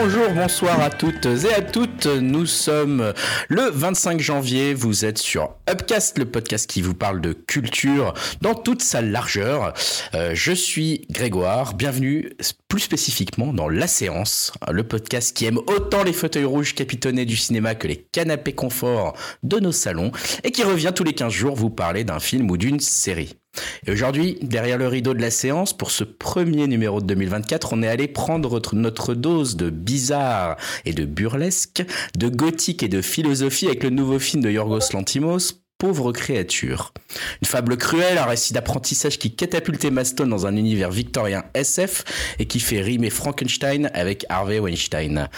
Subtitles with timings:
[0.00, 2.06] Bonjour, bonsoir à toutes et à toutes.
[2.06, 3.12] Nous sommes
[3.48, 4.72] le 25 janvier.
[4.72, 9.74] Vous êtes sur Upcast, le podcast qui vous parle de culture dans toute sa largeur.
[10.14, 11.74] Euh, je suis Grégoire.
[11.74, 12.30] Bienvenue
[12.68, 17.36] plus spécifiquement dans La Séance, le podcast qui aime autant les fauteuils rouges capitonnés du
[17.36, 20.12] cinéma que les canapés confort de nos salons
[20.44, 23.34] et qui revient tous les 15 jours vous parler d'un film ou d'une série.
[23.86, 27.82] Et aujourd'hui, derrière le rideau de la séance, pour ce premier numéro de 2024, on
[27.82, 31.84] est allé prendre notre dose de bizarre et de burlesque,
[32.16, 36.92] de gothique et de philosophie avec le nouveau film de Yorgos Lantimos, Pauvre créature.
[37.40, 42.34] Une fable cruelle, un récit d'apprentissage qui catapulte Emma Stone dans un univers victorien SF
[42.40, 45.28] et qui fait rimer Frankenstein avec Harvey Weinstein.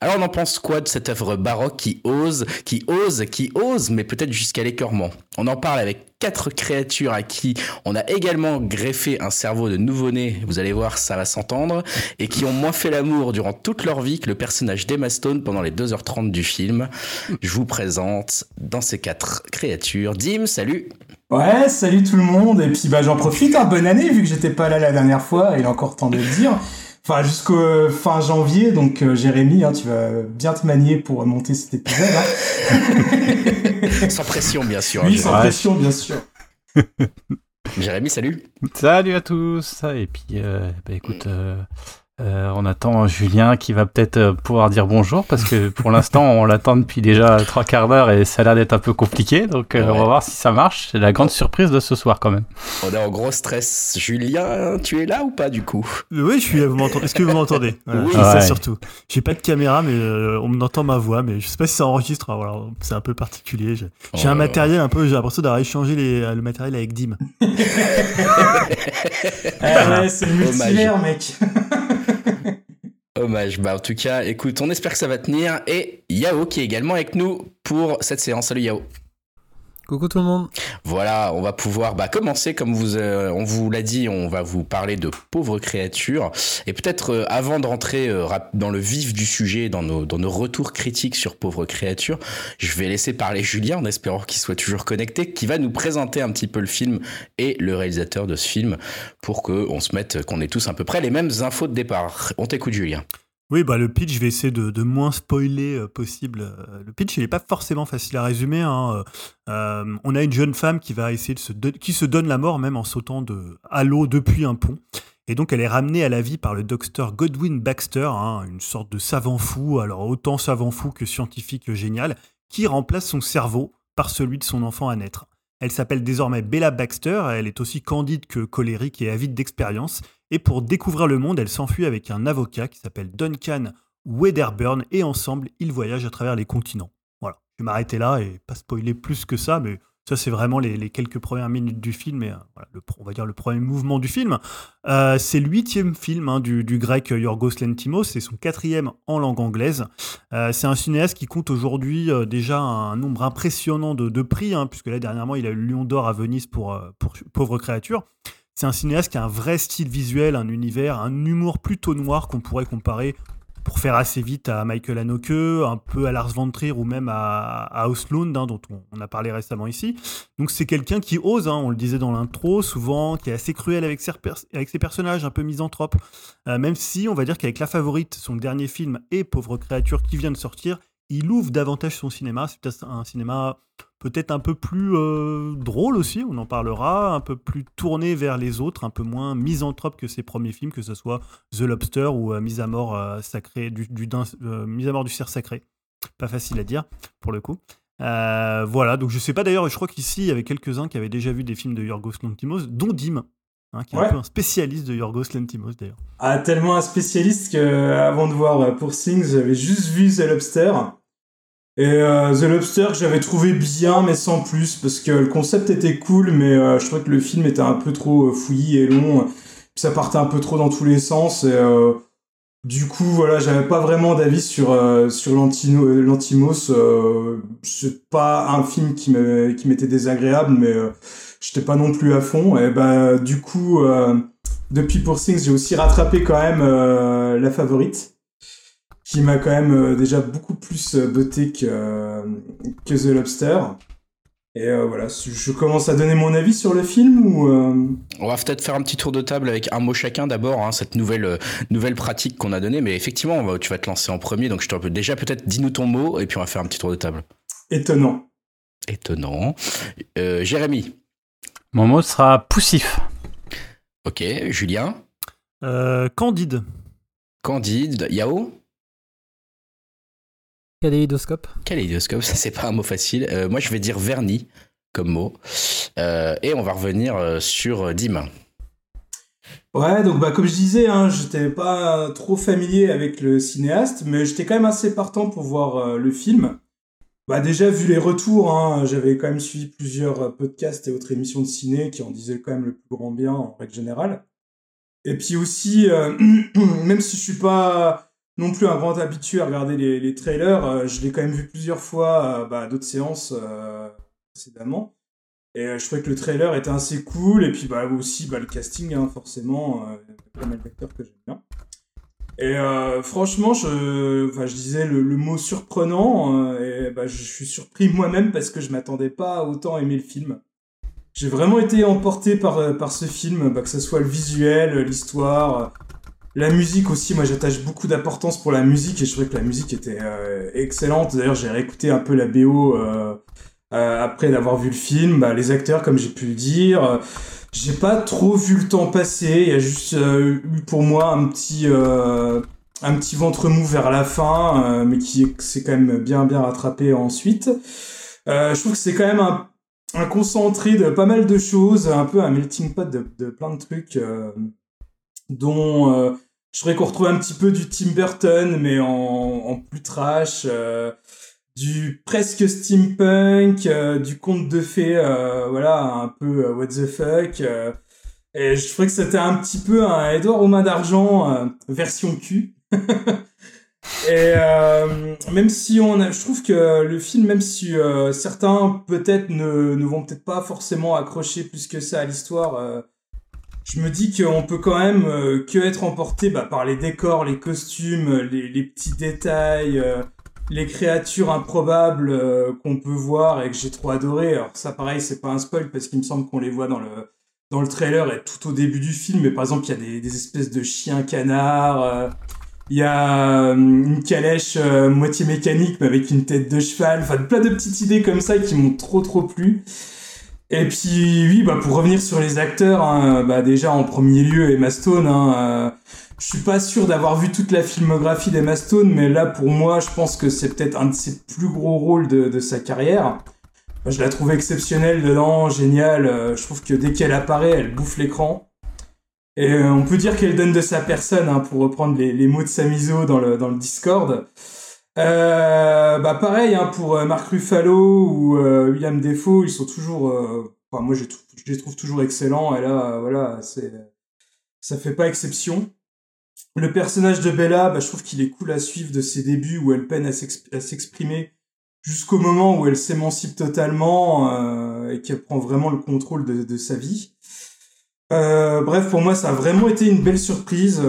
[0.00, 3.90] Alors on en pense quoi de cette œuvre baroque qui ose, qui ose, qui ose,
[3.90, 5.10] mais peut-être jusqu'à l'écœurement?
[5.36, 7.54] On en parle avec quatre créatures à qui
[7.84, 11.82] on a également greffé un cerveau de nouveau-né, vous allez voir, ça va s'entendre,
[12.18, 15.42] et qui ont moins fait l'amour durant toute leur vie que le personnage d'Emma Stone
[15.42, 16.88] pendant les 2h30 du film.
[17.40, 20.14] Je vous présente dans ces quatre créatures.
[20.14, 20.88] Dim, salut
[21.30, 24.28] Ouais, salut tout le monde, et puis bah j'en profite, hein, bonne année, vu que
[24.28, 26.58] j'étais pas là la dernière fois, il est encore temps de le dire.
[27.06, 31.54] Enfin, jusqu'au fin janvier, donc euh, Jérémy, hein, tu vas bien te manier pour monter
[31.54, 32.08] cet épisode.
[32.70, 33.54] Hein.
[34.10, 35.04] sans pression, bien sûr.
[35.04, 36.16] Oui, sans pression, bien sûr.
[37.78, 38.42] Jérémy, salut.
[38.74, 39.84] Salut à tous.
[39.94, 41.26] Et puis, euh, bah, écoute,
[42.20, 46.24] euh, on attend Julien qui va peut-être euh, pouvoir dire bonjour parce que pour l'instant
[46.24, 49.46] on l'attend depuis déjà trois quarts d'heure et ça a l'air d'être un peu compliqué
[49.46, 50.88] donc euh, on va voir si ça marche.
[50.90, 52.42] C'est la grande surprise de ce soir quand même.
[52.84, 53.96] On est en gros stress.
[53.98, 55.88] Julien, tu es là ou pas du coup?
[56.10, 56.66] Oui, je suis là.
[56.66, 57.78] Vous m'entendez Est-ce que vous m'entendez?
[57.86, 58.78] Oui, ça surtout.
[59.08, 59.92] J'ai pas de caméra mais
[60.42, 62.34] on m'entend ma voix mais je sais pas si ça enregistre.
[62.34, 63.76] Voilà, c'est un peu particulier.
[63.76, 65.06] J'ai Oh un matériel un peu.
[65.06, 67.16] J'ai l'impression d'avoir échangé les, le matériel avec Dim.
[69.60, 71.36] Ah ouais, c'est le multivers, mec.
[73.18, 73.58] Hommage.
[73.60, 75.60] Bah, en tout cas, écoute, on espère que ça va tenir.
[75.66, 78.48] Et Yao qui est également avec nous pour cette séance.
[78.48, 78.82] Salut Yao.
[79.88, 80.48] Coucou tout le monde.
[80.84, 84.42] Voilà, on va pouvoir bah, commencer comme vous, euh, on vous l'a dit, on va
[84.42, 86.30] vous parler de pauvres créatures.
[86.66, 90.18] Et peut-être euh, avant de rentrer euh, dans le vif du sujet, dans nos, dans
[90.18, 92.18] nos retours critiques sur pauvres créatures,
[92.58, 96.20] je vais laisser parler Julien en espérant qu'il soit toujours connecté, qui va nous présenter
[96.20, 97.00] un petit peu le film
[97.38, 98.76] et le réalisateur de ce film
[99.22, 102.34] pour qu'on se mette, qu'on ait tous à peu près les mêmes infos de départ.
[102.36, 103.04] On t'écoute Julien.
[103.50, 106.42] Oui, bah le pitch, je vais essayer de, moins spoiler euh, possible.
[106.42, 108.60] Euh, le pitch, il n'est pas forcément facile à résumer.
[108.60, 109.04] Hein.
[109.48, 112.36] Euh, on a une jeune femme qui va essayer de se qui se donne la
[112.36, 114.76] mort même en sautant de à l'eau depuis un pont.
[115.28, 118.60] Et donc, elle est ramenée à la vie par le docteur Godwin Baxter, hein, une
[118.60, 122.16] sorte de savant fou, alors autant savant fou que scientifique génial,
[122.50, 125.26] qui remplace son cerveau par celui de son enfant à naître.
[125.60, 130.38] Elle s'appelle désormais Bella Baxter, elle est aussi candide que colérique et avide d'expérience, et
[130.38, 133.72] pour découvrir le monde, elle s'enfuit avec un avocat qui s'appelle Duncan
[134.04, 136.90] Wedderburn, et ensemble, ils voyagent à travers les continents.
[137.20, 139.78] Voilà, je vais m'arrêter là et pas spoiler plus que ça, mais
[140.08, 143.26] ça c'est vraiment les, quelques premières minutes du film, et euh, le, on va dire
[143.26, 144.38] le premier mouvement du film.
[144.86, 149.40] Euh, c'est le huitième film hein, du, grec Yorgos Lantimos, c'est son quatrième en langue
[149.40, 149.84] anglaise.
[150.32, 154.66] Euh, c'est un cinéaste qui compte aujourd'hui déjà un nombre impressionnant de, de prix, hein,
[154.66, 156.80] puisque là dernièrement il a eu le Lion d'Or à Venise pour
[157.34, 158.04] Pauvre créature.
[158.58, 162.26] C'est un cinéaste qui a un vrai style visuel, un univers, un humour plutôt noir
[162.26, 163.14] qu'on pourrait comparer,
[163.62, 167.08] pour faire assez vite, à Michael Haneke, un peu à Lars von Trier ou même
[167.08, 168.60] à, à hein, dont
[168.92, 169.94] on, a parlé récemment ici.
[170.40, 173.54] Donc c'est quelqu'un qui ose, hein, on le disait dans l'intro, souvent, qui est assez
[173.54, 174.10] cruel avec ses,
[174.52, 175.94] avec ses personnages, un peu misanthrope.
[176.48, 180.02] Euh, même si on va dire qu'avec La Favorite, son dernier film, et Pauvre créature
[180.02, 182.48] qui vient de sortir, il ouvre davantage son cinéma.
[182.48, 183.58] C'est peut-être un cinéma
[183.98, 188.38] peut-être un peu plus euh, drôle aussi, on en parlera, un peu plus tourné vers
[188.38, 191.20] les autres, un peu moins misanthrope que ses premiers films, que ce soit
[191.56, 194.08] The Lobster ou euh, Mise à mort euh, sacré, du, du
[194.40, 195.64] Mise à mort du cerf sacré.
[196.16, 196.84] Pas facile à dire
[197.20, 197.58] pour le coup.
[197.98, 201.08] voilà, donc je sais pas d'ailleurs, je crois qu'ici il y avait quelques-uns qui avaient
[201.08, 203.24] déjà vu des films de Yorgos Lantimos, dont Dim.
[203.74, 204.06] Hein, qui est ouais.
[204.06, 205.98] un peu un spécialiste de Yorgos Lantimos d'ailleurs.
[206.18, 210.72] Ah, tellement un spécialiste que avant de voir pour Things, j'avais juste vu The Lobster.
[211.78, 215.70] Et euh, The Lobster que j'avais trouvé bien mais sans plus parce que le concept
[215.70, 218.88] était cool mais euh, je trouvais que le film était un peu trop fouillis et
[218.88, 219.26] long.
[219.26, 221.92] Puis ça partait un peu trop dans tous les sens et euh,
[222.64, 224.76] du coup voilà j'avais pas vraiment d'avis sur
[225.08, 226.72] sur l'Antimos
[227.62, 230.74] c'est pas un film qui m'était désagréable mais
[231.40, 232.58] j'étais pas non plus à fond.
[232.58, 233.84] Et bah du coup
[234.72, 236.60] depuis Pour Things j'ai aussi rattrapé quand même
[237.40, 238.17] la favorite
[239.08, 242.22] qui m'a quand même euh, déjà beaucoup plus botté que, euh,
[242.84, 243.58] que The Lobster.
[244.54, 247.86] Et euh, voilà, je commence à donner mon avis sur le film ou euh,
[248.18, 250.72] On va peut-être faire un petit tour de table avec un mot chacun d'abord, hein,
[250.72, 251.38] cette nouvelle euh,
[251.70, 252.80] nouvelle pratique qu'on a donnée.
[252.80, 255.86] Mais effectivement, tu vas te lancer en premier, donc je te déjà peut-être dis-nous ton
[255.86, 257.22] mot et puis on va faire un petit tour de table.
[257.70, 258.28] Étonnant.
[258.88, 259.54] Étonnant.
[260.16, 260.96] Jérémy.
[261.72, 262.98] Mon mot sera poussif.
[264.06, 264.96] Ok, Julien.
[266.16, 266.64] candide.
[267.42, 268.08] Candide.
[268.10, 268.57] Yao.
[270.80, 271.48] Kaléidoscope.
[271.64, 273.26] Kaléidoscope, ça c'est pas un mot facile.
[273.30, 274.46] Euh, moi je vais dire vernis
[274.92, 275.34] comme mot.
[275.98, 278.28] Euh, et on va revenir euh, sur Dim.
[279.74, 284.24] Ouais, donc bah, comme je disais, hein, j'étais pas trop familier avec le cinéaste, mais
[284.24, 286.60] j'étais quand même assez partant pour voir le film.
[287.26, 291.42] Bah déjà vu les retours, hein, j'avais quand même suivi plusieurs podcasts et autres émissions
[291.42, 294.24] de ciné qui en disaient quand même le plus grand bien en règle générale.
[295.04, 295.88] Et puis aussi,
[296.84, 298.07] même si je suis pas
[298.38, 300.64] non plus un grand habitué à regarder les, trailers.
[300.64, 303.88] Euh, je l'ai quand même vu plusieurs fois bah, à d'autres séances euh,
[304.32, 304.94] précédemment.
[305.54, 307.44] Et euh, je trouvais que le trailer était assez cool.
[307.44, 309.86] Et puis bah, aussi bah, le casting, hein, forcément.
[310.08, 311.42] Il y a pas mal d'acteurs que j'aime bien.
[312.40, 312.54] Et
[313.02, 316.56] franchement, je, disais le, mot surprenant.
[316.56, 320.02] et bah, je suis surpris moi-même parce que je m'attendais pas à autant aimer le
[320.02, 320.40] film.
[321.14, 325.74] J'ai vraiment été emporté par, par ce film, bah, que ce soit le visuel, l'histoire,
[326.34, 329.42] la musique aussi, moi j'attache beaucoup d'importance pour la musique et je trouvais que la
[329.42, 331.16] musique était euh, excellente.
[331.16, 333.14] D'ailleurs, j'ai réécouté un peu la BO euh,
[333.72, 335.20] euh, après d'avoir vu le film.
[335.20, 337.00] Bah, les acteurs, comme j'ai pu le dire,
[337.52, 339.42] j'ai pas trop vu le temps passer.
[339.46, 344.84] Il y a juste eu pour moi un petit un ventre mou vers la fin,
[344.84, 347.50] mais qui s'est quand même bien bien rattrapé ensuite.
[348.26, 349.48] je trouve que c'est quand même un,
[349.94, 353.54] un, concentré de pas mal de choses, un peu un melting pot de, de plein
[353.54, 353.98] de trucs
[355.28, 356.16] dont
[356.52, 360.92] je voudrais qu'on retrouve un petit peu du Tim Burton, mais en, plus trash, euh,
[361.56, 367.40] du presque steampunk, euh, du conte de fées, euh, voilà, un peu what the fuck.
[368.34, 372.54] et je trouvais que c'était un petit peu un Edouard aux mains d'argent version Q.
[374.10, 374.34] et
[375.32, 377.74] même si on a, je trouve que le film, même si
[378.12, 382.84] certains peut-être ne, ne vont peut-être pas forcément accrocher plus que ça à l'histoire
[383.70, 387.24] je me dis qu'on peut quand même euh, que être emporté bah, par les décors,
[387.24, 390.02] les costumes, les, petits détails, euh,
[390.48, 394.34] les créatures improbables euh, qu'on peut voir et que j'ai trop adoré.
[394.34, 396.78] Alors ça, pareil, c'est pas un spoil parce qu'il me semble qu'on les voit dans
[396.78, 397.12] le
[397.50, 399.20] dans le trailer et tout au début du film.
[399.22, 402.10] Mais par exemple, il y a des, des espèces de chiens canards.
[402.70, 407.00] Il y a une calèche moitié mécanique mais avec une tête de cheval.
[407.00, 409.64] Enfin, plein de petites idées comme ça qui m'ont trop trop plu.
[410.50, 414.50] Et puis oui, bah pour revenir sur les acteurs, hein, bah déjà en premier lieu
[414.50, 415.06] Emma Stone.
[415.06, 415.70] Hein, euh,
[416.18, 419.80] je suis pas sûr d'avoir vu toute la filmographie d'Emma Stone, mais là pour moi,
[419.80, 423.18] je pense que c'est peut-être un de ses plus gros rôles de, sa carrière.
[423.86, 426.06] je la trouve exceptionnelle dedans, géniale.
[426.06, 428.48] Euh, je trouve que dès qu'elle apparaît, elle bouffe l'écran.
[429.36, 432.42] Et euh, on peut dire qu'elle donne de sa personne, hein, pour reprendre les, mots
[432.42, 434.26] de Samizo dans dans le Discord.
[434.98, 440.12] Euh, bah pareil hein, pour euh, Marc Ruffalo ou euh, William Defoe, ils sont toujours.
[440.70, 441.04] Enfin, moi, je,
[441.46, 442.56] les trouve toujours excellents.
[442.56, 443.72] Et là, voilà, c'est
[444.60, 445.70] ça fait pas exception.
[446.56, 449.58] Le personnage de Bella, bah, je trouve qu'il est cool à suivre de ses débuts
[449.58, 451.32] où elle peine à s'exprimer
[451.82, 456.74] jusqu'au moment où elle s'émancipe totalement et qu'elle prend vraiment le contrôle de, de sa
[456.74, 457.14] vie.
[458.10, 460.82] bref, pour moi, ça a vraiment été une belle surprise.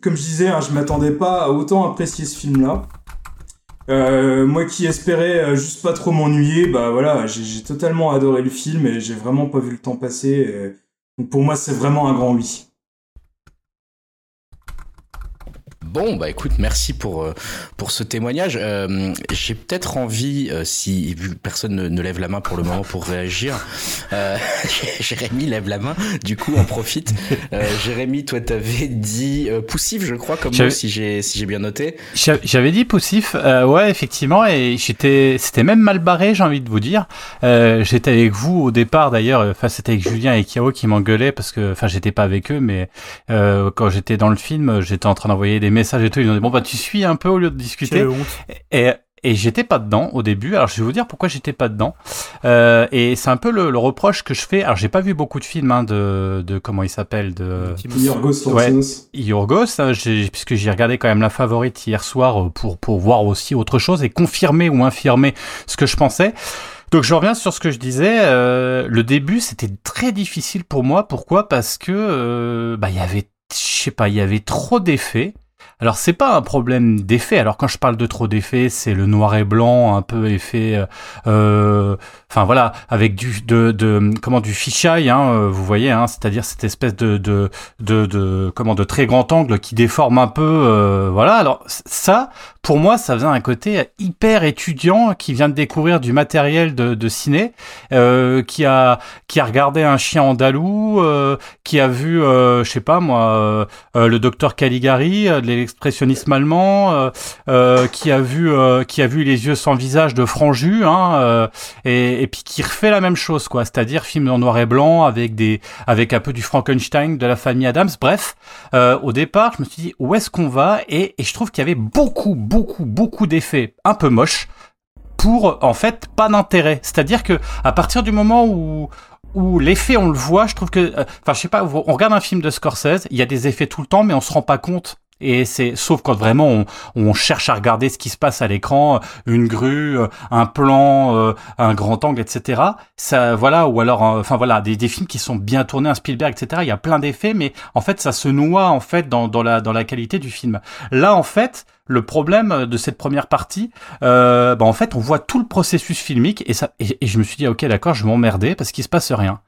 [0.00, 2.86] Comme je disais, hein, je m'attendais pas à autant apprécier ce film-là.
[3.90, 8.50] Euh, moi qui espérais euh, juste pas trop m'ennuyer, bah voilà, j'ai totalement adoré le
[8.50, 10.74] film et j'ai vraiment pas vu le temps passer.
[11.18, 12.66] Donc pour moi, c'est vraiment un grand oui.
[15.94, 17.34] Bon, bah écoute, merci pour, euh,
[17.76, 18.58] pour ce témoignage.
[18.60, 23.04] Euh, j'ai peut-être envie, euh, si personne ne, lève la main pour le moment pour
[23.04, 23.64] réagir,
[24.98, 27.14] Jérémy lève la main, du coup on profite.
[27.84, 31.96] Jérémy, toi t'avais dit poussif, je crois, comme moi, si j'ai si j'ai bien noté.
[32.16, 36.80] J'avais dit poussif, ouais, effectivement, et j'étais, c'était même mal barré, j'ai envie de vous
[36.80, 37.06] dire.
[37.42, 41.52] j'étais avec vous au départ d'ailleurs, enfin c'était avec Julien et Kiao qui m'engueulaient parce
[41.52, 42.88] que, enfin j'étais pas avec eux, mais
[43.28, 46.20] quand j'étais dans le film, j'étais en train d'envoyer des messages messages et tout.
[46.20, 48.06] Ils ont dit bon bah tu suis un peu au lieu de discuter.
[48.70, 48.92] Et,
[49.24, 50.54] et j'étais pas dedans au début.
[50.54, 51.94] Alors je vais vous dire pourquoi j'étais pas dedans.
[52.44, 54.62] Euh, et c'est un peu le, reproche que je fais.
[54.62, 58.46] Alors j'ai pas vu beaucoup de films hein, de, de comment il s'appelle de Yorgos
[58.48, 58.72] ouais,
[59.14, 59.92] Yorgos, hein,
[60.30, 63.78] puisque j'ai regardé quand même la favorite hier soir euh, pour pour voir aussi autre
[63.78, 65.34] chose et confirmer ou infirmer
[65.66, 66.34] ce que je pensais.
[66.90, 68.20] Donc je reviens sur ce que je disais.
[68.20, 71.08] Euh, le début c'était très difficile pour moi.
[71.08, 71.48] Pourquoi?
[71.48, 75.34] Parce que euh, bah il y avait je sais pas, il y avait trop d'effets.
[75.80, 77.38] Alors c'est pas un problème d'effet.
[77.38, 80.76] Alors quand je parle de trop d'effets, c'est le noir et blanc, un peu effet,
[80.76, 80.86] euh,
[81.26, 81.96] euh
[82.30, 86.44] enfin voilà, avec du de, de comment du fisheye, hein, euh, vous voyez, hein, c'est-à-dire
[86.44, 87.50] cette espèce de, de
[87.80, 91.34] de de comment de très grand angle qui déforme un peu, euh, voilà.
[91.34, 92.30] Alors ça,
[92.64, 96.94] pour moi, ça faisait un côté hyper étudiant qui vient de découvrir du matériel de,
[96.94, 97.52] de ciné,
[97.92, 102.70] euh, qui a qui a regardé un chien andalou, euh, qui a vu, euh, je
[102.70, 107.10] sais pas moi, euh, le docteur Caligari, l'expressionnisme allemand,
[107.92, 108.50] qui a vu
[108.88, 111.50] qui a vu les yeux sans visage de Franju, hein,
[111.84, 115.04] et, et puis qui refait la même chose, quoi, c'est-à-dire film en noir et blanc
[115.04, 117.90] avec des avec un peu du Frankenstein de la famille Adams.
[118.00, 118.36] Bref,
[118.72, 121.60] au départ, je me suis dit où est-ce qu'on va, et, et je trouve qu'il
[121.60, 122.34] y avait beaucoup,
[122.80, 124.48] beaucoup d'effets un peu moches
[125.16, 126.80] pour, en fait, pas d'intérêt.
[126.82, 128.90] C'est-à-dire que, à partir du moment où,
[129.34, 132.12] où l'effet on le voit, je trouve que, euh, enfin je sais pas, on regarde
[132.12, 134.32] un film de Scorsese, il y a des effets tout le temps, mais on se
[134.32, 134.96] rend pas compte.
[135.20, 136.64] Et c'est sauf quand vraiment on,
[136.96, 141.16] on, cherche à regarder ce qui se passe à l'écran, une grue, euh, un plan,
[141.16, 142.60] euh, un grand angle, etc.
[142.96, 146.32] Ça, voilà, ou alors, enfin voilà, des, des, films qui sont bien tournés, un Spielberg,
[146.32, 146.62] etc.
[146.64, 149.42] Il y a plein d'effets, mais en fait, ça se noie en fait dans, dans
[149.42, 150.60] la dans la qualité du film.
[150.90, 153.70] Là, en fait, le problème de cette première partie,
[154.02, 157.22] euh, bah en fait, on voit tout le processus filmique et ça, et, je me
[157.22, 159.40] suis dit, ok, d'accord, je m'emmerdais parce qu'il se passe rien.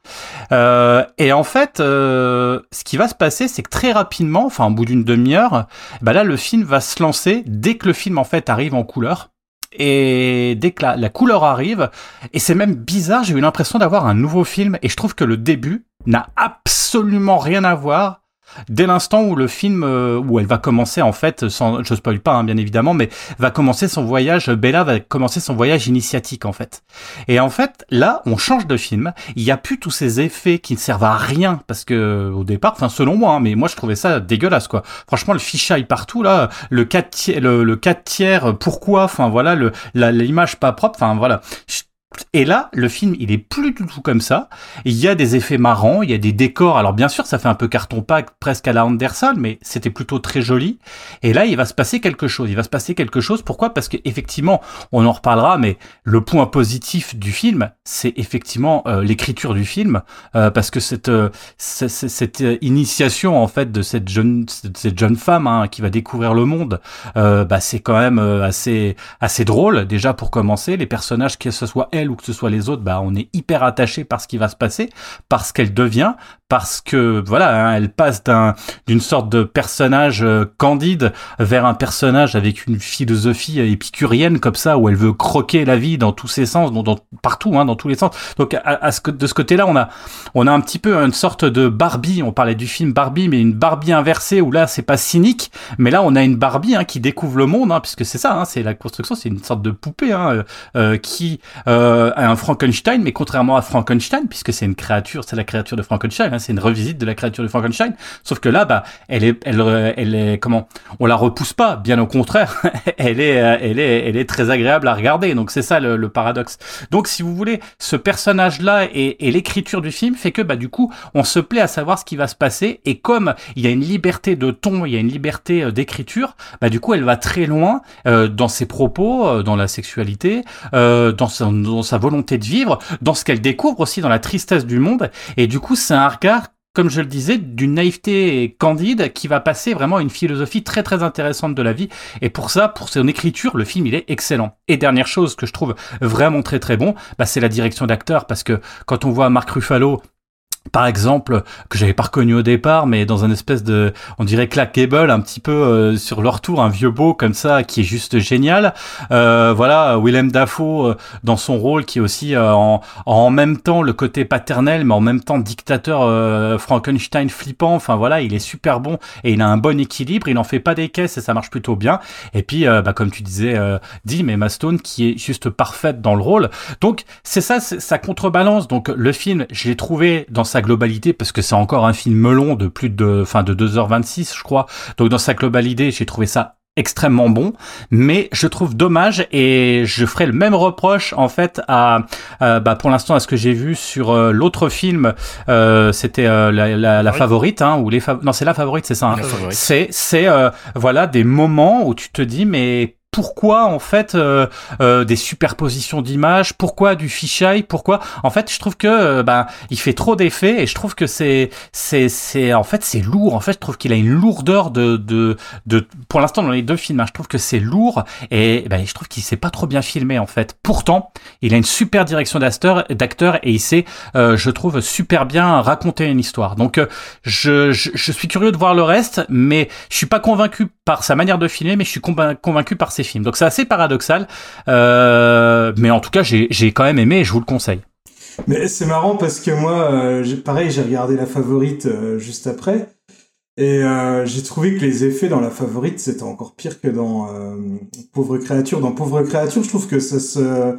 [0.53, 4.67] Euh, et en fait, euh, ce qui va se passer, c'est que très rapidement, enfin,
[4.67, 5.67] au bout d'une demi-heure,
[6.03, 8.85] bah là, le film va se lancer dès que le film en fait arrive en
[8.85, 9.31] couleur.
[9.79, 11.91] Et dès que la couleur arrive,
[12.33, 15.25] et c'est même bizarre, j'ai eu l'impression d'avoir un nouveau film, et je trouve que
[15.25, 18.23] le début n'a absolument rien à voir
[18.69, 22.21] dès l'instant où le film, euh, où elle va commencer en fait, sans, je spoil
[22.21, 23.09] pas hein, bien évidemment, mais
[23.39, 26.83] va commencer son voyage, Bella va commencer son voyage initiatique en fait.
[27.29, 29.13] Et en fait, là, on change de film.
[29.35, 32.45] Il y a plus tous ces effets qui ne servent à rien parce que au
[32.45, 34.83] départ, enfin selon moi, hein, mais moi je trouvais ça dégueulasse quoi.
[35.07, 39.57] Franchement, le fichaille partout là, le 4 tiers, le, le 4 tiers, pourquoi, enfin voilà,
[39.95, 41.41] l'image pas propre, enfin voilà.
[42.33, 44.49] Et là, le film, il est plus du tout comme ça.
[44.85, 46.79] Il y a des effets marrants, il y a des décors.
[46.79, 50.19] Alors bien sûr, ça fait un peu carton-pâte presque à la Anderson, mais c'était plutôt
[50.19, 50.79] très joli.
[51.23, 52.51] Et là, il va se passer quelque chose.
[52.51, 53.43] Il va se passer quelque chose.
[53.43, 53.75] Pourquoi?
[53.75, 54.61] Parce qu'effectivement,
[54.93, 60.03] on en reparlera, mais le point positif du film, c'est effectivement euh, l'écriture du film,
[60.35, 65.47] euh, parce que cette, euh, cette, initiation en fait de cette jeune, cette jeune femme
[65.47, 66.81] hein, qui va découvrir le monde,
[67.15, 70.77] bah, c'est quand même assez, assez drôle déjà pour commencer.
[70.77, 73.29] Les personnages, que ce soit elle ou que ce soit les autres, bah, on est
[73.35, 74.91] hyper attaché par ce qui va se passer,
[75.29, 76.15] parce qu'elle devient,
[76.49, 78.55] parce que voilà, hein, elle passe d'un
[78.87, 84.79] d'une sorte de personnage euh, candide vers un personnage avec une philosophie épicurienne comme ça
[84.79, 87.89] où elle veut croquer la vie dans tous ses sens, dans, partout, hein, dans tous
[87.89, 88.15] les sens.
[88.39, 89.89] Donc à, ce, de ce côté-là, on a
[90.35, 92.23] on a un petit peu une sorte de Barbie.
[92.23, 95.91] On parlait du film Barbie, mais une Barbie inversée où là c'est pas cynique, mais
[95.91, 98.45] là on a une Barbie hein, qui découvre le monde, hein, puisque c'est ça, hein,
[98.45, 100.43] c'est la construction, c'est une sorte de poupée hein, euh,
[100.77, 105.37] euh qui euh, a un Frankenstein, mais contrairement à Frankenstein, puisque c'est une créature, c'est
[105.37, 107.95] la créature de Frankenstein Hein, c'est une revisite de la créature de Frankenstein.
[108.23, 110.69] Sauf que là, bah, elle est, elle, elle est, comment
[111.01, 112.63] On la repousse pas, bien au contraire.
[112.99, 115.35] elle est, euh, elle est, elle est très agréable à regarder.
[115.35, 116.59] Donc c'est ça le, paradoxe.
[116.91, 120.93] Donc si vous voulez, ce personnage-là et, l'écriture du film fait que bah du coup,
[121.15, 122.81] on se plaît à savoir ce qui va se passer.
[122.85, 125.73] Et comme il y a une liberté de ton, il y a une liberté euh,
[125.73, 130.43] d'écriture, bah du coup, elle va très loin euh, dans ses propos, dans la sexualité,
[130.73, 134.67] dans, sa, dans sa volonté de vivre, dans ce qu'elle découvre aussi dans la tristesse
[134.67, 135.11] du monde.
[135.37, 136.09] Et du coup, c'est un
[136.77, 141.03] comme je le disais, d'une naïveté candide qui va passer vraiment une philosophie très très
[141.03, 141.89] intéressante de la vie.
[142.21, 144.59] Et pour ça, pour son écriture, le film il est excellent.
[144.69, 148.27] Et dernière chose que je trouve vraiment très très bon, bah, c'est la direction d'acteur
[148.27, 150.03] parce que quand on voit Marc Ruffalo
[150.73, 154.49] par exemple, que j'avais pas reconnu au départ, mais dans un espèce de, on dirait
[154.49, 157.81] Clark Gable, un petit peu euh, sur leur tour, un vieux beau comme ça, qui
[157.81, 158.75] est juste génial.
[159.11, 160.95] Euh, voilà, Willem Dafoe euh,
[161.25, 164.95] dans son rôle, qui est aussi euh, en, en même temps le côté paternel, mais
[164.95, 167.75] en même temps dictateur Frankenstein flippant.
[167.75, 170.29] Enfin voilà, il est super bon et il a un bon équilibre.
[170.29, 172.01] Il n'en fait pas des caisses et ça marche plutôt bien.
[172.35, 173.59] Et puis, bah, comme tu disais,
[174.05, 176.51] dit, mais Mastone qui est juste parfaite dans le rôle.
[176.81, 178.69] Donc c'est ça, ça contrebalance.
[178.69, 182.33] Donc le film, je l'ai trouvé dans sa globalité, parce que c'est encore un film
[182.33, 184.67] long de plus de, enfin, de 2h26, je crois.
[184.97, 187.55] Donc, dans sa globalité, j'ai trouvé ça extrêmement bon,
[187.91, 192.01] mais je trouve dommage et je ferai le même reproche en fait à,
[192.41, 195.15] bah, pour l'instant à ce que j'ai vu sur euh, l'autre film,
[195.49, 199.07] euh, c'était euh, la, la, favorite, hein, ou les non c'est la favorite, c'est ça.
[199.07, 199.49] Hein.
[199.51, 200.27] C'est c'est
[200.75, 204.47] voilà des moments où tu te dis mais pourquoi en fait euh,
[204.83, 209.47] euh, des superpositions d'images, pourquoi du fisheye, pourquoi en fait je trouve que euh, ben
[209.71, 213.35] il fait trop d'effets et je trouve que c'est c'est c'est en fait c'est lourd
[213.35, 216.61] en fait je trouve qu'il a une lourdeur de de de pour l'instant dans les
[216.61, 219.49] deux films hein, je trouve que c'est lourd et ben je trouve qu'il s'est pas
[219.49, 220.55] trop bien filmé en fait.
[220.63, 226.05] Pourtant il a une super direction d'acteur et il sait je trouve super bien raconter
[226.05, 226.55] une histoire.
[226.55, 226.79] Donc
[227.23, 231.03] je, je je suis curieux de voir le reste mais je suis pas convaincu par
[231.03, 233.25] sa manière de filmer mais je suis convaincu par ses films.
[233.25, 234.29] Donc c'est assez paradoxal,
[234.69, 237.81] euh, mais en tout cas j'ai quand même aimé et je vous le conseille.
[238.47, 242.89] Mais c'est marrant parce que moi, euh, pareil, j'ai regardé la favorite euh, juste après.
[243.59, 243.81] Et
[244.27, 247.27] j'ai trouvé que les effets dans la favorite, c'était encore pire que dans
[248.13, 248.81] Pauvre créature.
[248.81, 250.77] Dans Pauvre créature, je trouve que ça se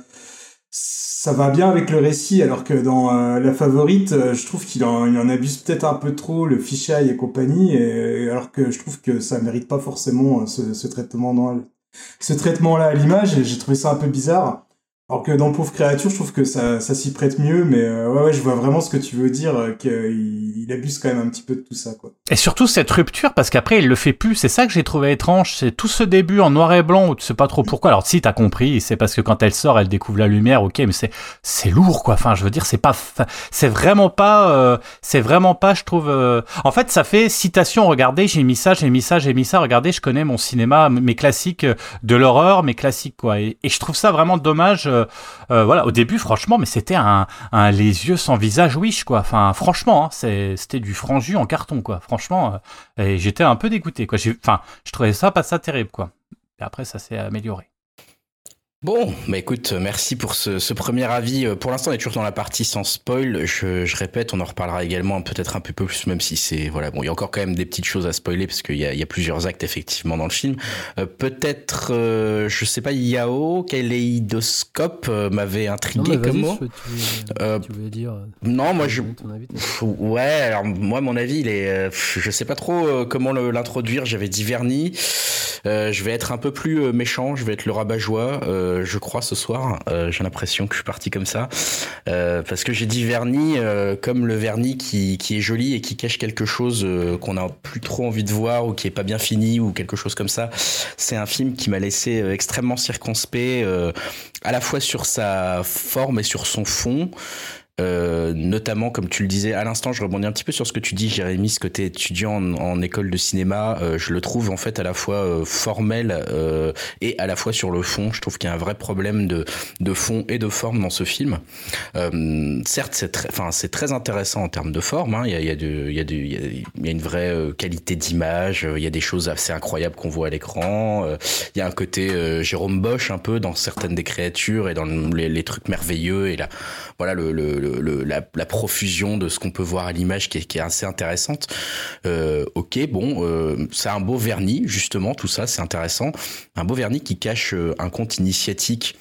[0.70, 5.28] ça va bien avec le récit, alors que dans la favorite, je trouve qu'il en,
[5.28, 7.76] abuse peut-être un peu trop, le fichaille et compagnie,
[8.30, 11.60] alors que je trouve que ça mérite pas forcément ce, ce traitement dans,
[12.20, 14.67] ce traitement-là à l'image j'ai trouvé ça un peu bizarre.
[15.10, 18.10] Alors que dans Pauvre Créature, je trouve que ça, ça s'y prête mieux, mais euh,
[18.10, 21.08] ouais, ouais, je vois vraiment ce que tu veux dire, euh, qu'il il abuse quand
[21.08, 22.12] même un petit peu de tout ça, quoi.
[22.30, 25.14] Et surtout cette rupture, parce qu'après il le fait plus, c'est ça que j'ai trouvé
[25.14, 27.92] étrange, c'est tout ce début en noir et blanc où tu sais pas trop pourquoi.
[27.92, 30.78] Alors si t'as compris, c'est parce que quand elle sort, elle découvre la lumière, ok,
[30.80, 31.12] mais c'est
[31.42, 32.16] c'est lourd, quoi.
[32.16, 32.94] Enfin, je veux dire, c'est pas,
[33.50, 36.10] c'est vraiment pas, euh, c'est vraiment pas, je trouve.
[36.66, 37.88] En fait, ça fait citation.
[37.88, 39.62] Regardez, j'ai mis ça, j'ai mis ça, j'ai mis ça.
[39.62, 41.66] Regardez, je connais mon cinéma, mes classiques
[42.04, 43.40] de l'horreur, mes classiques, quoi.
[43.40, 45.06] Et, je trouve ça vraiment dommage euh,
[45.52, 49.20] euh, voilà, au début, franchement, mais c'était un, un, les yeux sans visage wish, quoi.
[49.20, 52.00] Enfin, franchement, hein, c'était du franc en carton, quoi.
[52.00, 52.60] Franchement,
[53.00, 54.18] euh, et j'étais un peu dégoûté, quoi.
[54.44, 56.12] Enfin, je trouvais ça pas ça terrible, quoi.
[56.60, 57.70] Et après, ça s'est amélioré.
[58.84, 61.48] Bon, bah écoute, merci pour ce, ce premier avis.
[61.48, 63.44] Euh, pour l'instant, on est toujours dans la partie sans spoil.
[63.44, 66.92] Je, je répète, on en reparlera également peut-être un peu plus, même si c'est voilà.
[66.92, 68.86] Bon, il y a encore quand même des petites choses à spoiler parce qu'il y
[68.86, 70.58] a, il y a plusieurs actes effectivement dans le film.
[71.00, 76.60] Euh, peut-être, euh, je sais pas, Yao, Kaléidoscope euh, m'avait intrigué comme mot.
[76.60, 79.02] Tu, voulais dire Non, moi je.
[79.82, 84.06] ouais, alors moi mon avis, il est, je sais pas trop comment l'introduire.
[84.06, 84.92] J'avais dit vernis.
[85.66, 87.36] je vais être un peu plus méchant.
[87.36, 88.42] Je vais être le rabat-joie.
[88.68, 89.80] Euh, je crois, ce soir.
[89.90, 91.50] Euh, j'ai l'impression que je suis parti comme ça.
[92.08, 93.56] Euh, parce que j'ai dit vernis
[94.02, 96.86] comme le vernis qui, qui est joli et qui cache quelque chose
[97.22, 99.96] qu'on n'a plus trop envie de voir ou qui est pas bien fini ou quelque
[99.96, 100.50] chose comme ça.
[100.98, 103.66] C'est un film qui m'a laissé extrêmement circonspect,
[104.44, 107.10] à la fois sur sa forme et sur son fond.
[107.80, 110.74] Euh, notamment, comme tu le disais à l'instant, je rebondis un petit peu sur ce
[110.74, 114.50] que tu dis, Jérémy, ce côté étudiant en, école de cinéma, euh, je le trouve
[114.50, 118.12] en fait à la fois euh, formel euh, et à la fois sur le fond.
[118.12, 119.46] Je trouve qu'il y a un vrai problème de,
[119.80, 121.40] de fond et de forme dans ce film.
[122.66, 125.14] certes, c'est très, enfin, c'est très intéressant en termes de forme.
[125.14, 125.24] Hein.
[125.26, 127.02] Il, y a, il, y a de, il, y a de, il, y a, une
[127.02, 128.68] vraie qualité d'image.
[128.76, 131.06] Il y a des choses assez incroyables qu'on voit à l'écran.
[131.56, 134.86] il y a un côté Jérôme Bosch un peu dans certaines des créatures et dans
[134.86, 136.50] les, les trucs merveilleux et là,
[136.98, 137.67] voilà le, le
[138.06, 141.48] la, profusion de ce qu'on peut voir à l'image qui, est assez intéressante.
[142.06, 146.12] Euh, ok, bon, euh, c'est un beau vernis, justement, tout ça, c'est intéressant.
[146.56, 148.98] Un beau vernis qui cache euh, un conte initiatique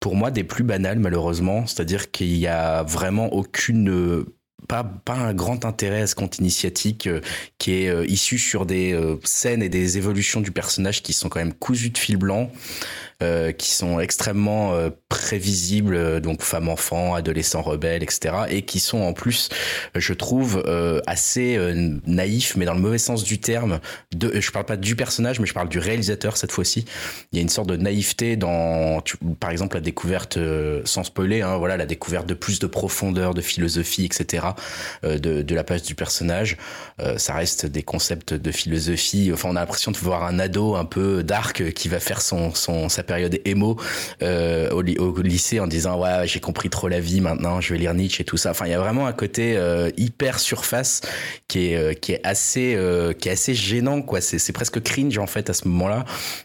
[0.00, 4.24] pour moi des plus banals malheureusement, c'est-à-dire qu'il y a vraiment aucune
[4.66, 7.08] pas, pas un grand intérêt à ce conte initiatique
[7.58, 11.54] qui est issu sur des scènes et des évolutions du personnage qui sont quand même
[11.54, 12.50] cousues de fil blanc.
[13.22, 18.34] Euh, qui sont extrêmement euh, prévisibles, euh, donc femmes, enfants, adolescents rebelles, etc.
[18.50, 19.48] Et qui sont en plus,
[19.94, 20.62] je trouve,
[21.06, 21.58] assez
[22.06, 23.80] naïfs, mais dans le mauvais sens du terme.
[24.14, 26.84] De, je parle pas du personnage, mais je parle du réalisateur cette fois-ci.
[27.32, 29.02] Il y a une sorte de naïveté dans,
[29.40, 30.38] par exemple, la découverte,
[30.84, 34.48] sans spoiler, hein, voilà, la découverte de plus de profondeur, de philosophie, etc.
[35.02, 36.56] de, de la page du personnage.
[37.16, 39.30] ça reste des concepts de philosophie.
[39.32, 42.54] Enfin, on a l'impression de voir un ado un peu dark qui va faire son,
[42.54, 43.76] son sa période émo
[44.22, 44.82] euh, au,
[45.22, 48.24] lycée en disant ouais j'ai compris trop la vie maintenant je vais lire Nietzsche et
[48.24, 51.00] tout ça enfin il y a vraiment un côté euh, hyper surface
[51.48, 55.18] qui est euh, qui est assez euh, qui est assez gênant quoi c'est presque cringe
[55.18, 56.04] en fait à ce moment là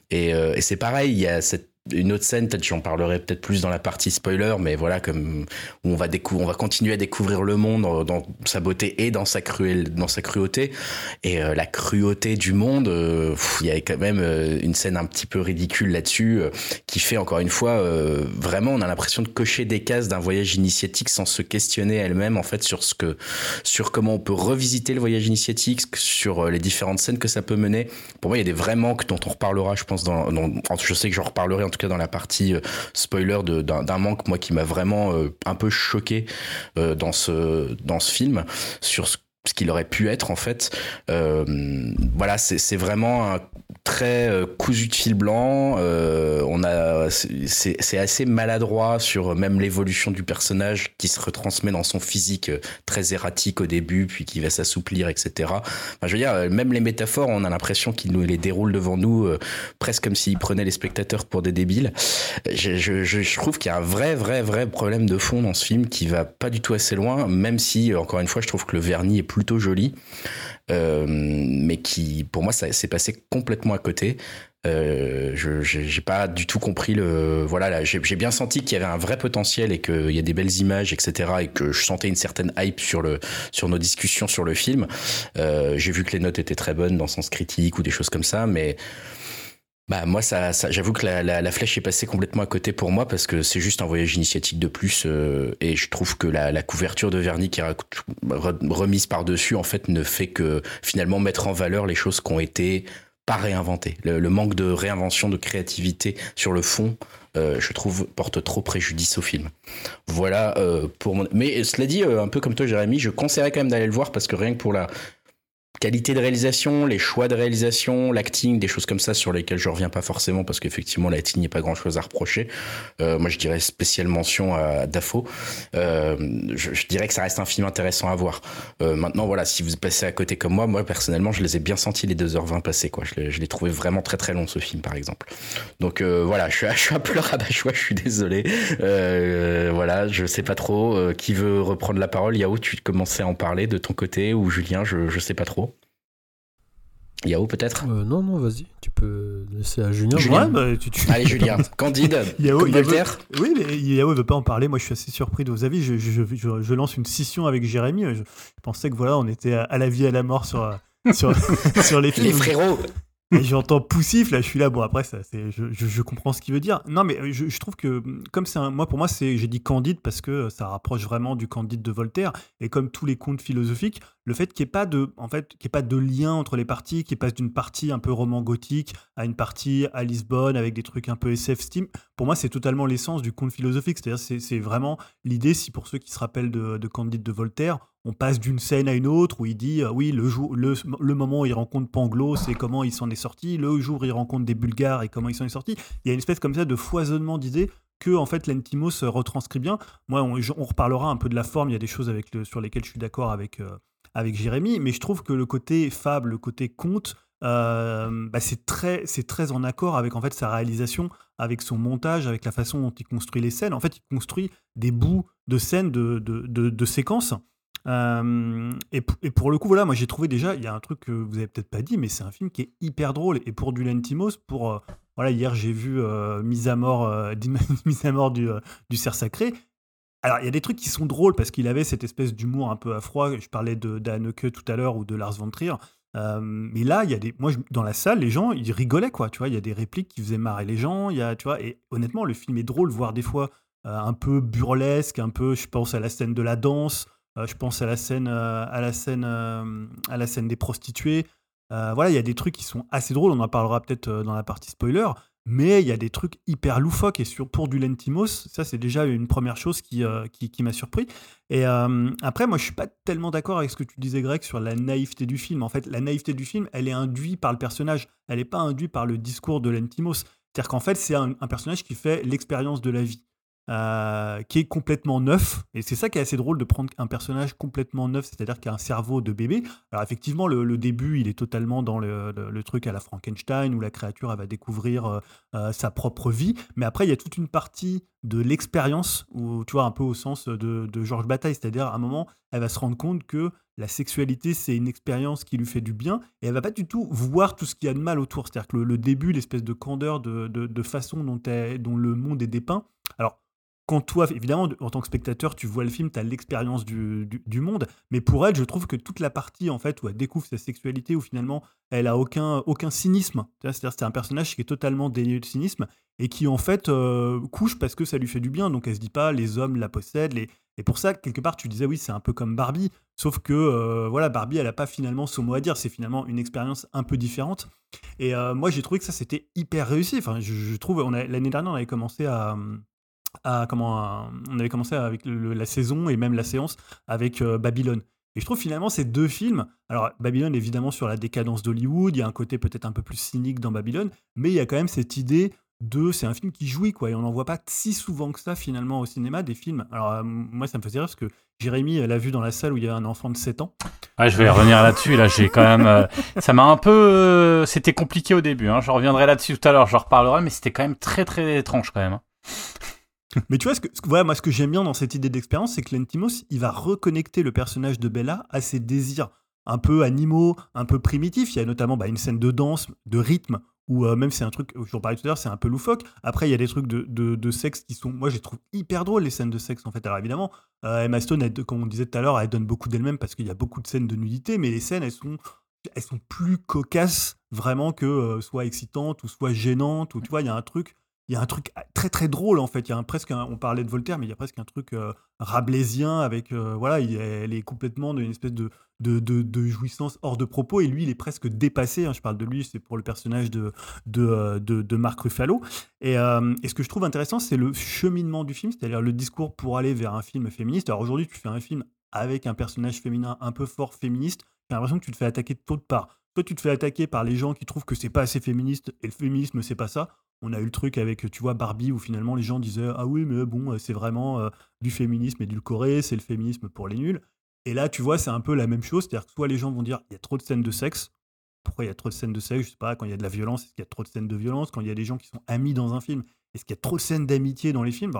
[0.09, 3.17] et, euh, et c'est pareil il y a cette une autre scène, peut-être j'en parlerai
[3.17, 5.45] peut-être plus dans la partie spoiler, mais voilà, comme
[5.83, 9.25] où on va on va continuer à découvrir le monde dans, sa beauté et dans
[9.25, 10.71] sa dans sa cruauté.
[11.23, 14.95] Et euh, la cruauté du monde, euh, il y a quand même euh, une scène
[14.95, 16.41] un petit peu ridicule là-dessus,
[16.85, 17.81] qui fait encore une fois,
[18.39, 22.37] vraiment, on a l'impression de cocher des cases d'un voyage initiatique sans se questionner elle-même
[22.37, 23.17] en fait sur ce que,
[23.63, 27.55] sur comment on peut revisiter le voyage initiatique, sur les différentes scènes que ça peut
[27.55, 27.87] mener.
[28.19, 30.29] Pour moi, il y a des vrais manques dont on reparlera, je pense, dans,
[30.79, 32.61] je sais que j'en reparlerai tout cas dans la partie euh,
[32.93, 36.25] spoiler d'un manque moi qui m'a vraiment euh, un peu choqué
[36.77, 38.45] euh, dans ce dans ce film
[38.81, 39.17] sur ce
[39.55, 40.69] qu'il aurait pu être en fait.
[41.07, 43.39] Voilà, c'est vraiment un
[43.83, 45.75] très euh, cousu de fil blanc.
[45.79, 51.83] Euh, on a, c'est assez maladroit sur même l'évolution du personnage qui se retransmet dans
[51.83, 55.49] son physique euh, très erratique au début, puis qui va s'assouplir, etc.
[55.49, 55.63] Enfin,
[56.03, 59.29] je veux dire, même les métaphores, on a l'impression qu'il nous les déroule devant nous,
[59.79, 61.93] presque comme s'il prenait les spectateurs pour des débiles.
[62.51, 65.53] Je, je, je trouve qu'il y a un vrai, vrai, vrai problème de fond dans
[65.53, 68.47] ce film qui va pas du tout assez loin, même si, encore une fois, je
[68.47, 69.93] trouve que le vernis est plutôt joli.
[70.71, 74.17] Euh, mais qui, pour moi, ça s'est passé complètement à côté.
[74.67, 78.93] Euh, je j'ai pas du tout compris le voilà j'ai bien senti qu'il y avait
[78.93, 82.07] un vrai potentiel et qu'il y a des belles images etc et que je sentais
[82.07, 83.19] une certaine hype sur le
[83.51, 84.85] sur nos discussions sur le film
[85.39, 87.89] euh, j'ai vu que les notes étaient très bonnes dans le sens critique ou des
[87.89, 88.75] choses comme ça mais
[89.91, 90.21] bah moi,
[90.69, 93.81] j'avoue que la, flèche est passée complètement à côté pour moi parce que c'est juste
[93.81, 97.49] un voyage initiatique de plus euh, et je trouve que la, la, couverture de vernis
[97.49, 97.75] qui est
[98.23, 102.31] remise par dessus en fait ne fait que finalement mettre en valeur les choses qui
[102.31, 102.85] ont été
[103.25, 103.97] pas réinventées.
[104.05, 106.95] Le, manque de réinvention, de créativité sur le fond,
[107.35, 109.49] euh, je trouve porte trop préjudice au film.
[110.07, 111.27] Voilà euh, pour mon.
[111.33, 114.13] Mais cela dit, un peu comme toi, Jérémy, je conseillerais quand même d'aller le voir
[114.13, 114.87] parce que rien que pour la
[115.79, 119.69] qualité de réalisation, les choix de réalisation, l'acting, des choses comme ça sur lesquelles je
[119.69, 122.47] reviens pas forcément parce qu'effectivement l'acting n'est pas grand chose à reprocher.
[123.01, 125.27] Euh, moi je dirais spéciale mention à Dafo.
[125.75, 126.17] Euh,
[126.55, 128.41] je, dirais que ça reste un film intéressant à voir.
[128.81, 131.59] Euh, maintenant voilà, si vous passez à côté comme moi, moi personnellement je les ai
[131.59, 133.03] bien sentis les 2h20 passés quoi.
[133.05, 135.33] Je l'ai trouvé vraiment très très long ce film par exemple.
[135.79, 138.43] Donc voilà, je suis, je suis rabat-choix, je suis désolé.
[139.71, 142.37] Voilà, je sais pas trop qui veut reprendre la parole.
[142.37, 145.45] Yao, tu commençais à en parler de ton côté ou Julien, je je sais pas
[145.45, 145.60] trop.
[147.25, 150.17] Yao peut-être euh, Non, non, vas-y, tu peux laisser à Julien.
[150.17, 150.47] Julien.
[150.47, 150.65] bah,
[151.09, 152.83] Allez Julien, Candide, Yao, Yao
[153.39, 155.63] Oui, mais Yao ne veut pas en parler, moi je suis assez surpris de vos
[155.63, 155.83] avis.
[155.83, 158.23] Je, je, je, je lance une scission avec Jérémy, je,
[158.63, 160.77] pensais que voilà, on était à, la vie et à la mort sur,
[161.13, 161.35] sur,
[161.83, 162.27] sur les films.
[162.27, 162.79] Les frérots
[163.33, 166.41] et j'entends poussif, là je suis là, bon après ça, c'est, je, je, comprends ce
[166.41, 166.81] qu'il veut dire.
[166.85, 169.61] Non mais je, je trouve que, comme c'est un, moi pour moi c'est, j'ai dit
[169.61, 173.41] Candide parce que ça rapproche vraiment du Candide de Voltaire, et comme tous les contes
[173.41, 176.33] philosophiques, le fait qu'il n'y ait pas de, en fait, qu'il ait pas de lien
[176.33, 180.03] entre les parties, qu'il passe d'une partie un peu roman gothique à une partie à
[180.03, 183.51] Lisbonne avec des trucs un peu SF Steam, pour moi c'est totalement l'essence du conte
[183.51, 187.23] philosophique, c'est-à-dire c'est, c'est vraiment l'idée, si pour ceux qui se rappellent de, de Candide
[187.23, 190.27] de Voltaire, on passe d'une scène à une autre où il dit euh, oui le
[190.27, 193.57] jour le, le, moment où il rencontre Pangloss et comment il s'en est sorti.
[193.57, 195.75] Le jour où il rencontre des Bulgares et comment il s'en est sorti.
[196.03, 199.59] Il y a une espèce comme ça de foisonnement d'idées que en fait l'Entimos retranscrit
[199.59, 199.77] bien.
[200.07, 201.69] Moi on, reparlera un peu de la forme.
[201.69, 203.69] Il y a des choses avec le, sur lesquelles je suis d'accord avec euh,
[204.13, 208.65] avec Jérémy mais je trouve que le côté fable le côté conte euh, bah c'est
[208.65, 212.81] très très en accord avec en fait sa réalisation avec son montage avec la façon
[212.81, 216.85] dont il construit les scènes en fait il construit des bouts de scènes de, de,
[216.85, 217.33] séquences
[217.87, 220.99] euh, et, pour le coup, voilà, moi j'ai trouvé déjà, il y a un truc
[220.99, 223.39] que vous avez peut-être pas dit, mais c'est un film qui est hyper drôle.
[223.47, 224.71] Et pour du Lentimos, pour.
[224.71, 224.79] Euh,
[225.15, 225.99] voilà, hier j'ai vu
[226.43, 227.11] Mise à mort,
[227.87, 228.47] mise à mort du,
[228.91, 229.53] du cerf sacré.
[230.23, 232.69] Alors, il y a des trucs qui sont drôles parce qu'il avait cette espèce d'humour
[232.69, 233.35] un peu à froid.
[233.37, 235.73] Je parlais de d'Anneke tout à l'heure ou de Lars von Trier.
[236.13, 237.33] mais là, il y a des.
[237.39, 239.29] Moi, dans la salle, les gens, ils rigolaient, quoi.
[239.29, 241.09] Tu vois, il y a des répliques qui faisaient marrer les gens.
[241.09, 243.49] Il y a, tu vois, et honnêtement, le film est drôle, voire des fois
[243.83, 245.55] un peu burlesque, un peu.
[245.55, 247.07] Je pense à la scène de la danse.
[247.37, 250.55] Euh, je pense à la scène, euh, à la scène, euh, à la scène des
[250.55, 251.25] prostituées.
[251.69, 253.31] voilà, il y a des trucs qui sont assez drôles.
[253.31, 255.07] On en parlera peut-être dans la partie spoiler.
[255.45, 258.77] Mais il y a des trucs hyper loufoques et sur, pour du Lentimos, ça c'est
[258.77, 261.07] déjà une première chose qui, qui, m'a surpris.
[261.49, 264.59] Et après, moi je suis pas tellement d'accord avec ce que tu disais Greg sur
[264.59, 265.63] la naïveté du film.
[265.63, 268.59] En fait, la naïveté du film, elle est induite par le personnage, elle n'est pas
[268.59, 270.13] induite par le discours de Lentimos.
[270.53, 273.23] C'est-à-dire qu'en fait, c'est un, personnage qui fait l'expérience de la vie.
[273.69, 275.63] Euh, qui est complètement neuf.
[275.75, 278.67] Et c'est ça qui est assez drôle de prendre un personnage complètement neuf, c'est-à-dire qui
[278.67, 279.61] a un cerveau de bébé.
[279.91, 283.91] Alors effectivement, le, début, il est totalement dans le, truc à la Frankenstein, où la
[283.91, 285.19] créature elle va découvrir euh,
[285.55, 286.55] euh, sa propre vie.
[286.75, 290.03] Mais après, il y a toute une partie de l'expérience, où tu vois, un peu
[290.03, 293.51] au sens de, Georges Bataille, c'est-à-dire à un moment, elle va se rendre compte que
[293.77, 296.87] la sexualité, c'est une expérience qui lui fait du bien, et elle va pas du
[296.87, 298.47] tout voir tout ce qu'il y a de mal autour.
[298.47, 302.85] C'est-à-dire que le, début, l'espèce de candeur, de, façon dont le monde est dépeint,
[303.17, 303.39] alors
[303.87, 307.27] quand toi, évidemment, en tant que spectateur, tu vois le film, tu as l'expérience du,
[307.55, 310.45] monde, mais pour elle, je trouve que toute la partie en fait où elle découvre
[310.45, 314.65] sa sexualité, où finalement elle a aucun, aucun cynisme, c'est-à-dire c'est un personnage qui est
[314.65, 315.87] totalement dénué de cynisme
[316.19, 318.95] et qui en fait euh, couche parce que ça lui fait du bien, donc elle
[318.95, 320.37] se dit pas les hommes la possèdent,
[320.77, 323.51] et pour ça, quelque part, tu disais oui, c'est un peu comme Barbie, sauf que
[323.51, 326.87] euh, voilà, Barbie, elle a pas finalement son mot à dire, c'est finalement une expérience
[326.93, 327.67] un peu différente.
[328.19, 330.17] Et euh, moi, j'ai trouvé que ça c'était hyper réussi.
[330.17, 332.55] Enfin, je, trouve, l'année dernière, on avait commencé à
[333.69, 338.01] comment on avait commencé avec la saison et même la séance avec euh, Babylone.
[338.35, 342.19] Et je trouve finalement ces deux films, alors Babylone évidemment sur la décadence d'Hollywood, il
[342.19, 344.65] y a un côté peut-être un peu plus cynique dans Babylone, mais il y a
[344.65, 347.43] quand même cette idée de c'est un film qui jouit quoi et on n'en voit
[347.43, 349.85] pas si souvent que ça finalement au cinéma des films.
[349.91, 351.27] Alors euh, moi ça me faisait rire parce que
[351.59, 353.73] Jérémy l'a vu dans la salle où il y avait un enfant de 7 ans.
[354.17, 355.15] Ouais, je vais revenir là-dessus.
[355.15, 355.85] Là, j'ai quand même.
[355.87, 356.05] euh,
[356.39, 356.89] ça m'a un peu.
[356.91, 358.67] euh, c'était compliqué au début.
[358.67, 358.79] Hein.
[358.81, 359.87] Je reviendrai là-dessus tout à l'heure.
[359.87, 362.13] Je reparlerai, mais c'était quand même très très étrange quand même.
[362.13, 362.21] hein.
[363.49, 365.75] Mais tu vois, ce que, ce moi ce que j'aime bien dans cette idée d'expérience,
[365.75, 369.29] c'est que Lentimos, il va reconnecter le personnage de Bella à ses désirs
[369.65, 371.55] un peu animaux, un peu primitifs.
[371.55, 374.43] Il y a notamment bah, une scène de danse, de rythme, ou euh, même c'est
[374.43, 376.03] un truc, je vous parlais tout à l'heure, c'est un peu loufoque.
[376.23, 378.59] Après, il y a des trucs de, de- sexe qui sont, moi je les trouve
[378.73, 380.05] hyper drôles, les scènes de sexe en fait.
[380.05, 380.51] Alors évidemment,
[380.85, 383.45] euh, Emma Stone, comme on disait tout à l'heure, elle donne beaucoup d'elle-même parce qu'il
[383.45, 385.37] y a beaucoup de scènes de nudité, mais les scènes, elles sont,
[385.95, 390.41] elles sont plus cocasses vraiment que euh, soit excitantes ou soit gênantes, ou tu vois,
[390.41, 390.95] il y a un truc
[391.31, 392.89] il y a un truc très très drôle en fait.
[392.89, 395.13] Y a presque on parlait de Voltaire, mais il y a presque un truc euh,
[395.39, 400.43] rabelaisien avec euh, voilà, il, elle est complètement d'une espèce de, de, jouissance hors de
[400.43, 402.05] propos et lui il est presque dépassé.
[402.05, 402.11] hein.
[402.11, 403.71] je parle de lui, c'est pour le personnage de
[404.07, 405.61] de, euh, de Marc Ruffalo.
[406.01, 409.13] Et, euh, et ce que je trouve intéressant, c'est le cheminement du film, c'est-à-dire le
[409.13, 410.89] discours pour aller vers un film féministe.
[410.89, 414.75] Alors aujourd'hui, tu fais un film avec un personnage féminin un peu fort féministe, j'ai
[414.75, 416.09] l'impression que tu te fais attaquer de toutes parts.
[416.33, 418.93] Toi, tu te fais attaquer par les gens qui trouvent que c'est pas assez féministe
[419.01, 420.09] et le féminisme, c'est pas ça.
[420.41, 423.05] On a eu le truc avec, tu vois, Barbie, où finalement les gens disaient Ah
[423.05, 424.49] oui, mais bon, euh, c'est vraiment euh,
[424.81, 427.21] du féminisme édulcoré, c'est le féminisme pour les nuls.
[427.65, 429.03] Et là, tu vois, c'est un peu la même chose.
[429.03, 431.11] C'est-à-dire que soit les gens vont dire Il y a trop de scènes de sexe.
[431.63, 433.13] Pourquoi il y a trop de scènes de sexe Je sais pas, quand il y
[433.13, 434.87] a de la violence, est-ce qu'il y a trop de scènes de violence Quand il
[434.87, 436.23] y a des gens qui sont amis dans un film,
[436.53, 438.13] est-ce qu'il y a trop de scènes d'amitié dans les films?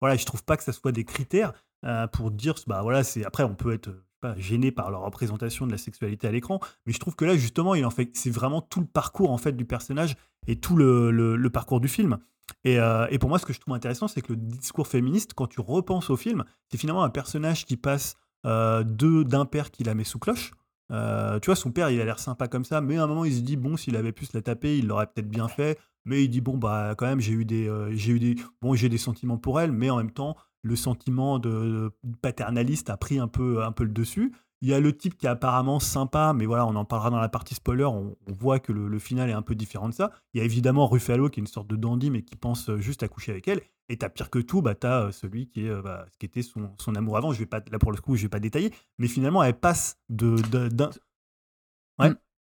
[0.00, 1.52] Voilà, je trouve pas que ça soit des critères
[1.84, 5.66] euh, pour dire Bah voilà, c'est après, on peut être pas, gêné par leur représentation
[5.66, 8.30] de la sexualité à l'écran, mais je trouve que là, justement, il en fait, c'est
[8.30, 12.18] vraiment tout le parcours en fait du personnage et tout le, le- parcours du film.
[12.64, 15.32] Et, euh, et pour moi, ce que je trouve intéressant, c'est que le discours féministe,
[15.34, 19.84] quand tu repenses au film, c'est finalement un personnage qui passe euh, d'un père qui
[19.84, 20.52] la met sous cloche.
[20.90, 23.24] Euh, tu vois, son père, il a l'air sympa comme ça, mais à un moment,
[23.26, 25.78] il se dit bon, s'il avait pu se la taper, il l'aurait peut-être bien fait.
[26.04, 28.74] Mais il dit bon, bah quand même, j'ai eu des, euh, j'ai eu des, bon,
[28.74, 30.36] j'ai des sentiments pour elle, mais en même temps,
[30.68, 31.90] le sentiment de
[32.22, 34.32] paternaliste a pris un peu, un peu le dessus.
[34.60, 37.20] Il y a le type qui est apparemment sympa, mais voilà, on en parlera dans
[37.20, 37.84] la partie spoiler.
[37.84, 40.10] On, on voit que le, le final est un peu différent de ça.
[40.34, 42.78] Il y a évidemment Ruffalo qui est une sorte de dandy, mais qui pense euh,
[42.78, 43.60] juste à coucher avec elle.
[43.88, 46.42] Et t'as pire que tout, bah t'as euh, celui qui est, euh, bah, qui était
[46.42, 47.32] son, son amour avant.
[47.32, 49.96] Je vais pas, là pour le coup, je vais pas détailler, mais finalement, elle passe
[50.08, 50.90] de de- d'un.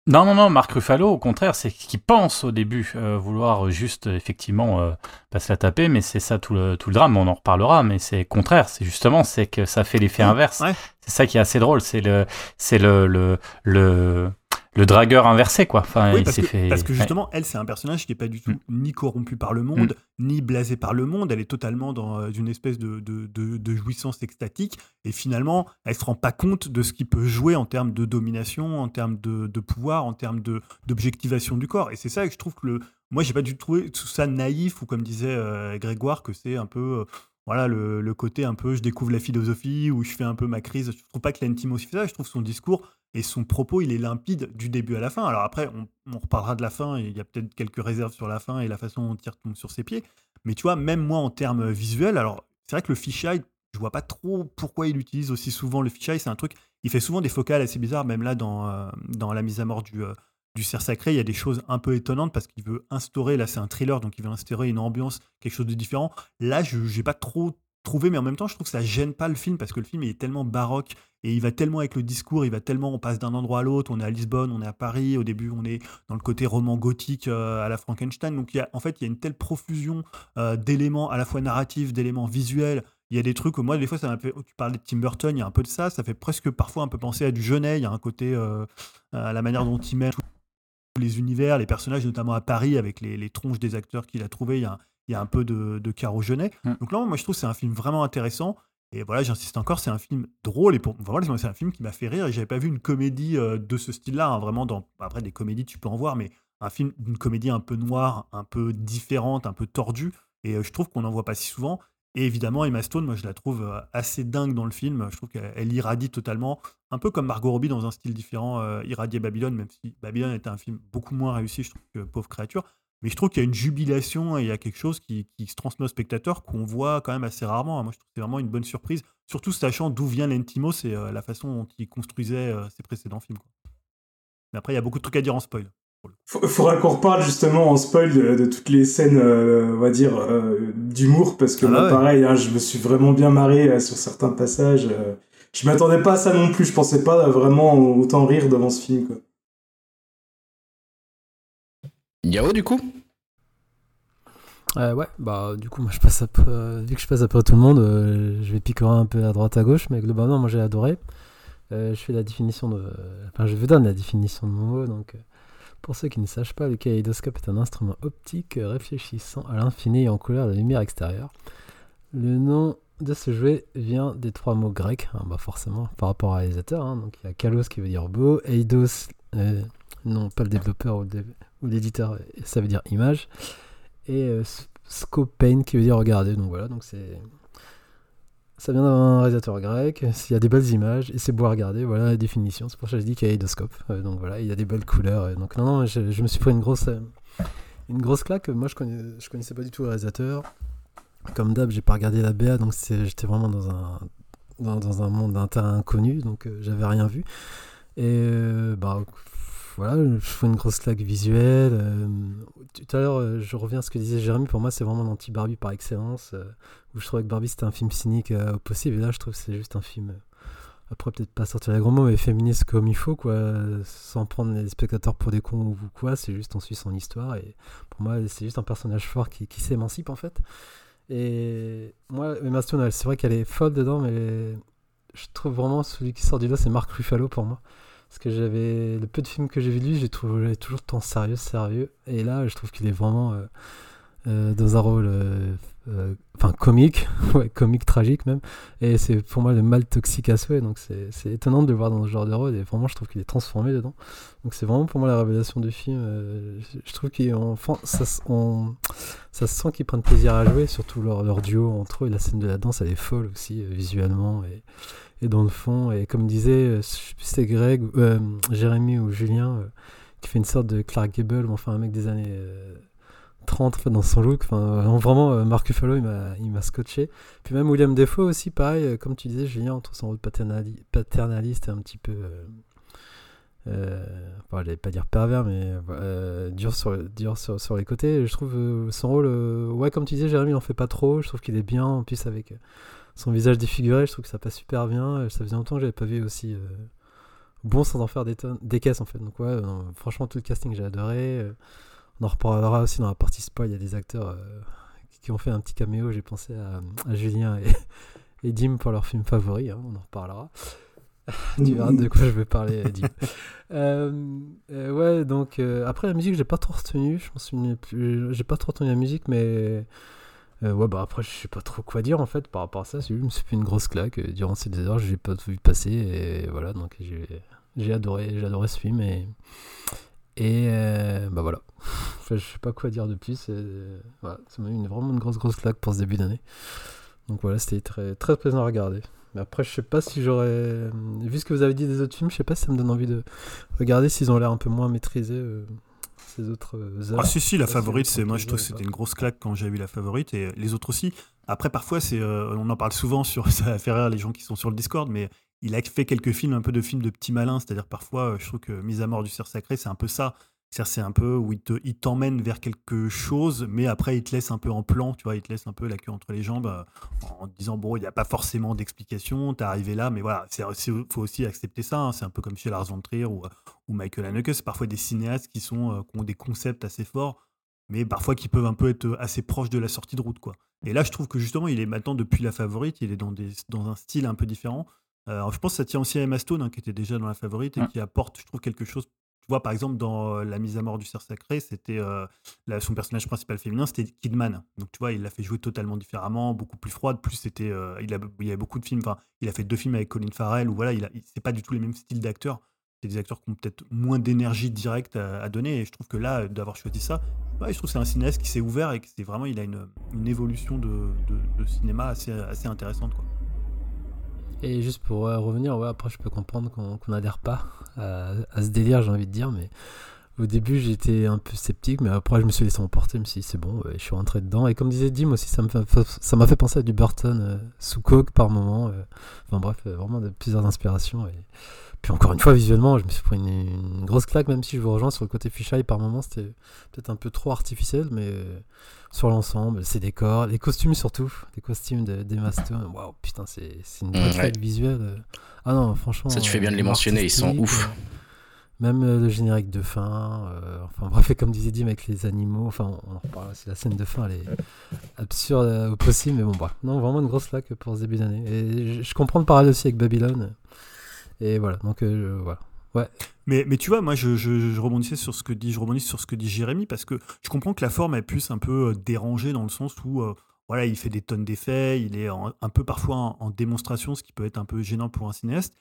[0.06, 4.06] Non, non, non, Marc Ruffalo, au contraire, c'est qu'il pense au début euh, vouloir juste,
[4.06, 4.92] effectivement, euh,
[5.30, 7.82] pas se la taper, mais c'est ça tout le, tout le drame, on en reparlera,
[7.82, 10.60] mais c'est contraire, c'est justement, c'est que ça fait l'effet inverse.
[10.60, 10.74] Ouais.
[11.00, 12.26] C'est ça qui est assez drôle, c'est le,
[12.58, 14.30] c'est le, le, le,
[14.76, 15.80] le dragueur inversé, quoi.
[15.80, 16.68] Enfin, Oui, il parce que, fait.
[16.68, 16.98] parce que ouais.
[16.98, 18.58] justement, elle, c'est un personnage qui n'est pas du tout Mm.
[18.68, 21.30] ni corrompu par le monde, ni blasé par le monde.
[21.32, 24.78] Elle est totalement dans euh, une espèce de, de, de- de jouissance extatique.
[25.04, 28.04] Et finalement, elle se rend pas compte de ce qui peut jouer en termes de
[28.04, 30.40] domination, en termes de, pouvoir, en termes
[30.86, 31.90] d'objectivation du corps.
[31.92, 32.80] Et c'est ça que je trouve que le.
[33.10, 36.32] Moi, j'ai pas du tout trouvé tout ça naïf, ou comme disait euh, Grégoire, que
[36.32, 37.00] c'est un peu.
[37.00, 37.04] euh,
[37.46, 40.60] voilà, le, côté un peu je découvre la philosophie, ou je fais un peu ma
[40.60, 40.92] crise.
[40.92, 42.06] Je trouve pas que l'intime aussi fait ça.
[42.06, 45.24] Je trouve son discours et son propos, il est limpide du début à la fin.
[45.24, 45.70] Alors après,
[46.06, 48.68] on, reparlera de la fin, il y a peut-être quelques réserves sur la fin et
[48.68, 50.02] la façon dont il retombe sur ses pieds.
[50.44, 53.78] Mais tu vois, même moi, en termes visuels, alors c'est vrai que le fisheye, je
[53.78, 56.18] vois pas trop pourquoi il utilise aussi souvent le fisheye.
[56.18, 58.90] C'est un truc, il fait souvent des focales assez bizarres, même là, dans, euh,
[59.32, 60.12] la mise à mort du, euh,
[60.54, 63.36] du cerf sacré, il y a des choses un peu étonnantes parce qu'il veut instaurer,
[63.36, 66.12] là c'est un thriller, donc il veut instaurer une ambiance, quelque chose de différent.
[66.38, 69.12] Là, je n'ai pas trop trouvé, mais en même temps, je trouve que ça gêne
[69.12, 71.78] pas le film parce que le film il est tellement baroque et il va tellement
[71.78, 74.10] avec le discours, il va tellement, on passe d'un endroit à l'autre, on est à
[74.10, 77.64] Lisbonne, on est à Paris, au début on est dans le côté roman gothique euh,
[77.64, 80.02] à la Frankenstein, donc il y a, en fait il y a une telle profusion
[80.38, 83.86] euh, d'éléments à la fois narratifs, d'éléments visuels, il y a des trucs, moi des
[83.86, 85.68] fois ça m'a fait, tu parlais de Tim Burton, il y a un peu de
[85.68, 87.98] ça, ça fait presque parfois un peu penser à du Genet, il y a un
[87.98, 88.66] côté, euh,
[89.12, 90.10] à la manière dont il met
[90.98, 94.28] les univers, les personnages, notamment à Paris, avec les, les tronches des acteurs qu'il a
[94.28, 94.78] trouvés, il y a, un-
[95.08, 96.50] il y a un peu de, de Caro Genet.
[96.64, 96.72] Mm.
[96.80, 98.56] Donc là, moi je trouve que c'est un film vraiment intéressant.
[98.92, 101.82] Et voilà, j'insiste encore, c'est un film drôle et pour voilà, c'est un film qui
[101.82, 104.66] m'a fait rire et j'avais pas vu une comédie euh, de ce style-là, hein, vraiment
[104.66, 106.30] dans après des comédies tu peux en voir, mais
[106.60, 110.12] un film d'une comédie un peu noire, un peu différente, un peu tordue
[110.44, 111.80] et euh, je trouve qu'on n'en voit pas si souvent.
[112.16, 115.08] Et évidemment, Emma Stone, moi je la trouve euh, assez dingue dans le film.
[115.10, 118.60] Je trouve qu'elle elle irradie totalement, un peu comme Margot Robbie dans un style différent,
[118.60, 122.00] euh, irradier Babylone, même si Babylone était un film beaucoup moins réussi, je trouve, que
[122.00, 122.64] Pauvre créature.
[123.04, 125.28] Mais je trouve qu'il y a une jubilation et il y a quelque chose qui,
[125.46, 127.82] se transmet au spectateur qu'on voit quand même assez rarement.
[127.82, 130.94] Moi, je trouve que c'est vraiment une bonne surprise, surtout sachant d'où vient l'Entimos et
[130.94, 133.38] euh, la façon dont il construisait euh, ses précédents films.
[134.54, 135.70] Mais après, il y a beaucoup de trucs à dire en spoil.
[136.42, 140.26] Il faudra qu'on reparle justement en spoil de, toutes les scènes, on va dire,
[140.74, 144.88] d'humour, parce que ah pareil, hein, je me suis vraiment bien marré sur certains passages.
[145.52, 148.80] je m'attendais pas à ça non plus, je pensais pas vraiment autant rire devant ce
[148.80, 149.06] film.
[149.06, 149.16] Quoi.
[152.24, 152.80] Yao, du coup?
[154.76, 157.42] Euh, ouais, bah du coup moi je passe à peu, vu que je passe après
[157.42, 160.38] tout le monde, euh, je vais piquer un peu à droite à gauche, mais globalement
[160.38, 160.98] moi j'ai adoré.
[161.72, 162.82] Euh, je fais la définition de,
[163.32, 164.86] enfin je vous donne la définition de mon mot.
[164.86, 165.14] Donc
[165.84, 170.04] pour ceux qui ne sachent pas, le kaléidoscope est un instrument optique réfléchissant à l'infini
[170.04, 171.30] et en couleur de la lumière extérieure.
[172.14, 176.32] Le nom de ce jouet vient des trois mots grecs, hein, bah forcément par rapport
[176.32, 176.86] à réalisateur.
[176.86, 176.96] Hein.
[176.96, 179.08] donc il y a kalos qui veut dire beau, eidos,
[180.06, 181.04] non pas le développeur
[181.60, 183.28] ou l'éditeur, ça veut dire image
[184.06, 184.42] et euh,
[185.66, 186.34] qui veut dire regarder.
[186.34, 187.20] Donc voilà, donc c'est
[188.64, 191.50] ça vient d'un réalisateur grec, il y a des belles images et c'est beau à
[191.50, 192.66] regarder, voilà la définition.
[192.70, 193.74] C'est pour ça que je dis Eidoscope.
[193.90, 195.36] Euh, donc voilà, il y a des belles couleurs.
[195.36, 196.98] donc non, non, je, me suis pris une grosse, euh,
[197.90, 198.48] une grosse claque.
[198.48, 200.44] Moi, je, connais, connaissais pas du tout le réalisateur.
[201.34, 203.98] Comme d'hab, j'ai pas regardé la BA, donc j'étais vraiment dans un,
[204.60, 207.22] dans, un monde d'un terrain inconnu, donc j'avais rien vu.
[207.98, 208.30] Et
[208.78, 209.02] bah,
[209.76, 211.72] voilà, je fais une grosse claque visuelle.
[211.72, 212.06] Euh,
[212.74, 214.46] tout à l'heure, euh, je reviens à ce que disait Jérémy.
[214.46, 216.32] Pour moi, c'est vraiment l'anti-Barbie par excellence.
[216.34, 216.44] Euh,
[216.94, 218.96] où je trouvais que Barbie c'était un film cynique au possible.
[218.96, 220.14] Et là, je trouve que c'est juste un film.
[220.90, 223.52] après, peut-être pas sortir les grands mots, mais féministe comme il faut, quoi.
[223.84, 226.14] Sans prendre les spectateurs pour des cons ou quoi.
[226.16, 227.36] C'est juste on suit son histoire.
[227.36, 227.56] Et
[227.90, 230.40] pour moi, c'est juste un personnage fort qui, qui s'émancipe en fait.
[231.10, 234.56] Et moi, Emma Stone, c'est vrai qu'elle est folle dedans, mais
[235.14, 237.60] je trouve vraiment celui qui sort du lot, c'est Mark Ruffalo pour moi.
[238.14, 238.96] Parce que j'avais.
[238.96, 241.90] Le peu de films que j'ai vu de lui, j'ai trouvé toujours tant sérieux, sérieux.
[242.06, 243.42] Et là, je trouve qu'il est vraiment euh,
[244.28, 245.06] euh, dans un rôle.
[245.08, 248.38] Euh, enfin, comique, ouais, comique, tragique même.
[248.80, 250.60] Et c'est pour moi le mal toxique à souhait.
[250.60, 252.54] Donc c'est étonnant de le voir dans ce genre de rôle.
[252.54, 253.94] Et vraiment, je trouve qu'il est transformé dedans.
[254.44, 256.00] Donc c'est vraiment pour moi la révélation du film.
[256.84, 258.76] je trouve qu'on ça, on,
[259.32, 262.06] ça se sent qu'ils prennent plaisir à jouer, surtout leur, leur, duo entre eux.
[262.06, 264.44] Et la scène de la danse, elle est folle aussi, visuellement.
[264.44, 264.62] Et
[265.28, 266.80] dans le fond, et comme disait, euh,
[267.18, 268.18] c'est Greg, euh,
[268.50, 269.66] Jérémy ou Julien, euh,
[270.20, 272.38] qui fait une sorte de Clark Gable, enfin un mec des années
[273.46, 274.42] 30 dans son look.
[274.44, 277.10] Enfin, vraiment, Mark Ruffalo, il m'a scotché.
[277.42, 281.70] Puis même William Defoe aussi, pareil, comme tu disais, Julien, entre son rôle paternaliste et
[281.70, 282.14] un petit peu.
[283.66, 284.04] Euh,
[284.50, 285.74] enfin, je pas dire pervers, mais
[286.52, 288.26] dur, sur, dur sur, sur, les côtés.
[288.26, 289.26] Je trouve son rôle,
[289.72, 291.20] ouais, comme tu disais, Jérémy, il en fait pas trop.
[291.20, 292.54] Je trouve qu'il est bien, en plus, avec
[293.14, 295.18] son visage défiguré, je trouve que ça passe super bien.
[295.18, 296.58] Euh, ça faisait longtemps que j'avais pas vu aussi euh,
[297.62, 299.18] bon sans en faire des, des caisses en fait.
[299.18, 299.56] Donc ouais,
[299.94, 301.40] franchement tout le casting j'ai adoré.
[301.40, 301.52] Euh,
[302.20, 303.68] on en reparlera aussi dans la partie spoil.
[303.68, 304.36] Il y a des acteurs
[305.20, 306.12] qui ont fait un petit caméo.
[306.12, 306.80] J'ai pensé à,
[307.14, 309.70] Julien et, et, Dim pour leur film favori.
[309.70, 310.50] Hein, on en reparlera.
[311.56, 313.08] tu verras de quoi je vais parler, Dim.
[314.94, 317.18] ouais, donc après la musique, j'ai pas trop retenu.
[317.18, 317.50] Je pense
[318.32, 319.84] j'ai pas trop retenu la musique, mais
[320.64, 322.84] euh, ouais, bah après, je sais pas trop quoi dire en fait par rapport à
[322.84, 323.00] ça.
[323.00, 323.12] Fait
[323.52, 324.18] une grosse claque.
[324.18, 325.90] Euh, durant ces deux heures, je pas vu passer.
[325.90, 326.96] Et voilà, donc
[327.76, 329.00] j'ai adoré, j'ai adoré ce film.
[329.00, 329.26] Et,
[330.38, 331.60] euh, bah voilà.
[332.30, 333.50] Je sais pas quoi dire de plus.
[334.22, 336.40] voilà, vraiment une grosse, grosse claque pour ce début d'année.
[337.28, 339.00] Donc voilà, c'était très, très plaisant à regarder.
[339.34, 340.90] Mais après, je sais pas si j'aurais.
[341.20, 342.78] Vu ce que vous avez dit des autres films, je sais pas si ça me
[342.78, 343.22] donne envie de
[343.78, 345.42] regarder s'ils ont l'air un peu moins maîtrisés
[346.42, 349.14] autres euh, Ah si si, la favorite, c'est moi je trouve que c'était une grosse
[349.14, 351.12] claque quand j'ai vu la favorite et les autres aussi.
[351.46, 354.42] Après parfois c'est, euh, on en parle souvent sur, ça fait rire les gens qui
[354.42, 355.28] sont sur le Discord, mais
[355.62, 358.36] il a fait quelques films, un peu de films de petits malins, c'est-à-dire parfois euh,
[358.38, 360.34] je trouve que Mise à mort du cerf sacré c'est un peu ça
[360.70, 364.58] c'est un peu où il t'emmène vers quelque chose, mais après il te laisse un
[364.58, 366.66] peu en plan, tu vois, il te laisse un peu la queue entre les jambes
[366.66, 366.82] euh,
[367.38, 371.04] en disant bon, il n'y a pas forcément d'explication, t'es arrivé là, mais voilà, il
[371.12, 372.00] faut aussi accepter ça.
[372.00, 372.12] Hein.
[372.12, 373.42] c'est un peu comme chez Lars von Trier ou,
[373.88, 377.04] ou Michael Haneke, c'est parfois des cinéastes qui, sont, euh, qui ont des concepts assez
[377.04, 377.46] forts,
[377.88, 380.56] mais parfois qui peuvent un peu être assez proches de la sortie de route, quoi.
[380.86, 383.32] Et là, je trouve que justement, il est maintenant depuis la favorite, il est dans,
[383.32, 384.86] des, dans un style un peu différent.
[385.28, 387.18] Euh, alors, je pense que ça tient aussi à Emma Stone, hein, qui était déjà
[387.18, 387.88] dans la favorite et mmh.
[387.88, 389.08] qui apporte, je trouve, quelque chose
[389.44, 392.00] tu vois, par exemple, dans La mise à mort du cerf sacré, c'était
[392.80, 394.62] son personnage principal féminin, c'était Kidman.
[394.78, 397.20] Donc, tu vois, il l'a fait jouer totalement différemment, beaucoup plus froide.
[397.20, 399.00] Plus, c'était, il, a, il y a beaucoup de films.
[399.00, 400.92] Enfin, il a fait deux films avec Colin Farrell où voilà,
[401.34, 402.60] c'est pas du tout les mêmes styles d'acteurs.
[403.02, 405.80] C'est des acteurs qui ont peut-être moins d'énergie directe à, donner.
[405.80, 407.20] Et je trouve que là, d'avoir choisi ça,
[407.60, 409.62] je trouve que c'est un cinéaste qui s'est ouvert et que c'est vraiment, il a
[409.62, 409.88] une,
[410.26, 411.10] évolution de,
[411.66, 412.32] cinéma assez,
[412.66, 413.12] intéressante.
[414.64, 417.66] Et juste pour revenir, ouais, après je peux comprendre qu'on n'adhère pas
[417.98, 419.68] à, ce délire, j'ai envie de dire, mais
[420.38, 423.18] Au début, j'étais un peu sceptique, mais après, je me suis laissé emporter.
[423.18, 424.66] Je me suis dit, c'est bon, ouais, je suis rentré dedans.
[424.66, 427.38] Et comme disait Dim aussi, ça m'a fait, ça m'a fait penser à du Burton
[427.40, 428.88] euh, sous coke par moment.
[428.88, 429.02] euh.
[429.46, 431.26] Enfin bref, euh, vraiment de, plusieurs inspirations.
[431.28, 431.32] Et...
[432.02, 434.76] Puis encore une fois, visuellement, je me suis pris une, une grosse claque, même si
[434.76, 436.52] je vous rejoins sur le côté fisheye par moment, c'était
[436.92, 438.58] peut-être un peu trop artificiel, mais euh,
[439.12, 443.78] sur l'ensemble, ces décors, les costumes surtout, les costumes de- d'Emma Stone, waouh, putain, c'est
[444.02, 444.30] une vraie Mm, ouais.
[444.32, 445.22] claque visuelle.
[445.64, 446.28] Ah non, franchement.
[446.28, 447.88] Ça, tu fais bien de les mentionner, ils sont ouf.
[448.80, 452.66] Même euh, le générique de fin, euh, enfin bref, comme disait Dim avec les animaux,
[452.66, 454.44] enfin on en reparlera aussi, la scène de fin elle est
[455.16, 458.16] absurde euh, au possible, mais bon bref, non vraiment une grosse laque pour ce début
[458.16, 458.42] d'année.
[458.50, 460.54] Et je, comprends le parallèle aussi avec Babylone.
[461.40, 462.58] Et voilà, donc voilà.
[463.46, 466.20] Mais, mais tu vois, moi, je, je, rebondissais sur ce que dit, je rebondis sur
[466.20, 468.94] ce que dit Jérémy parce que je comprends que la forme est plus un peu
[469.04, 470.22] dérangée dans le sens où,
[470.68, 474.22] voilà, il fait des tonnes d'effets, il est un peu parfois en, en démonstration, ce
[474.22, 475.74] qui peut être un peu gênant pour un cinéaste.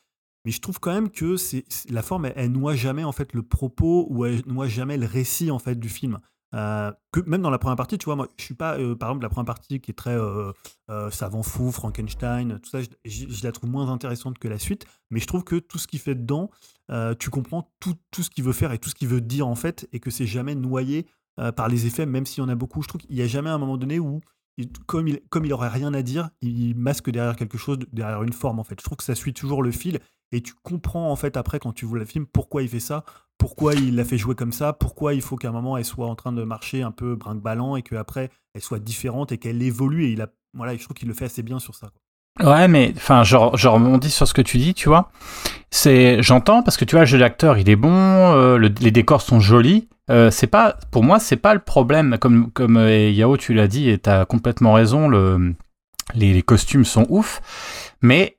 [0.46, 3.34] Mais je trouve quand même que c'est la forme, elle, elle noie jamais en fait
[3.34, 6.20] le propos ou elle noie jamais le récit en fait du film.
[6.54, 9.10] Euh, que même dans la première partie, tu vois, moi, je suis pas, euh, par
[9.10, 10.52] exemple, la première partie qui est très euh,
[10.90, 14.86] euh, savant fou, Frankenstein, tout ça, je, la trouve moins intéressante que la suite.
[15.10, 16.50] Mais je trouve que tout ce qu'il fait dedans,
[17.20, 19.56] tu comprends tout, tout ce qu'il veut faire et tout ce qu'il veut dire en
[19.56, 21.08] fait, et que c'est jamais noyé
[21.56, 22.84] par les effets, même s'il y en a beaucoup.
[22.84, 24.22] Je trouve qu'il n'y a jamais un moment donné où,
[24.86, 28.34] comme, il, comme il aurait rien à dire, il masque derrière quelque chose, derrière une
[28.34, 28.80] forme en fait.
[28.80, 30.00] Je trouve que ça suit toujours le fil,
[30.34, 33.06] et tu comprends en fait après quand tu vois le film pourquoi il fait ça,
[33.38, 36.08] pourquoi il l'a fait jouer comme ça, pourquoi il faut qu'à un moment elle soit
[36.08, 40.06] en train de marcher un peu brinque-ballant et qu'après elle soit différente et qu'elle évolue.
[40.06, 41.92] Et il a, voilà, je trouve qu'il le fait assez bien sur ça.
[42.44, 45.12] Ouais, mais enfin, je, je rebondis sur ce que tu dis, tu vois.
[45.70, 48.90] C'est, j'entends parce que tu vois, le jeu d'acteur, il est bon, euh, le- les
[48.92, 49.88] décors sont jolis.
[50.10, 52.18] Euh, c'est pas, pour moi, c'est pas le problème.
[52.20, 55.08] Comme comme euh, Yao, tu l'as dit et t'as complètement raison.
[55.08, 55.54] Le,
[56.16, 57.40] les, les costumes sont ouf,
[58.02, 58.38] mais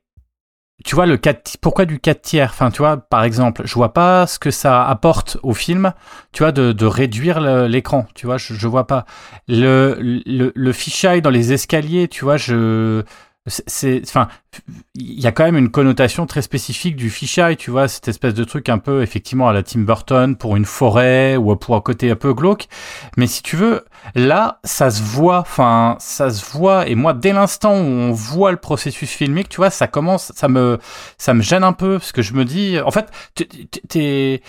[0.83, 2.49] tu vois le 4, pourquoi du 4 tiers?
[2.51, 5.93] Enfin, tu vois, par exemple, je vois pas ce que ça apporte au film,
[6.33, 9.05] tu vois, de, de réduire l'écran, tu vois, je, je vois pas.
[9.47, 13.03] Le, le, le fisheye dans les escaliers, tu vois, je.
[13.47, 14.01] C'est.
[14.07, 14.27] Enfin,
[14.95, 18.33] il y a quand même une connotation très spécifique du fisheye, tu vois, cette espèce
[18.33, 21.81] de truc un peu, effectivement, à la Tim Burton pour une forêt ou pour un
[21.81, 22.67] côté un peu glauque.
[23.17, 23.85] Mais si tu veux,
[24.15, 26.87] là, ça se voit, enfin, ça se voit.
[26.87, 30.47] Et moi, dès l'instant où on voit le processus filmique, tu vois, ça commence, ça
[30.47, 30.79] me,
[31.17, 33.11] ça me gêne un peu parce que je me dis, en fait,
[33.87, 34.41] t'es-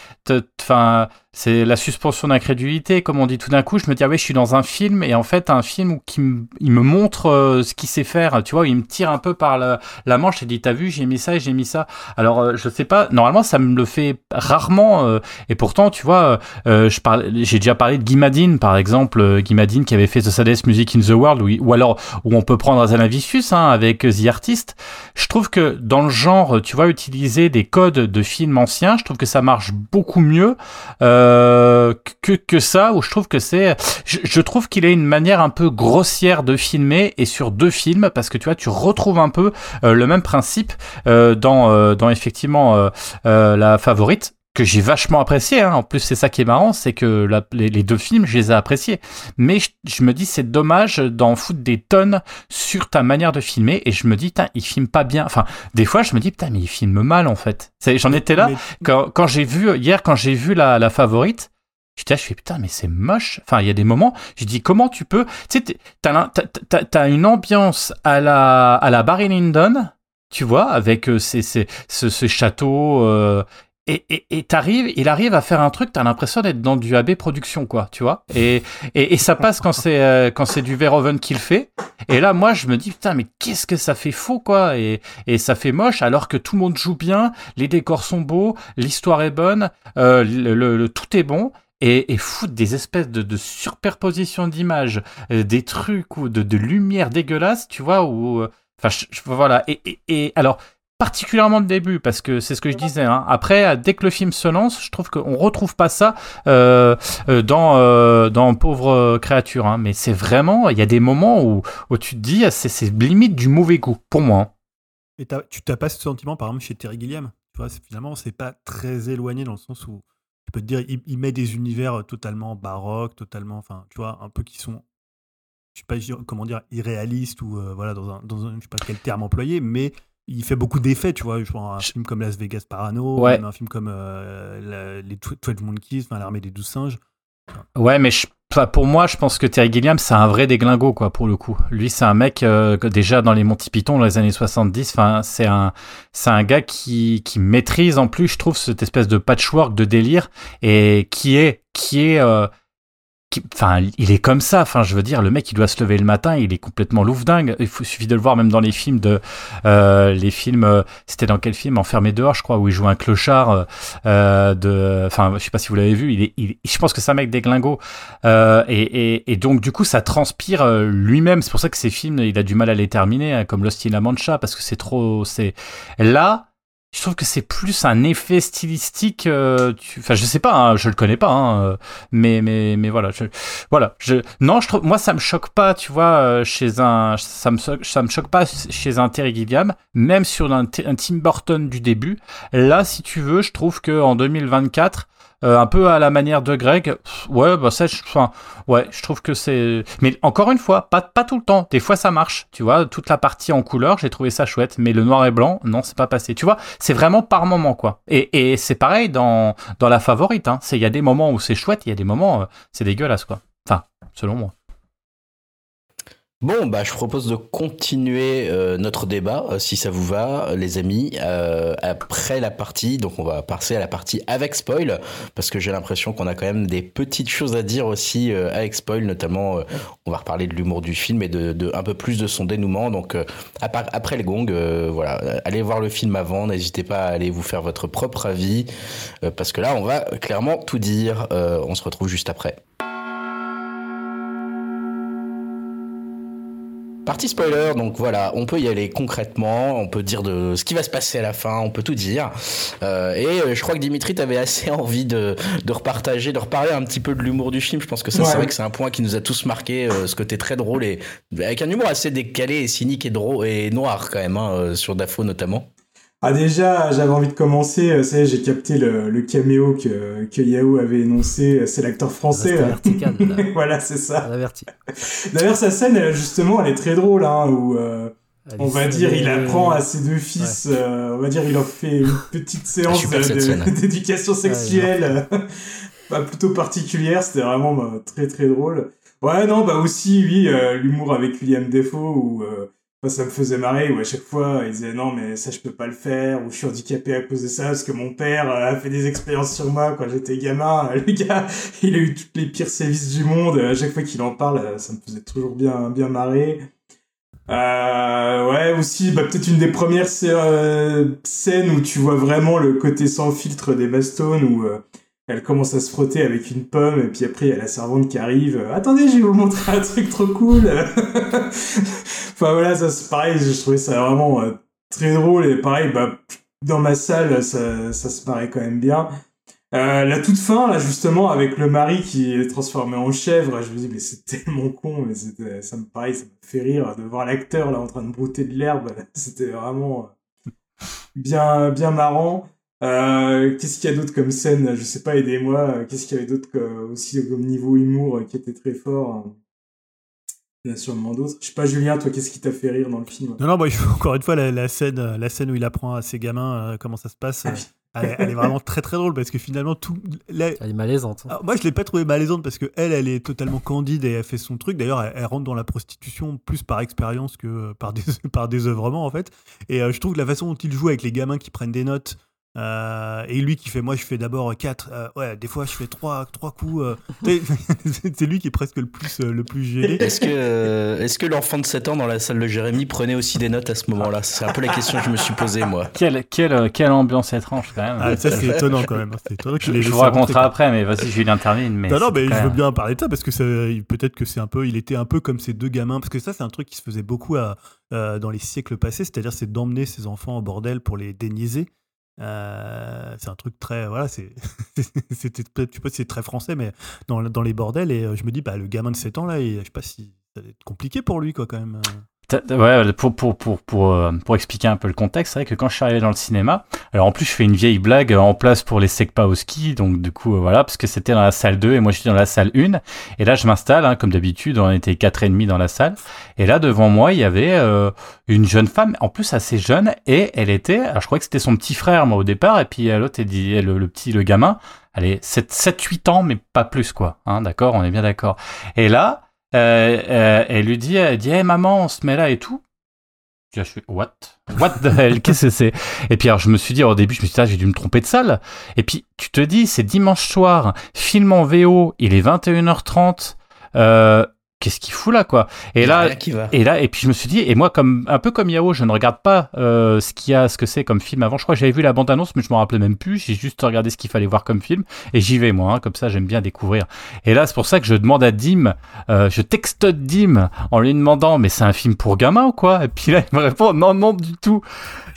[0.61, 3.79] enfin, c'est la suspension d'incrédulité, comme on dit tout d'un coup.
[3.79, 5.93] Je me dis, ah ouais, je suis dans un film et en fait, un film
[5.93, 6.21] où qui
[6.61, 9.35] il me montre euh, ce qu'il sait faire, tu vois, il me tire un peu
[9.35, 11.87] par la, la manche et dit, t'as vu, j'ai mis ça et j'ai mis ça.
[12.17, 16.05] Alors, euh, je sais pas, normalement, ça me le fait rarement euh, et pourtant, tu
[16.05, 19.85] vois, euh, je parle, j'ai déjà parlé de Guy Madin, par exemple, euh, Guy Madin
[19.85, 22.59] qui avait fait The Saddest Music in the World, il- ou alors où on peut
[22.59, 24.77] prendre Azanavicius hein, avec The Artist.
[25.15, 29.05] Je trouve que dans le genre, tu vois, utiliser des codes de films anciens, je
[29.05, 30.57] trouve que ça marche beaucoup mieux
[31.03, 33.77] euh, que, que ça, où je trouve que c'est...
[34.05, 37.71] Je, je trouve qu'il a une manière un peu grossière de filmer, et sur deux
[37.71, 39.53] films, parce que tu vois, tu retrouves un peu
[39.85, 40.73] euh, le même principe
[41.07, 42.91] euh, dans, euh, dans effectivement euh,
[43.27, 45.61] euh, la favorite que j'ai vachement apprécié.
[45.61, 45.75] Hein.
[45.75, 48.39] En plus, c'est ça qui est marrant, c'est que la- les, les deux films, je
[48.39, 49.01] les ai appréciés.
[49.37, 53.41] Mais je, je me dis, c'est dommage d'en foutre des tonnes sur ta manière de
[53.43, 53.83] filmer.
[53.85, 55.27] Et je me dis, putain, il filme pas bien.
[55.27, 57.73] Enfin, des fois, je me dis, putain, mais il filme mal, en fait.
[57.97, 61.51] J'en étais là Mais- quand, quand j'ai vu, hier, quand j'ai vu la, la favorite.
[61.97, 63.41] J'étais là, je fais putain, mais c'est moche.
[63.45, 65.25] Enfin, il y a des moments, je dis comment tu peux.
[65.49, 66.29] Tu sais, t'as
[66.69, 69.87] t'as- t'as- une ambiance à la, à la Barry Lyndon,
[70.31, 73.03] tu vois, avec euh, ces, ces- ce, ce château.
[73.05, 73.43] euh,
[73.89, 76.97] et et- et t'arrives, il arrive à faire un truc, t'as l'impression d'être dans du
[76.97, 78.25] AB Production, quoi, tu vois.
[78.35, 78.65] Et,
[78.97, 81.71] et, et ça passe quand c'est euh, quand c'est du Verhoeven qui le fait.
[82.09, 84.77] Et là, moi, je me dis putain, mais qu'est-ce que ça fait faux, quoi.
[84.77, 88.21] Et, et ça fait moche, alors que tout le monde joue bien, les décors sont
[88.21, 91.53] beaux, l'histoire est bonne, euh, le, le- le- tout est bon.
[91.83, 97.11] Et, et foutre des espèces de, de superposition d'images, euh, des trucs ou de, lumière
[97.11, 98.51] dégueulasse, tu vois, ou euh,
[98.83, 98.89] enfin
[99.27, 99.63] voilà.
[99.69, 100.59] Et, et, alors
[100.99, 103.03] particulièrement le début parce que c'est ce que je disais.
[103.03, 103.27] Hein.
[103.29, 106.15] Après, euh, dès que le film se lance, je trouve qu'on retrouve pas ça
[106.47, 106.97] dans
[107.27, 109.67] euh, dans pauvre créature.
[109.67, 109.77] Hein.
[109.77, 111.63] Mais c'est vraiment, il y a des moments où
[111.99, 114.41] tu te dis, ah, c'est limite du mauvais goût pour moi.
[114.41, 114.53] hein.
[115.19, 117.31] Et tu t'as pas ce sentiment, par exemple, chez Terry Gilliam?
[117.55, 120.03] Tu vois, finalement, c'est pas très éloigné dans le sens où
[120.47, 124.19] tu peux te dire, il, il met des univers totalement baroques, totalement, enfin, tu vois,
[124.23, 124.83] un peu qui sont,
[125.75, 128.61] je sais pas je- comment dire, irréalistes ou euh, voilà, dans un, dans un, je
[128.63, 129.93] sais pas quel terme employer, mais
[130.29, 131.43] il fait beaucoup d'effets, tu vois.
[131.43, 133.33] Je un Je- film comme Las Vegas Parano, Ouais.
[133.33, 136.99] même un film comme euh, la- les Tw- 12 Monkeys, enfin, l'armée des douze singes.
[137.77, 138.27] Ouais, mais je
[138.73, 141.59] pour moi, je pense que Terry Gilliam, c'est un vrai déglingo, quoi, pour le coup.
[141.71, 145.23] Lui, c'est un mec, euh, déjà dans les Monty Python, dans les années 70, enfin,
[145.23, 145.73] c'est un,
[146.13, 149.85] c'est un gars qui, qui maîtrise, en plus, je trouve, cette espèce de patchwork de
[149.85, 150.31] délire,
[150.63, 152.47] et qui est, qui est, euh,
[153.55, 154.63] Enfin, il est comme ça.
[154.63, 157.03] Enfin, je veux dire, le mec, il doit se lever le matin, il est complètement
[157.03, 157.57] loufdingue.
[157.59, 159.21] Il, suffit de le voir même dans les films de,
[159.65, 160.65] euh, les films.
[160.65, 161.77] Euh, c'était dans quel film?
[161.77, 163.67] Enfermé dehors, je crois, où il joue un clochard.
[164.07, 166.13] Euh, de, enfin, je sais pas si vous l'avez vu.
[166.13, 167.79] Il est, il, je pense que c'est un mec déglingo.
[168.25, 171.43] Euh, et, et, et, donc, du coup, ça transpire euh, lui-même.
[171.43, 173.65] C'est pour ça que ces films, il a du mal à les terminer, hein, comme
[173.65, 175.25] Lost in La Mancha, parce que c'est trop.
[175.25, 175.55] C'est
[175.99, 176.47] là
[176.95, 179.27] je trouve que c'est plus un effet stylistique.
[179.27, 181.77] Euh, enfin, je sais pas, hein, je le connais pas, hein, euh,
[182.11, 183.25] mais mais mais voilà, je,
[183.71, 183.95] voilà.
[183.99, 187.51] Je, non, je trouve, moi ça me choque pas, tu vois, euh, chez un, ça
[187.51, 191.69] me ça me choque pas chez un Terry Gilliam, même sur un, un Tim Burton
[191.69, 192.19] du début.
[192.53, 195.09] Là, si tu veux, je trouve que en 2024
[195.45, 196.97] euh, un peu à la manière de Greg.
[197.29, 198.31] Ouais, bah ça, je, enfin,
[198.67, 199.85] ouais, je trouve que c'est.
[200.01, 201.69] Mais encore une fois, pas, pas tout le temps.
[201.71, 202.47] Des fois, ça marche.
[202.53, 204.77] Tu vois, toute la partie en couleur, j'ai trouvé ça chouette.
[204.79, 206.35] Mais le noir et blanc, non, c'est pas passé.
[206.35, 208.01] Tu vois, c'est vraiment par moment, quoi.
[208.09, 210.49] Et, et c'est pareil dans, dans la favorite.
[210.49, 210.59] Hein.
[210.73, 212.85] Il y a des moments où c'est chouette, il y a des moments, euh, c'est
[212.85, 213.41] dégueulasse, quoi.
[213.69, 213.85] Enfin,
[214.15, 214.56] selon moi.
[216.43, 220.77] Bon, bah, je propose de continuer euh, notre débat, euh, si ça vous va, les
[220.77, 222.99] amis, euh, après la partie.
[222.99, 225.01] Donc, on va passer à la partie avec spoil,
[225.35, 228.75] parce que j'ai l'impression qu'on a quand même des petites choses à dire aussi avec
[228.75, 229.61] spoil, notamment,
[230.05, 232.91] on va reparler de l'humour du film et de, un peu plus de son dénouement.
[232.91, 233.17] Donc,
[233.63, 234.45] après les gongs,
[234.91, 238.67] voilà, allez voir le film avant, n'hésitez pas à aller vous faire votre propre avis,
[239.37, 241.29] parce que là, on va clairement tout dire.
[241.31, 242.57] on se retrouve juste après.
[247.07, 250.75] Partie spoiler, donc voilà, on peut y aller concrètement, on peut dire de ce qui
[250.75, 252.33] va se passer à la fin, on peut tout dire.
[252.83, 256.73] Euh, et euh, je crois que Dimitri, t'avais assez envie de, de repartager, de reparler
[256.73, 257.81] un petit peu de l'humour du film.
[257.81, 259.89] Je pense que ça, c'est vrai que c'est un point qui nous a tous marqué,
[259.89, 260.99] euh, ce côté très drôle et
[261.39, 264.97] avec un humour assez décalé et cynique et drôle et noir quand même, hein, sur
[264.97, 265.69] Dafo notamment.
[266.23, 270.41] Ah déjà, j'avais envie de commencer, euh, ça j'ai capté le, le, caméo que, que
[270.41, 272.57] Yahoo avait énoncé, euh, c'est l'acteur français.
[272.57, 273.15] Vertical,
[273.53, 274.27] voilà, c'est ça.
[275.35, 278.09] D'ailleurs, sa scène, justement, elle est très drôle, hein, où euh,
[278.59, 281.99] on va dire, il apprend à ses deux fils, on va dire, il leur fait
[281.99, 283.07] une petite séance
[283.81, 285.29] d'éducation sexuelle,
[286.09, 288.91] pas plutôt particulière, c'était vraiment bah, très très drôle.
[289.21, 290.49] Ouais, non, bah aussi, oui,
[290.81, 292.43] l'humour avec William Defoe, où
[293.05, 295.71] ça me faisait marrer où à chaque fois il disait non mais ça je peux
[295.71, 298.51] pas le faire ou je suis handicapé à cause de ça parce que mon père
[298.51, 300.91] euh, a fait des expériences sur moi quand j'étais gamin.
[300.95, 301.47] Le gars
[301.83, 304.59] il a eu tous les pires sévices du monde à chaque fois qu'il en parle
[304.59, 306.61] euh, ça me faisait toujours bien bien marrer.
[307.49, 312.75] Euh, ouais aussi bah peut-être une des premières euh, scènes où tu vois vraiment le
[312.75, 314.67] côté sans filtre des Bastones où
[315.29, 317.67] elle commence à se frotter avec une pomme et puis après il y a la
[317.67, 320.69] servante qui arrive attendez je vais vous montrer un truc trop cool
[321.49, 324.53] enfin voilà ça c'est pareil je trouvais ça vraiment euh,
[324.91, 326.19] très drôle et pareil bah
[326.63, 329.09] dans ma salle ça, ça se paraît quand même bien.
[329.75, 333.73] Euh, la toute fin là justement avec le mari qui est transformé en chèvre je
[333.73, 336.95] me dis mais c'est tellement con mais c'était ça me pareil ça me fait rire
[336.97, 340.11] de voir l'acteur là en train de brouter de l'herbe c'était vraiment
[340.47, 340.51] euh,
[341.17, 342.49] bien bien marrant
[342.83, 344.75] euh, qu'est-ce qu'il y a d'autre comme scène?
[344.75, 345.85] Je sais pas, aidez-moi.
[345.85, 346.49] Qu'est-ce qu'il y avait d'autre
[346.91, 349.35] aussi comme niveau humour qui était très fort?
[350.67, 351.37] Il y en a sûrement d'autres.
[351.41, 353.37] Je sais pas, Julien, toi, qu'est-ce qui t'a fait rire dans le film?
[353.39, 356.19] Non, non, bah, encore une fois, la, scène, la scène où il apprend à ses
[356.19, 357.47] gamins euh, comment ça se passe.
[357.95, 359.97] Ah euh, elle, est vraiment très très drôle parce que finalement tout.
[360.29, 361.25] Elle est malaisante.
[361.31, 361.39] Hein.
[361.45, 364.25] moi je l'ai pas trouvée malaisante parce que elle, elle est totalement candide et elle
[364.25, 364.77] fait son truc.
[364.77, 368.03] D'ailleurs, elle, rentre dans la prostitution plus par expérience que par des
[368.33, 369.31] par désœuvrement en fait.
[369.69, 371.85] Et je trouve que la façon dont il joue avec les gamins qui prennent des
[371.85, 372.19] notes,
[372.57, 375.73] euh, et lui qui fait, moi je fais d'abord 4, euh, ouais, des fois je
[375.73, 376.83] fais 3, trois coups.
[376.83, 376.97] Euh.
[377.85, 380.03] c'est lui qui est presque le plus, le plus gêné.
[380.03, 383.37] Est-ce que, est que l'enfant de 7 ans dans la salle de Jérémy prenait aussi
[383.37, 384.23] des notes à ce moment-là?
[384.23, 385.87] C'est un peu la question que je me suis posée, moi.
[385.93, 387.99] Quelle, quelle, quelle ambiance étrange quand même.
[388.01, 389.13] Ah, ça c'est étonnant quand même.
[389.31, 391.75] Étonnant je, je vous raconterai après, mais vas-y, Julien termine.
[391.75, 394.41] Mais non, non, mais je veux bien parler de ça parce que peut-être que c'est
[394.41, 396.49] un peu, il était un peu comme ces deux gamins, parce que ça c'est un
[396.49, 397.57] truc qui se faisait beaucoup à,
[397.91, 401.67] dans les siècles passés, c'est-à-dire c'est d'emmener ses enfants au bordel pour les déniaiser.
[402.19, 404.35] Euh, c'est un truc très voilà c'est
[405.11, 406.73] c'était peut-être tu peux c'est très français mais
[407.09, 409.39] dans, les bordels et euh, je me dis bah le gamin de 7 ans là
[409.39, 411.83] et, je sais pas si ça va être compliqué pour lui quoi quand même
[412.33, 415.55] Ouais, pour, pour, pour, pour, euh, pour expliquer un peu le contexte, c'est vrai que
[415.55, 418.13] quand je suis arrivé dans le cinéma, alors en plus je fais une vieille blague
[418.15, 421.23] en place pour les Sekpa au ski, donc du coup voilà, parce que c'était dans
[421.23, 422.81] la salle 2 et moi j'étais dans la salle 1,
[423.21, 425.95] et là je m'installe, hein, comme d'habitude, on était quatre et demi dans la salle,
[426.37, 427.93] et là devant moi il y avait euh,
[428.27, 431.39] une jeune femme, en plus assez jeune, et elle était, alors je crois que c'était
[431.39, 434.59] son petit frère moi au départ, et puis l'autre, dit, le, le petit, le gamin,
[434.95, 438.37] allez, 7-8 ans, mais pas plus quoi, hein, d'accord, on est bien d'accord.
[438.75, 442.31] Et là, euh, euh, elle lui dit, elle dit, hey, maman, on se met là
[442.31, 442.63] et tout.
[443.57, 444.13] Je suis, what?
[444.59, 445.21] What the hell?
[445.23, 445.73] Qu'est-ce que c'est?
[446.11, 447.57] Et puis, alors, je me suis dit, au début, je me suis dit, ah, j'ai
[447.57, 448.41] dû me tromper de salle.
[448.77, 453.37] Et puis, tu te dis, c'est dimanche soir, film en VO, il est 21h30,
[453.77, 454.27] euh,
[454.59, 455.49] qu'est-ce qu'il fout là quoi.
[455.75, 456.09] Et là
[456.53, 458.73] et là et puis je me suis dit et moi comme un peu comme Yao
[458.73, 461.37] je ne regarde pas euh, ce qu'il y a ce que c'est comme film avant.
[461.37, 463.19] Je crois que j'avais vu la bande annonce mais je m'en rappelais même plus.
[463.19, 465.95] J'ai juste regardé ce qu'il fallait voir comme film et j'y vais moi hein, comme
[465.95, 466.85] ça j'aime bien découvrir.
[467.25, 468.75] Et là c'est pour ça que je demande à Dim
[469.11, 472.85] euh, je texte Dim en lui demandant mais c'est un film pour gamin ou quoi?
[472.85, 474.63] Et puis là il me répond non non du tout.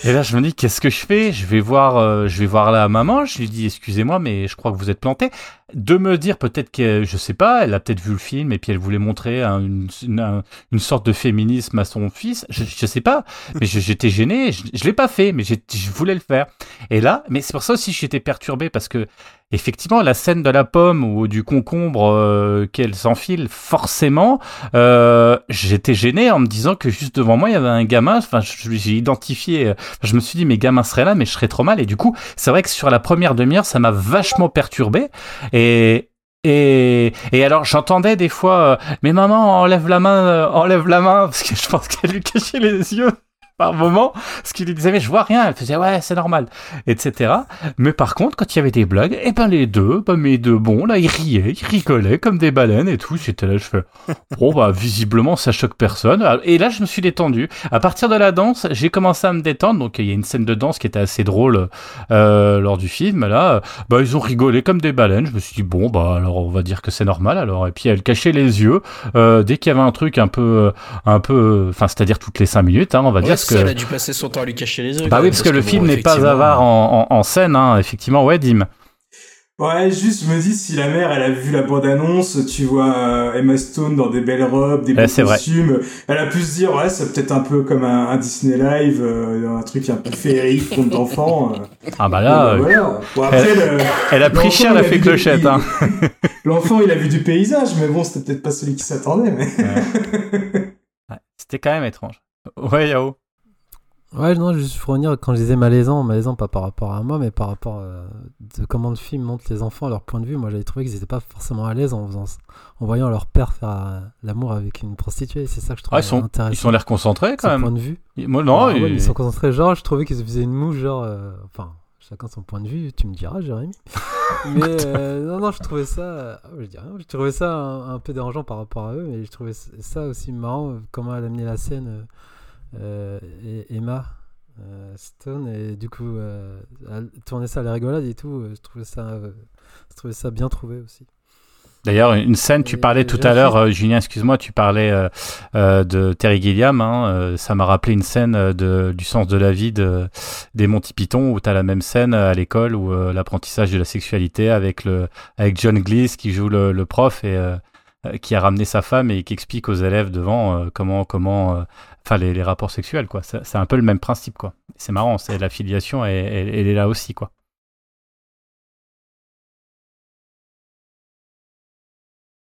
[0.04, 1.32] Et là je me dis qu'est-ce que je fais?
[1.32, 3.24] Je vais voir euh, je vais voir la maman.
[3.24, 5.32] Je lui dis excusez-moi mais je crois que vous êtes planté
[5.74, 8.58] de me dire peut-être que je sais pas, elle a peut-être vu le film et
[8.58, 12.46] puis elle voulait montrer une, une, sorte de féminisme à son fils.
[12.50, 13.24] Je, je sais pas,
[13.60, 14.52] mais j'étais gêné.
[14.52, 16.48] Je, je l'ai pas fait, mais je voulais le faire.
[16.90, 19.08] Et là, mais c'est pour ça aussi que j'étais perturbé parce que
[19.52, 24.40] effectivement, la scène de la pomme ou du concombre euh, qu'elle s'enfile, forcément,
[24.76, 28.18] euh, j'étais gêné en me disant que juste devant moi, il y avait un gamin.
[28.18, 29.74] Enfin, j'ai identifié.
[30.04, 31.80] Je me suis dit, mes gamins seraient là, mais je serais trop mal.
[31.80, 35.08] Et du coup, c'est vrai que sur la première demi-heure, ça m'a vachement perturbé.
[35.52, 36.10] Et,
[36.44, 41.26] et, et alors j'entendais des fois, euh, mais maman enlève la main, enlève la main
[41.26, 43.12] parce que je pense qu'elle lui cachait les yeux
[43.60, 44.14] par moment,
[44.46, 45.46] ce qu'il disait, mais je vois rien.
[45.46, 46.46] Elle faisait, ouais, c'est normal,
[46.88, 47.34] etc.
[47.78, 50.16] Mais par contre, quand il y avait des blagues, et eh ben les deux, ben
[50.16, 53.18] mes deux bons, là, ils riaient, ils rigolaient comme des baleines et tout.
[53.18, 53.84] J'étais là, je fais,
[54.40, 56.26] bon, bah, visiblement, ça choque personne.
[56.46, 57.50] Et là, je me suis détendu.
[57.70, 59.80] À partir de la danse, j'ai commencé à me détendre.
[59.80, 61.68] Donc, il y a une scène de danse qui était assez drôle
[62.12, 63.26] euh, lors du film.
[63.26, 65.26] Là, bah, ils ont rigolé comme des baleines.
[65.26, 67.38] Je me suis dit, bon, bah, alors, on va dire que c'est normal.
[67.38, 68.82] Alors, et puis, elle cachait les yeux
[69.18, 70.72] euh, dès qu'il y avait un truc un peu,
[71.06, 73.86] un peu, enfin, c'est-à-dire toutes les cinq minutes, hein, on va dire elle a dû
[73.86, 75.08] passer son temps à lui cacher les yeux.
[75.08, 78.40] Bah oui, parce, que, le film n'est pas avare en, en, scène, hein, effectivement, ouais,
[78.40, 78.66] Dim.
[79.60, 82.98] Ouais, juste, je me dis, si la mère, elle a vu la bande-annonce, tu vois
[82.98, 86.74] euh, Emma Stone dans des belles robes, des beaux costumes, elle a pu se dire,
[86.74, 90.70] ouais, c'est peut-être un peu comme un, Disney Live, euh, un truc un peu féerique,
[90.74, 91.56] conte d'enfant.
[91.56, 91.90] Euh.
[92.00, 93.50] Ah bah là, bon, après,
[94.14, 95.46] elle, a pris cher, elle a fait clochette.
[95.46, 95.60] Hein.
[96.46, 99.32] L'enfant, il a vu du paysage, mais bon, c'était peut-être pas celui qui s'attendait.
[99.32, 99.46] Mais...
[99.46, 101.18] ouais.
[101.38, 102.22] C'était quand même étrange.
[102.56, 103.18] Ouais, Yao.
[104.16, 107.20] Ouais, non, juste pour revenir, quand je disais malaisant, malaisant pas par rapport à moi,
[107.20, 108.08] mais par rapport à euh,
[108.58, 110.36] de comment le film montre les enfants à leur point de vue.
[110.36, 112.26] Moi, j'avais trouvé qu'ils n'étaient pas forcément à l'aise en, faisant,
[112.80, 115.46] en voyant leur père faire euh, l'amour avec une prostituée.
[115.46, 116.54] C'est ça que je trouvais ah, ils sont, intéressant.
[116.54, 117.62] Ils sont l'air concentrés quand même.
[117.62, 118.00] point de vue.
[118.18, 119.52] Moi, non, ah, ils sont concentrés.
[119.52, 121.04] Genre, je trouvais qu'ils se faisaient une mouche, genre.
[121.04, 123.76] Euh, enfin, chacun son point de vue, tu me diras, Jérémy.
[124.48, 124.86] mais
[125.22, 126.42] non, non, je trouvais ça.
[126.60, 129.30] je dis rien, je trouvais ça un, peu dérangeant par rapport à eux, mais je
[129.30, 132.08] trouvais ça aussi marrant, comment elle a amené la scène.
[132.76, 134.06] Et Emma
[134.62, 136.60] euh, Stone et du coup euh,
[137.26, 139.20] tourner ça à la rigolade et tout euh, je trouvais ça
[139.90, 141.06] je trouvais ça bien trouvé aussi
[141.86, 144.92] D'ailleurs, une scène, tu parlais tout à l'heure, Julien, excuse-moi, tu parlais
[145.54, 146.82] de Terry Gilliam.
[146.82, 150.10] Hein, ça m'a rappelé une scène de, du sens de la vie de,
[150.54, 153.86] des Monty Python où tu as la même scène à l'école où l'apprentissage de la
[153.86, 155.08] sexualité avec, le,
[155.38, 157.40] avec John Glees qui joue le, le prof et
[158.22, 161.64] qui a ramené sa femme et qui explique aux élèves devant comment, comment
[162.06, 163.22] enfin les, rapports sexuels quoi.
[163.24, 164.54] C'est un peu le même principe quoi.
[164.76, 167.32] C'est marrant, c'est la filiation, elle, est là aussi quoi.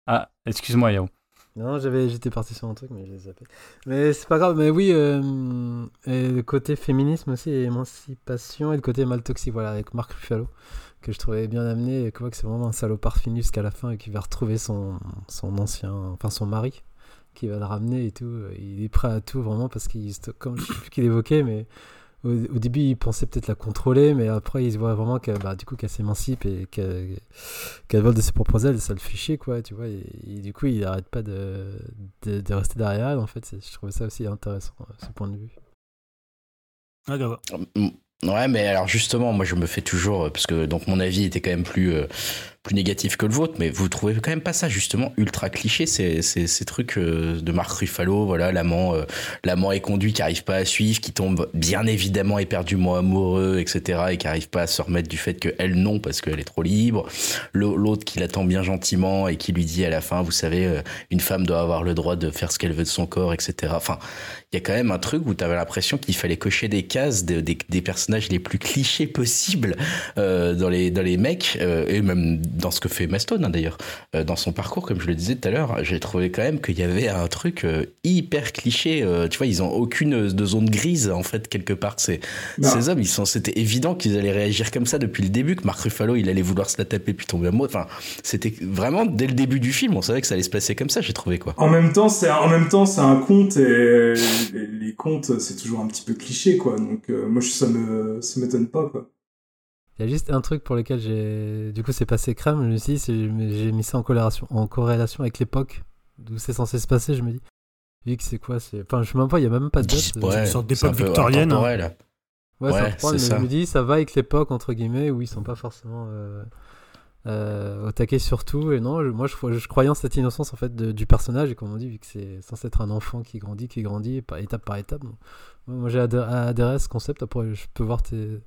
[0.06, 1.08] Ah, excuse-moi Yao.
[1.56, 3.46] Non, j'avais, j'étais parti sur un truc, mais j'ai zappé.
[3.86, 4.56] Mais c'est pas grave.
[4.58, 9.70] Mais oui, euh, et le côté féminisme aussi, émancipation, et le côté mal toxique, voilà,
[9.70, 10.48] avec Marc Ruffalo,
[11.00, 13.70] que je trouvais bien amené, et que, que c'est vraiment un salopard fini jusqu'à la
[13.70, 16.82] fin, et qui va retrouver son, son ancien, enfin son mari,
[17.36, 18.30] qui va le ramener et tout.
[18.58, 21.66] Il est prêt à tout vraiment parce qu'il, comme je sais plus qu'il évoquait, mais
[22.24, 25.54] au, début il pensait peut-être la contrôler, mais après il se voit vraiment qu'elle, bah,
[25.54, 29.38] du coup, qu'elle s'émancipe et qu'elle, vole de ses propres ailes, ça le fait chier,
[29.38, 29.86] quoi, tu vois.
[29.86, 31.78] Et, du coup, il arrête pas de,
[32.24, 33.54] de, rester derrière elle, en fait.
[33.60, 35.54] Je trouvais ça aussi intéressant, ce point de vue.
[37.08, 37.16] Ah,
[38.22, 41.42] Ouais, mais alors justement, moi je me fais toujours, parce que donc mon avis était
[41.42, 42.06] quand même plus, euh,
[42.66, 45.86] plus négatif que le vôtre, mais vous trouvez quand même pas ça justement ultra cliché
[45.86, 49.04] ces, ces, ces trucs euh, de Marc Ruffalo, voilà l'amant, euh,
[49.44, 54.00] l'amant éconduit qui arrive pas à suivre, qui tombe bien évidemment éperdument amoureux, etc.
[54.10, 56.44] et qui arrive pas à se remettre du fait que elle non parce qu'elle est
[56.44, 57.08] trop libre,
[57.52, 60.82] l'autre qui l'attend bien gentiment et qui lui dit à la fin, vous savez, euh,
[61.12, 63.74] une femme doit avoir le droit de faire ce qu'elle veut de son corps, etc.
[63.76, 64.00] Enfin,
[64.52, 66.84] il y a quand même un truc où tu avais l'impression qu'il fallait cocher des
[66.84, 69.76] cases des, des, personnages les plus clichés possibles
[70.18, 73.50] euh, dans les dans les mecs euh, et même dans ce que fait Maston hein,
[73.50, 73.78] d'ailleurs
[74.14, 76.60] euh, dans son parcours comme je le disais tout à l'heure j'ai trouvé quand même
[76.60, 80.44] qu'il y avait un truc euh, hyper cliché euh, tu vois ils ont aucune de
[80.44, 82.20] zone grise en fait quelque part ces
[82.60, 83.00] ces hommes.
[83.00, 86.16] Ils sont c'était évident qu'ils allaient réagir comme ça depuis le début que Marc Ruffalo
[86.16, 87.68] il allait vouloir se la taper puis tomber amoureux.
[87.68, 87.86] Enfin
[88.22, 90.90] c'était vraiment dès le début du film on savait que ça allait se passer comme
[90.90, 91.54] ça j'ai trouvé quoi.
[91.56, 94.14] En même temps c'est en même temps c'est un conte et
[94.52, 96.76] les, contes c'est toujours un petit peu cliché quoi.
[96.76, 99.08] Donc moi ça me ça m'étonne pas quoi
[99.98, 101.72] il y a juste un truc pour lequel j'ai.
[101.72, 102.62] Du coup, c'est passé crème.
[102.62, 105.82] Je me suis dit, j'ai mis ça en corrélation, en corrélation avec l'époque
[106.18, 107.14] d'où c'est censé se passer.
[107.14, 107.40] Je me dis,
[108.04, 108.82] vu que c'est quoi c'est...
[108.82, 110.16] Enfin, je sais même pas, il y a même pas de date.
[110.22, 111.52] Ouais, une sorte d'époque victorienne.
[111.52, 111.62] Hein.
[111.62, 113.36] Ouais, ouais c'est ça.
[113.36, 116.06] Je me dis, ça va avec l'époque, entre guillemets, où ils sont pas forcément.
[116.10, 116.42] Euh,
[117.26, 120.76] euh, au taquet surtout et non moi je, je, croyais en cette innocence en fait
[120.76, 123.66] du personnage et comme on dit vu que c'est censé être un enfant qui grandit
[123.66, 125.02] qui grandit par étape par étape
[125.66, 128.38] moi j'ai adhéré à ce concept après je peux voir tes,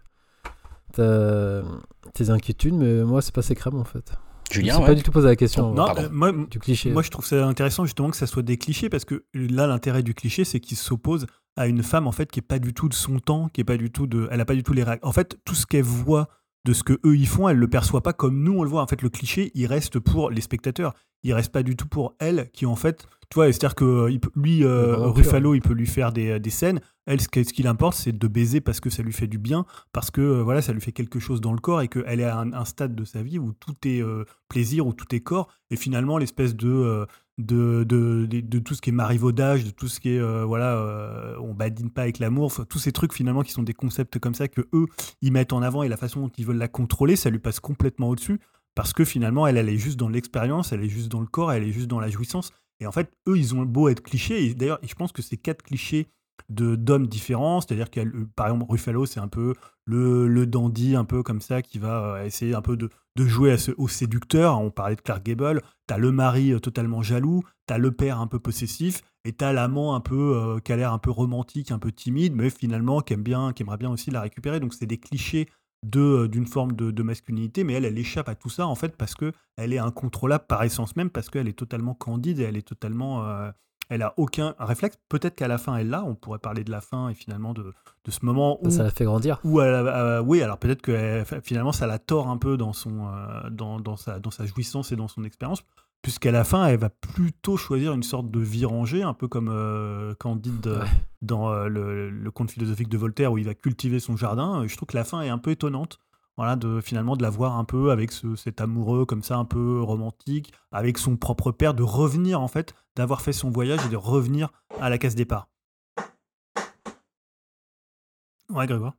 [0.94, 4.14] tes inquiétudes, mais moi, c'est pas ces crème en fait.
[4.52, 4.86] Julien, je ouais.
[4.88, 5.74] pas du tout posé la question.
[5.74, 6.92] Non, euh, moi, du cliché.
[6.92, 10.02] Moi, je trouve ça intéressant justement que ça soit des clichés parce que là, l'intérêt
[10.02, 12.90] du cliché, c'est qu'il s'oppose à une femme en fait qui est pas du tout
[12.90, 14.84] de son temps, qui est pas du tout de, elle a pas du tout les
[14.84, 15.06] règles.
[15.06, 16.30] En fait, tout ce qu'elle voit
[16.66, 18.82] de ce que eux ils font, elle le perçoit pas comme nous on le voit.
[18.82, 20.94] En fait, le cliché, il reste pour les spectateurs.
[21.24, 24.20] Il reste pas du tout pour elle qui en fait tu vois, c'est-à-dire que euh,
[24.36, 26.82] lui, euh, Ruffalo, il peut lui faire des, des scènes.
[27.06, 30.10] Elle, ce qui l'importe, c'est de baiser parce que ça lui fait du bien, parce
[30.10, 32.40] que euh, voilà, ça lui fait quelque chose dans le corps et qu'elle est à
[32.40, 34.04] un, stade de sa vie où tout est
[34.48, 35.48] plaisir, où tout est corps.
[35.70, 37.06] Et finalement, l'espèce de,
[37.38, 41.54] de, de, de, tout ce qui est marivaudage, de tout ce qui est, voilà, on
[41.54, 44.62] badine pas avec l'amour, tous ces trucs finalement qui sont des concepts comme ça que
[44.74, 44.88] eux,
[45.22, 47.60] ils mettent en avant et la façon dont ils veulent la contrôler, ça lui passe
[47.60, 48.40] complètement au-dessus.
[48.76, 51.52] Parce que finalement, elle, elle est juste dans l'expérience, elle est juste dans le corps,
[51.52, 52.52] elle est juste dans la jouissance.
[52.80, 54.54] Et en fait, eux, ils ont beau être clichés.
[54.54, 56.10] D'ailleurs, je pense que c'est quatre clichés
[56.50, 57.62] d'hommes différents.
[57.62, 58.02] C'est-à-dire que,
[58.36, 59.54] par exemple, Ruffalo, c'est un peu
[59.86, 63.90] le, dandy, un peu comme ça, qui va euh, essayer un peu de, jouer au
[63.90, 64.60] séducteur.
[64.62, 65.62] On parlait de Clark Gable.
[65.88, 67.44] T'as le mari euh, totalement jaloux.
[67.66, 69.02] T'as le père un peu possessif.
[69.26, 72.34] Et t'as l'amant un peu euh, qui a l'air un peu romantique, un peu timide,
[72.34, 74.62] mais finalement qui bien, qui aimerait bien aussi la récupérer.
[74.62, 75.50] Donc c'est des clichés
[75.84, 78.96] de d'une forme de, de, masculinité, mais elle, elle échappe à tout ça en fait
[78.98, 82.58] parce que elle est incontrôlable par essence même, parce qu'elle est totalement candide et elle
[82.58, 83.50] est totalement, euh,
[83.90, 84.98] elle a aucun réflexe.
[85.08, 86.04] Peut-être qu'à la fin elle l'a.
[86.04, 87.74] On pourrait parler de la fin et finalement de,
[88.04, 89.40] de ce moment où ça la fait grandir.
[89.44, 93.08] Où elle, euh, oui, alors peut-être que finalement ça la tord un peu dans son
[93.08, 95.64] euh, dans, dans, sa dans sa jouissance et dans son expérience
[96.02, 99.50] puisqu'à la fin, elle va plutôt choisir une sorte de vie rangée, un peu comme
[99.50, 100.86] euh, Candide euh,
[101.22, 104.66] dans euh, le, conte philosophique de Voltaire, où il va cultiver son jardin.
[104.68, 106.00] Je trouve que la fin est un peu étonnante.
[106.38, 109.82] Voilà, de finalement de la voir un peu avec cet amoureux comme ça, un peu
[109.82, 113.98] romantique, avec son propre père, de revenir en fait, d'avoir fait son voyage et de
[113.98, 115.50] revenir à la case départ.
[118.50, 118.94] Ouais, Grégoire.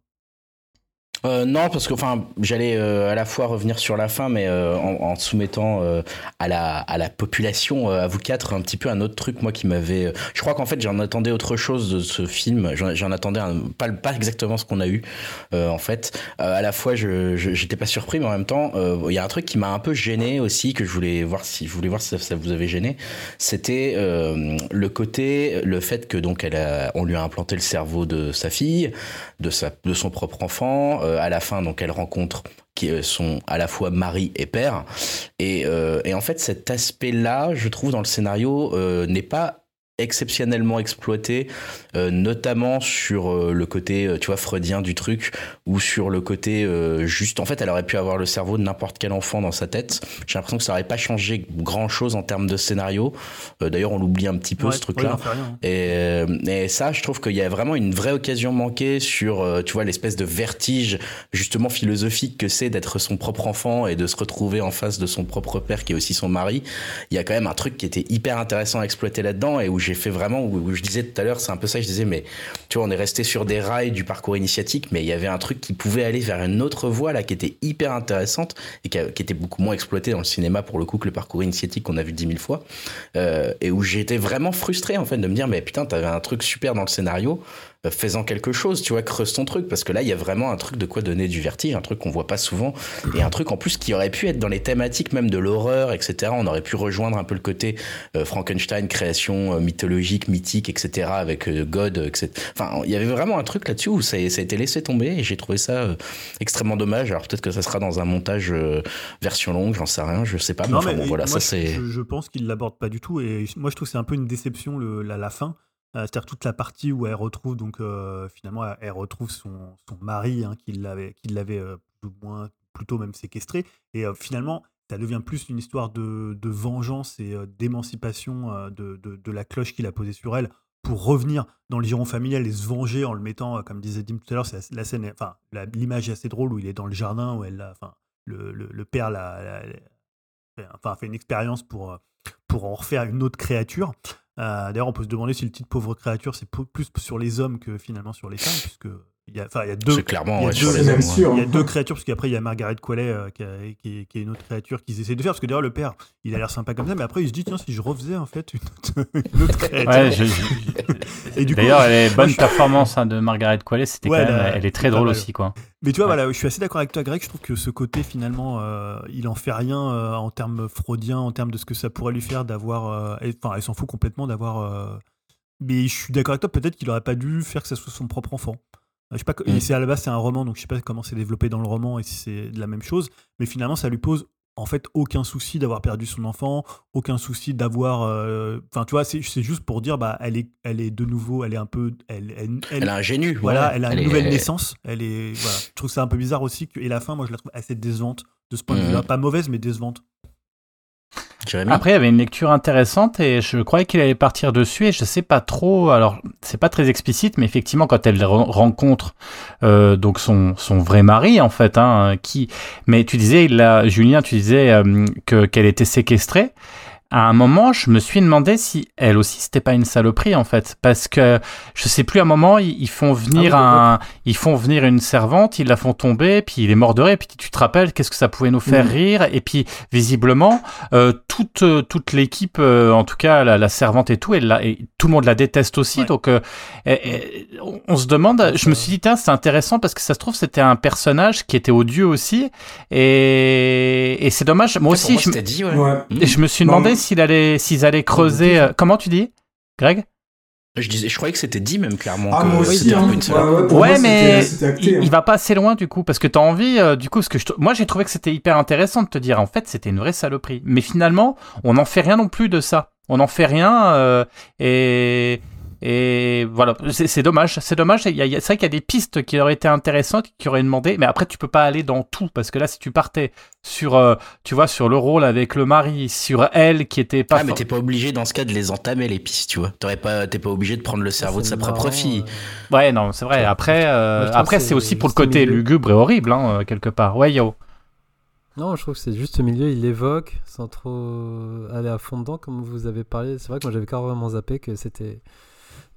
[1.24, 4.46] Euh, non, parce que enfin, j'allais euh, à la fois revenir sur la fin, mais
[4.46, 6.02] euh, en, en, soumettant euh,
[6.38, 9.52] à la à la population, à vous quatre, un petit peu un autre truc moi
[9.52, 10.12] qui m'avait.
[10.34, 12.72] je crois qu'en fait j'en attendais autre chose de ce film.
[12.74, 15.02] J'en attendais un, pas pas exactement ce qu'on a eu
[15.52, 16.18] en fait.
[16.38, 18.72] à la fois, je j'étais pas surpris, mais en même temps,
[19.08, 21.44] il y a un truc qui m'a un peu gêné aussi que je voulais voir
[21.44, 22.96] si je voulais voir si ça, ça vous avait gêné.
[23.38, 28.06] C'était le côté, le fait que donc elle a, on lui a implanté le cerveau
[28.06, 28.92] de sa fille,
[29.40, 32.42] de sa de son propre enfant euh, à la fin, donc elle rencontre
[32.74, 34.84] qui euh, sont à la fois mari et père.
[35.42, 39.59] Euh, et en fait, cet aspect-là, je trouve, dans le scénario, n'est pas
[40.02, 41.48] exceptionnellement exploité,
[41.96, 45.32] euh, notamment sur euh, le côté, euh, tu vois, freudien du truc,
[45.66, 46.66] ou sur le côté
[47.06, 47.40] juste.
[47.40, 50.00] En fait, elle aurait pu avoir le cerveau de n'importe quel enfant dans sa tête.
[50.26, 53.12] J'ai l'impression que ça aurait pas changé grand chose en termes de scénario.
[53.60, 55.18] D'ailleurs, on l'oublie un petit peu ce truc-là.
[55.62, 59.72] et, et, ça, je trouve qu'il y a vraiment une vraie occasion manquée sur, tu
[59.74, 60.98] vois, l'espèce de vertige
[61.32, 65.06] justement philosophique que c'est d'être son propre enfant et de se retrouver en face de
[65.06, 66.62] son propre père qui est aussi son mari.
[67.10, 69.68] Il y a quand même un truc qui était hyper intéressant à exploiter là-dedans et
[69.68, 71.86] où j'ai fait vraiment, où, je disais tout à l'heure, c'est un peu ça, je
[71.86, 72.24] disais, mais
[72.68, 75.26] tu vois, on est resté sur des rails du parcours initiatique, mais il y avait
[75.26, 78.88] un truc qui pouvait aller vers une autre voie, là, qui était hyper intéressante et
[78.88, 81.84] qui, était beaucoup moins exploité dans le cinéma, pour le coup, que le parcours initiatique
[81.84, 82.64] qu'on a vu dix mille fois,
[83.16, 86.20] euh, et où j'étais vraiment frustré, en fait, de me dire, mais putain, t'avais un
[86.20, 87.42] truc super dans le scénario,
[87.88, 90.50] faisant quelque chose, tu vois, creuse ton truc, parce que là, il y a vraiment
[90.50, 92.74] un truc de quoi donner du vertige, un truc qu'on voit pas souvent,
[93.16, 95.92] et un truc en plus qui aurait pu être dans les thématiques même de l'horreur,
[95.92, 96.32] etc.
[96.36, 97.76] On aurait pu rejoindre un peu le côté
[98.16, 101.08] euh, Frankenstein, création euh, mythologique, mythique, etc.
[101.10, 102.30] avec God, etc.
[102.52, 105.06] Enfin, il y avait vraiment un truc là-dessus où ça, ça, a été laissé tomber,
[105.06, 105.96] et j'ai trouvé ça
[106.40, 107.10] extrêmement dommage.
[107.10, 108.52] Alors peut-être que ça sera dans un montage
[109.22, 111.68] version longue, j'en sais rien, je sais pas, mais, enfin, bon, voilà, ça c'est.
[111.68, 114.04] Je, je, pense qu'il l'aborde pas du tout, et moi je trouve que c'est un
[114.04, 115.56] peu une déception le, la, la fin.
[115.96, 119.98] Euh, c'est-à-dire toute la partie où elle retrouve donc euh, finalement elle retrouve son, son
[120.00, 123.66] mari hein, qui l'avait euh, plus ou moins plutôt même séquestré.
[123.94, 129.44] Et finalement ça devient plus une histoire de, de vengeance et d'émancipation de, de, la
[129.44, 130.50] cloche qu'il a posée sur elle
[130.82, 134.18] pour revenir dans le giron familial et se venger en le mettant comme disait Dim
[134.18, 135.36] tout à l'heure la, scène enfin
[135.74, 138.84] l'image est assez drôle où il est dans le jardin où elle enfin le, le,
[138.84, 139.62] père l'a,
[140.74, 141.98] enfin fait une expérience pour
[142.48, 143.92] pour en refaire une autre créature.
[143.92, 147.40] euh, d'ailleurs, on peut se demander si le titre pauvre créature, c'est plus sur les
[147.40, 148.88] hommes que finalement sur les femmes, puisque
[149.32, 150.78] il y a, il y a deux, clairement, il y a, deux,
[151.18, 153.44] il y a deux créatures, parce qu'après il y a Margaret Qualley euh, qui,
[153.76, 155.94] qui, qui, est une autre créature qu'ils essaient de faire, parce que d'ailleurs le père,
[156.24, 158.16] il a l'air sympa comme ça, mais après il se dit tiens si je refaisais
[158.16, 158.60] en fait une
[159.42, 160.26] autre, créature.
[161.36, 164.74] Ouais, d'ailleurs, elle est bonne performance hein, de Margaret Qualley, c'était quand même, elle est
[164.74, 165.54] très drôle aussi quoi.
[165.82, 167.22] Mais tu vois, voilà, je suis assez d'accord avec toi, Greg.
[167.22, 171.18] Je trouve que ce côté, finalement, euh, il en fait rien euh, en termes fraudiens,
[171.18, 173.18] en termes de ce que ça pourrait lui faire d'avoir.
[173.22, 175.00] Enfin, elle s'en fout complètement d'avoir.
[175.60, 177.92] Mais je suis d'accord avec toi, peut-être qu'il aurait pas dû faire que ça soit
[177.92, 178.56] son propre enfant.
[179.12, 179.60] Je sais pas, mm.
[179.60, 181.60] c'est à la base c'est un roman, donc je sais pas comment c'est développé dans
[181.60, 183.10] le roman et si c'est de la même chose.
[183.38, 187.54] Mais finalement, ça lui pose en fait aucun souci d'avoir perdu son enfant, aucun souci
[187.54, 188.02] d'avoir.
[188.02, 191.44] Euh, enfin, tu vois, c'est juste pour dire, bah, elle est, elle est de nouveau,
[191.44, 194.74] elle est un peu, elle, elle, elle, a un Voilà, elle a une nouvelle naissance.
[194.84, 195.58] Elle est, voilà.
[195.58, 196.68] Je trouve ça un peu bizarre aussi.
[196.68, 199.02] Que, et la fin, moi, je la trouve assez décevante de ce point de vue-là,
[199.02, 199.06] mm.
[199.06, 200.02] pas mauvaise, mais décevante.
[201.70, 204.92] Après, il y avait une lecture intéressante et je croyais qu'il allait partir dessus et
[204.92, 205.90] je sais pas trop.
[205.90, 209.14] Alors, c'est pas très explicite, mais effectivement, quand elle rencontre
[209.62, 212.48] euh, donc son, son vrai mari, en fait, hein, qui.
[212.86, 216.52] Mais tu disais, là, Julien, tu disais euh, que qu'elle était séquestrée
[217.12, 220.44] à un moment, je me suis demandé si elle aussi c'était pas une saloperie en
[220.44, 221.40] fait, parce que
[221.74, 225.00] je sais plus à un moment ils, font venir ah un, ils font venir une
[225.00, 227.92] servante, ils la font tomber, puis il est mort de rire, puis tu te rappelles
[227.92, 228.88] qu'est-ce que ça pouvait nous faire mm.
[228.88, 234.16] rire, et puis visiblement euh, toute toute l'équipe, euh, en tout cas la, servante et
[234.16, 236.38] tout, elle la, et tout le monde la déteste aussi, donc euh,
[237.88, 240.36] on, se demande, je me suis dit tiens c'est intéressant parce que ça se trouve
[240.36, 242.52] c'était un personnage qui était odieux aussi,
[242.92, 246.04] et, et c'est dommage, moi aussi je, dit, ouais.
[246.08, 248.58] je me suis demandé s'ils allaient, s'ils allaient creuser.
[248.58, 249.32] Euh, comment tu dis,
[249.78, 250.04] Greg
[250.76, 252.30] je disais, je croyais que c'était dit même clairement.
[252.32, 253.10] Ah, moi aussi, hein.
[253.72, 254.46] ouais, mais
[254.78, 257.22] il, il, va pas assez loin du coup, parce que t'as envie, euh, du coup,
[257.22, 259.66] ce que je moi j'ai trouvé que c'était hyper intéressant de te dire, en fait,
[259.66, 260.62] c'était une vraie saloperie.
[260.64, 262.92] Mais finalement, on n'en fait rien non plus de ça.
[263.08, 264.24] On n'en fait rien, euh,
[264.60, 265.40] et
[265.82, 267.58] et voilà, c'est dommage.
[267.60, 268.02] C'est dommage.
[268.02, 270.96] C'est vrai qu'il y a des pistes qui auraient été intéressantes, qui auraient demandé.
[270.98, 273.94] Mais après, tu peux pas aller dans tout parce que là, si tu partais sur,
[273.94, 274.14] euh,
[274.44, 277.38] tu vois, sur le rôle avec le mari, sur elle qui était pas.
[277.40, 279.72] Ah, mais t'es pas obligé dans ce cas de les entamer les pistes, tu vois.
[279.78, 282.24] T'aurais pas, t'es pas obligé de prendre le cerveau de sa propre fille.
[282.72, 282.76] Euh.
[282.76, 283.44] Ouais, non, c'est vrai.
[283.44, 287.16] Après, euh, après, c'est aussi pour le côté lugubre et horrible, hein, quelque part.
[287.16, 287.54] Ouais, yo.
[288.56, 292.18] Non, je trouve que c'est juste ce milieu, il l'évoque sans trop aller à fond
[292.18, 293.38] dedans, comme vous avez parlé.
[293.38, 295.22] C'est vrai que moi j'avais carrément zappé que c'était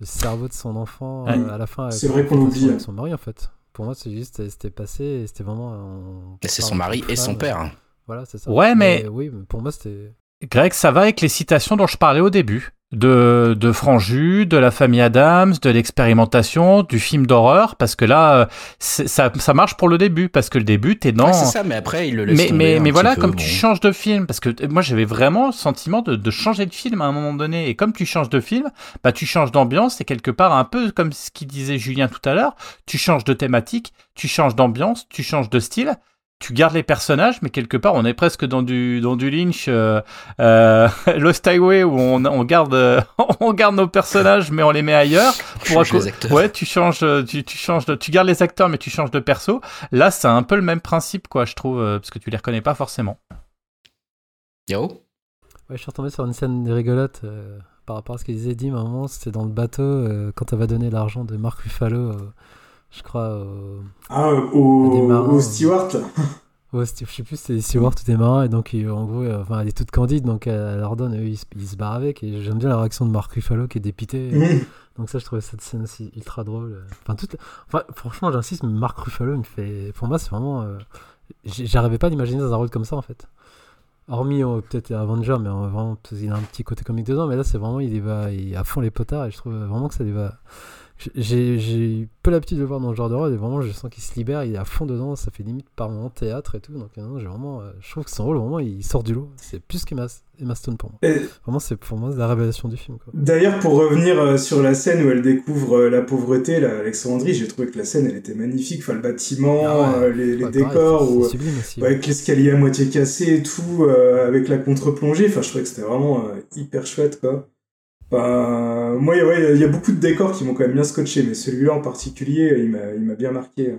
[0.03, 1.89] le cerveau de son enfant euh, à la fin.
[1.89, 2.65] C'est vrai qu'on oublie.
[2.65, 3.51] Avec son mari en fait.
[3.71, 6.37] Pour moi, c'est juste, c'était passé et c'était vraiment.
[6.43, 7.71] C'est son mari et son père.
[8.05, 8.51] Voilà, c'est ça.
[8.51, 9.07] Ouais, mais.
[9.07, 10.11] oui, pour moi, c'était.
[10.51, 14.57] Greg, ça va avec les citations dont je parlais au début de, de Franju, de
[14.57, 18.45] la famille Adams, de l'expérimentation, du film d'horreur, parce que là, euh,
[18.79, 21.33] ça, ça marche pour le début, parce que le début, t'es dans...
[21.33, 23.91] c'est ça, mais après, il le laisse Mais, mais, mais voilà, comme tu changes de
[23.91, 27.11] film, parce que moi, j'avais vraiment le sentiment de, de, changer de film à un
[27.11, 28.69] moment donné, et comme tu changes de film,
[29.03, 32.27] bah, tu changes d'ambiance, et quelque part, un peu comme ce qu'il disait Julien tout
[32.29, 35.95] à l'heure, tu changes de thématique, tu changes d'ambiance, tu changes de style,
[36.43, 39.67] tu gardes les personnages, mais quelque part, on est presque dans du dans du Lynch,
[39.69, 40.01] euh,
[40.41, 42.75] euh Lost Highway, où on, on garde
[43.39, 45.33] on garde nos personnages, mais on les met ailleurs.
[45.65, 46.31] Pour les acteurs.
[46.33, 49.19] Ouais, tu changes, tu, tu changes, de, tu gardes les acteurs, mais tu changes de
[49.19, 49.61] perso.
[49.93, 52.35] Là, c'est un peu le même principe, quoi, je trouve, euh, parce que tu les
[52.35, 53.17] reconnais pas forcément.
[54.69, 54.81] Yo.
[55.69, 58.53] Ouais, je suis retombé sur une scène rigolote euh, par rapport à ce qu'il disait
[58.53, 58.75] Dim.
[58.75, 62.17] À un moment, c'était dans le bateau quand elle va donner l'argent de Mark Ruffalo
[62.95, 63.39] je crois.
[63.39, 63.81] Au...
[64.09, 65.89] Ah, au, au Stewart
[66.73, 69.43] Ouais, je sais plus si c'est Stewart ou des marins, et donc en gros, euh,
[69.43, 72.41] enfin, elle est toute candide, donc elle leur donne, eux, ils, se barrent avec, et
[72.41, 74.31] j'aime bien la réaction de Mark Ruffalo qui est dépité.
[74.97, 76.83] Donc ça, je trouvais cette scène aussi ultra drôle.
[77.01, 77.35] Enfin, toute...
[77.67, 79.91] enfin franchement, j'insiste, mais Mark Ruffalo, me fait...
[79.95, 80.61] Pour moi, c'est vraiment...
[80.61, 80.77] Euh...
[81.45, 83.27] J'arrivais pas d'imaginer dans un rôle comme ça, en fait.
[84.07, 87.43] Hormis oh, peut-être Avenger, mais vraiment, il a un petit côté comique dedans, mais là,
[87.43, 89.95] c'est vraiment, il y va il à fond les potards, et je trouve vraiment que
[89.95, 90.33] ça y va
[91.15, 91.55] j'ai
[92.01, 93.89] eu peu l'habitude de le voir dans le genre de rôle et vraiment je sens
[93.91, 96.59] qu'il se libère, il est à fond dedans, ça fait limite par moment théâtre et
[96.59, 96.73] tout.
[96.73, 99.29] Donc j'ai vraiment, euh, je trouve que son rôle vraiment il sort du lot.
[99.37, 100.07] C'est plus qu'Emma
[100.41, 100.99] Emma Stone pour moi.
[101.03, 102.97] Et Vraiment c'est pour moi la révélation du film.
[103.13, 107.33] D'ailleurs, pour revenir euh, sur la scène où elle découvre euh, la pauvreté, là, Alexandrie,
[107.35, 108.79] j'ai trouvé que la scène, elle était magnifique.
[108.81, 110.05] Enfin, le bâtiment, Ah ouais.
[110.05, 111.37] euh, les, les Ouais, pareil, décors, aussi.
[111.79, 115.27] ouais, avec l'escalier à moitié cassé et tout, euh, avec la contre-plongée.
[115.27, 117.47] Enfin, je trouvais que c'était vraiment euh, hyper chouette, quoi.
[118.13, 121.33] Enfin, moi, il y a beaucoup de décors qui m'ont quand même bien scotché, mais
[121.33, 123.75] celui-là en particulier, m'a, il m'a bien marqué.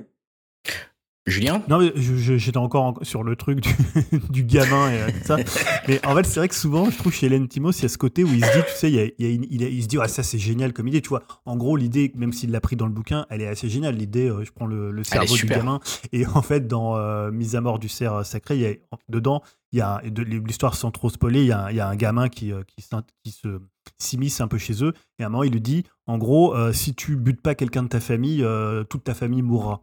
[1.26, 1.62] Julien?
[1.68, 3.70] Non, mais j'étais encore en- sur le truc du,
[4.30, 5.36] du gamin et euh, tout ça.
[5.88, 7.88] Mais en fait, c'est vrai que souvent, je trouve chez Hélène Timos, il y a
[7.88, 9.46] ce côté où il se dit, tu sais, il, y a- il y a une-
[9.48, 11.22] il a- il se dit, ah, ça c'est génial comme idée, tu vois.
[11.46, 13.94] En gros, l'idée, même s'il l'a pris dans le bouquin, elle est assez géniale.
[13.96, 15.80] L'idée, euh, je prends le, le cerveau du gamin.
[16.12, 18.74] Et en fait, dans euh, Mise à mort du cerf sacré, il y a,
[19.08, 21.88] dedans, il y a l'histoire sans trop spoiler, il y a, un- il y a
[21.88, 23.60] un gamin qui, qui, s'int- qui se
[23.98, 24.92] s'immisce un peu chez eux.
[25.18, 27.82] Et à un moment, il lui dit, en gros, euh, si tu butes pas quelqu'un
[27.82, 29.82] de ta famille, euh, toute ta famille mourra.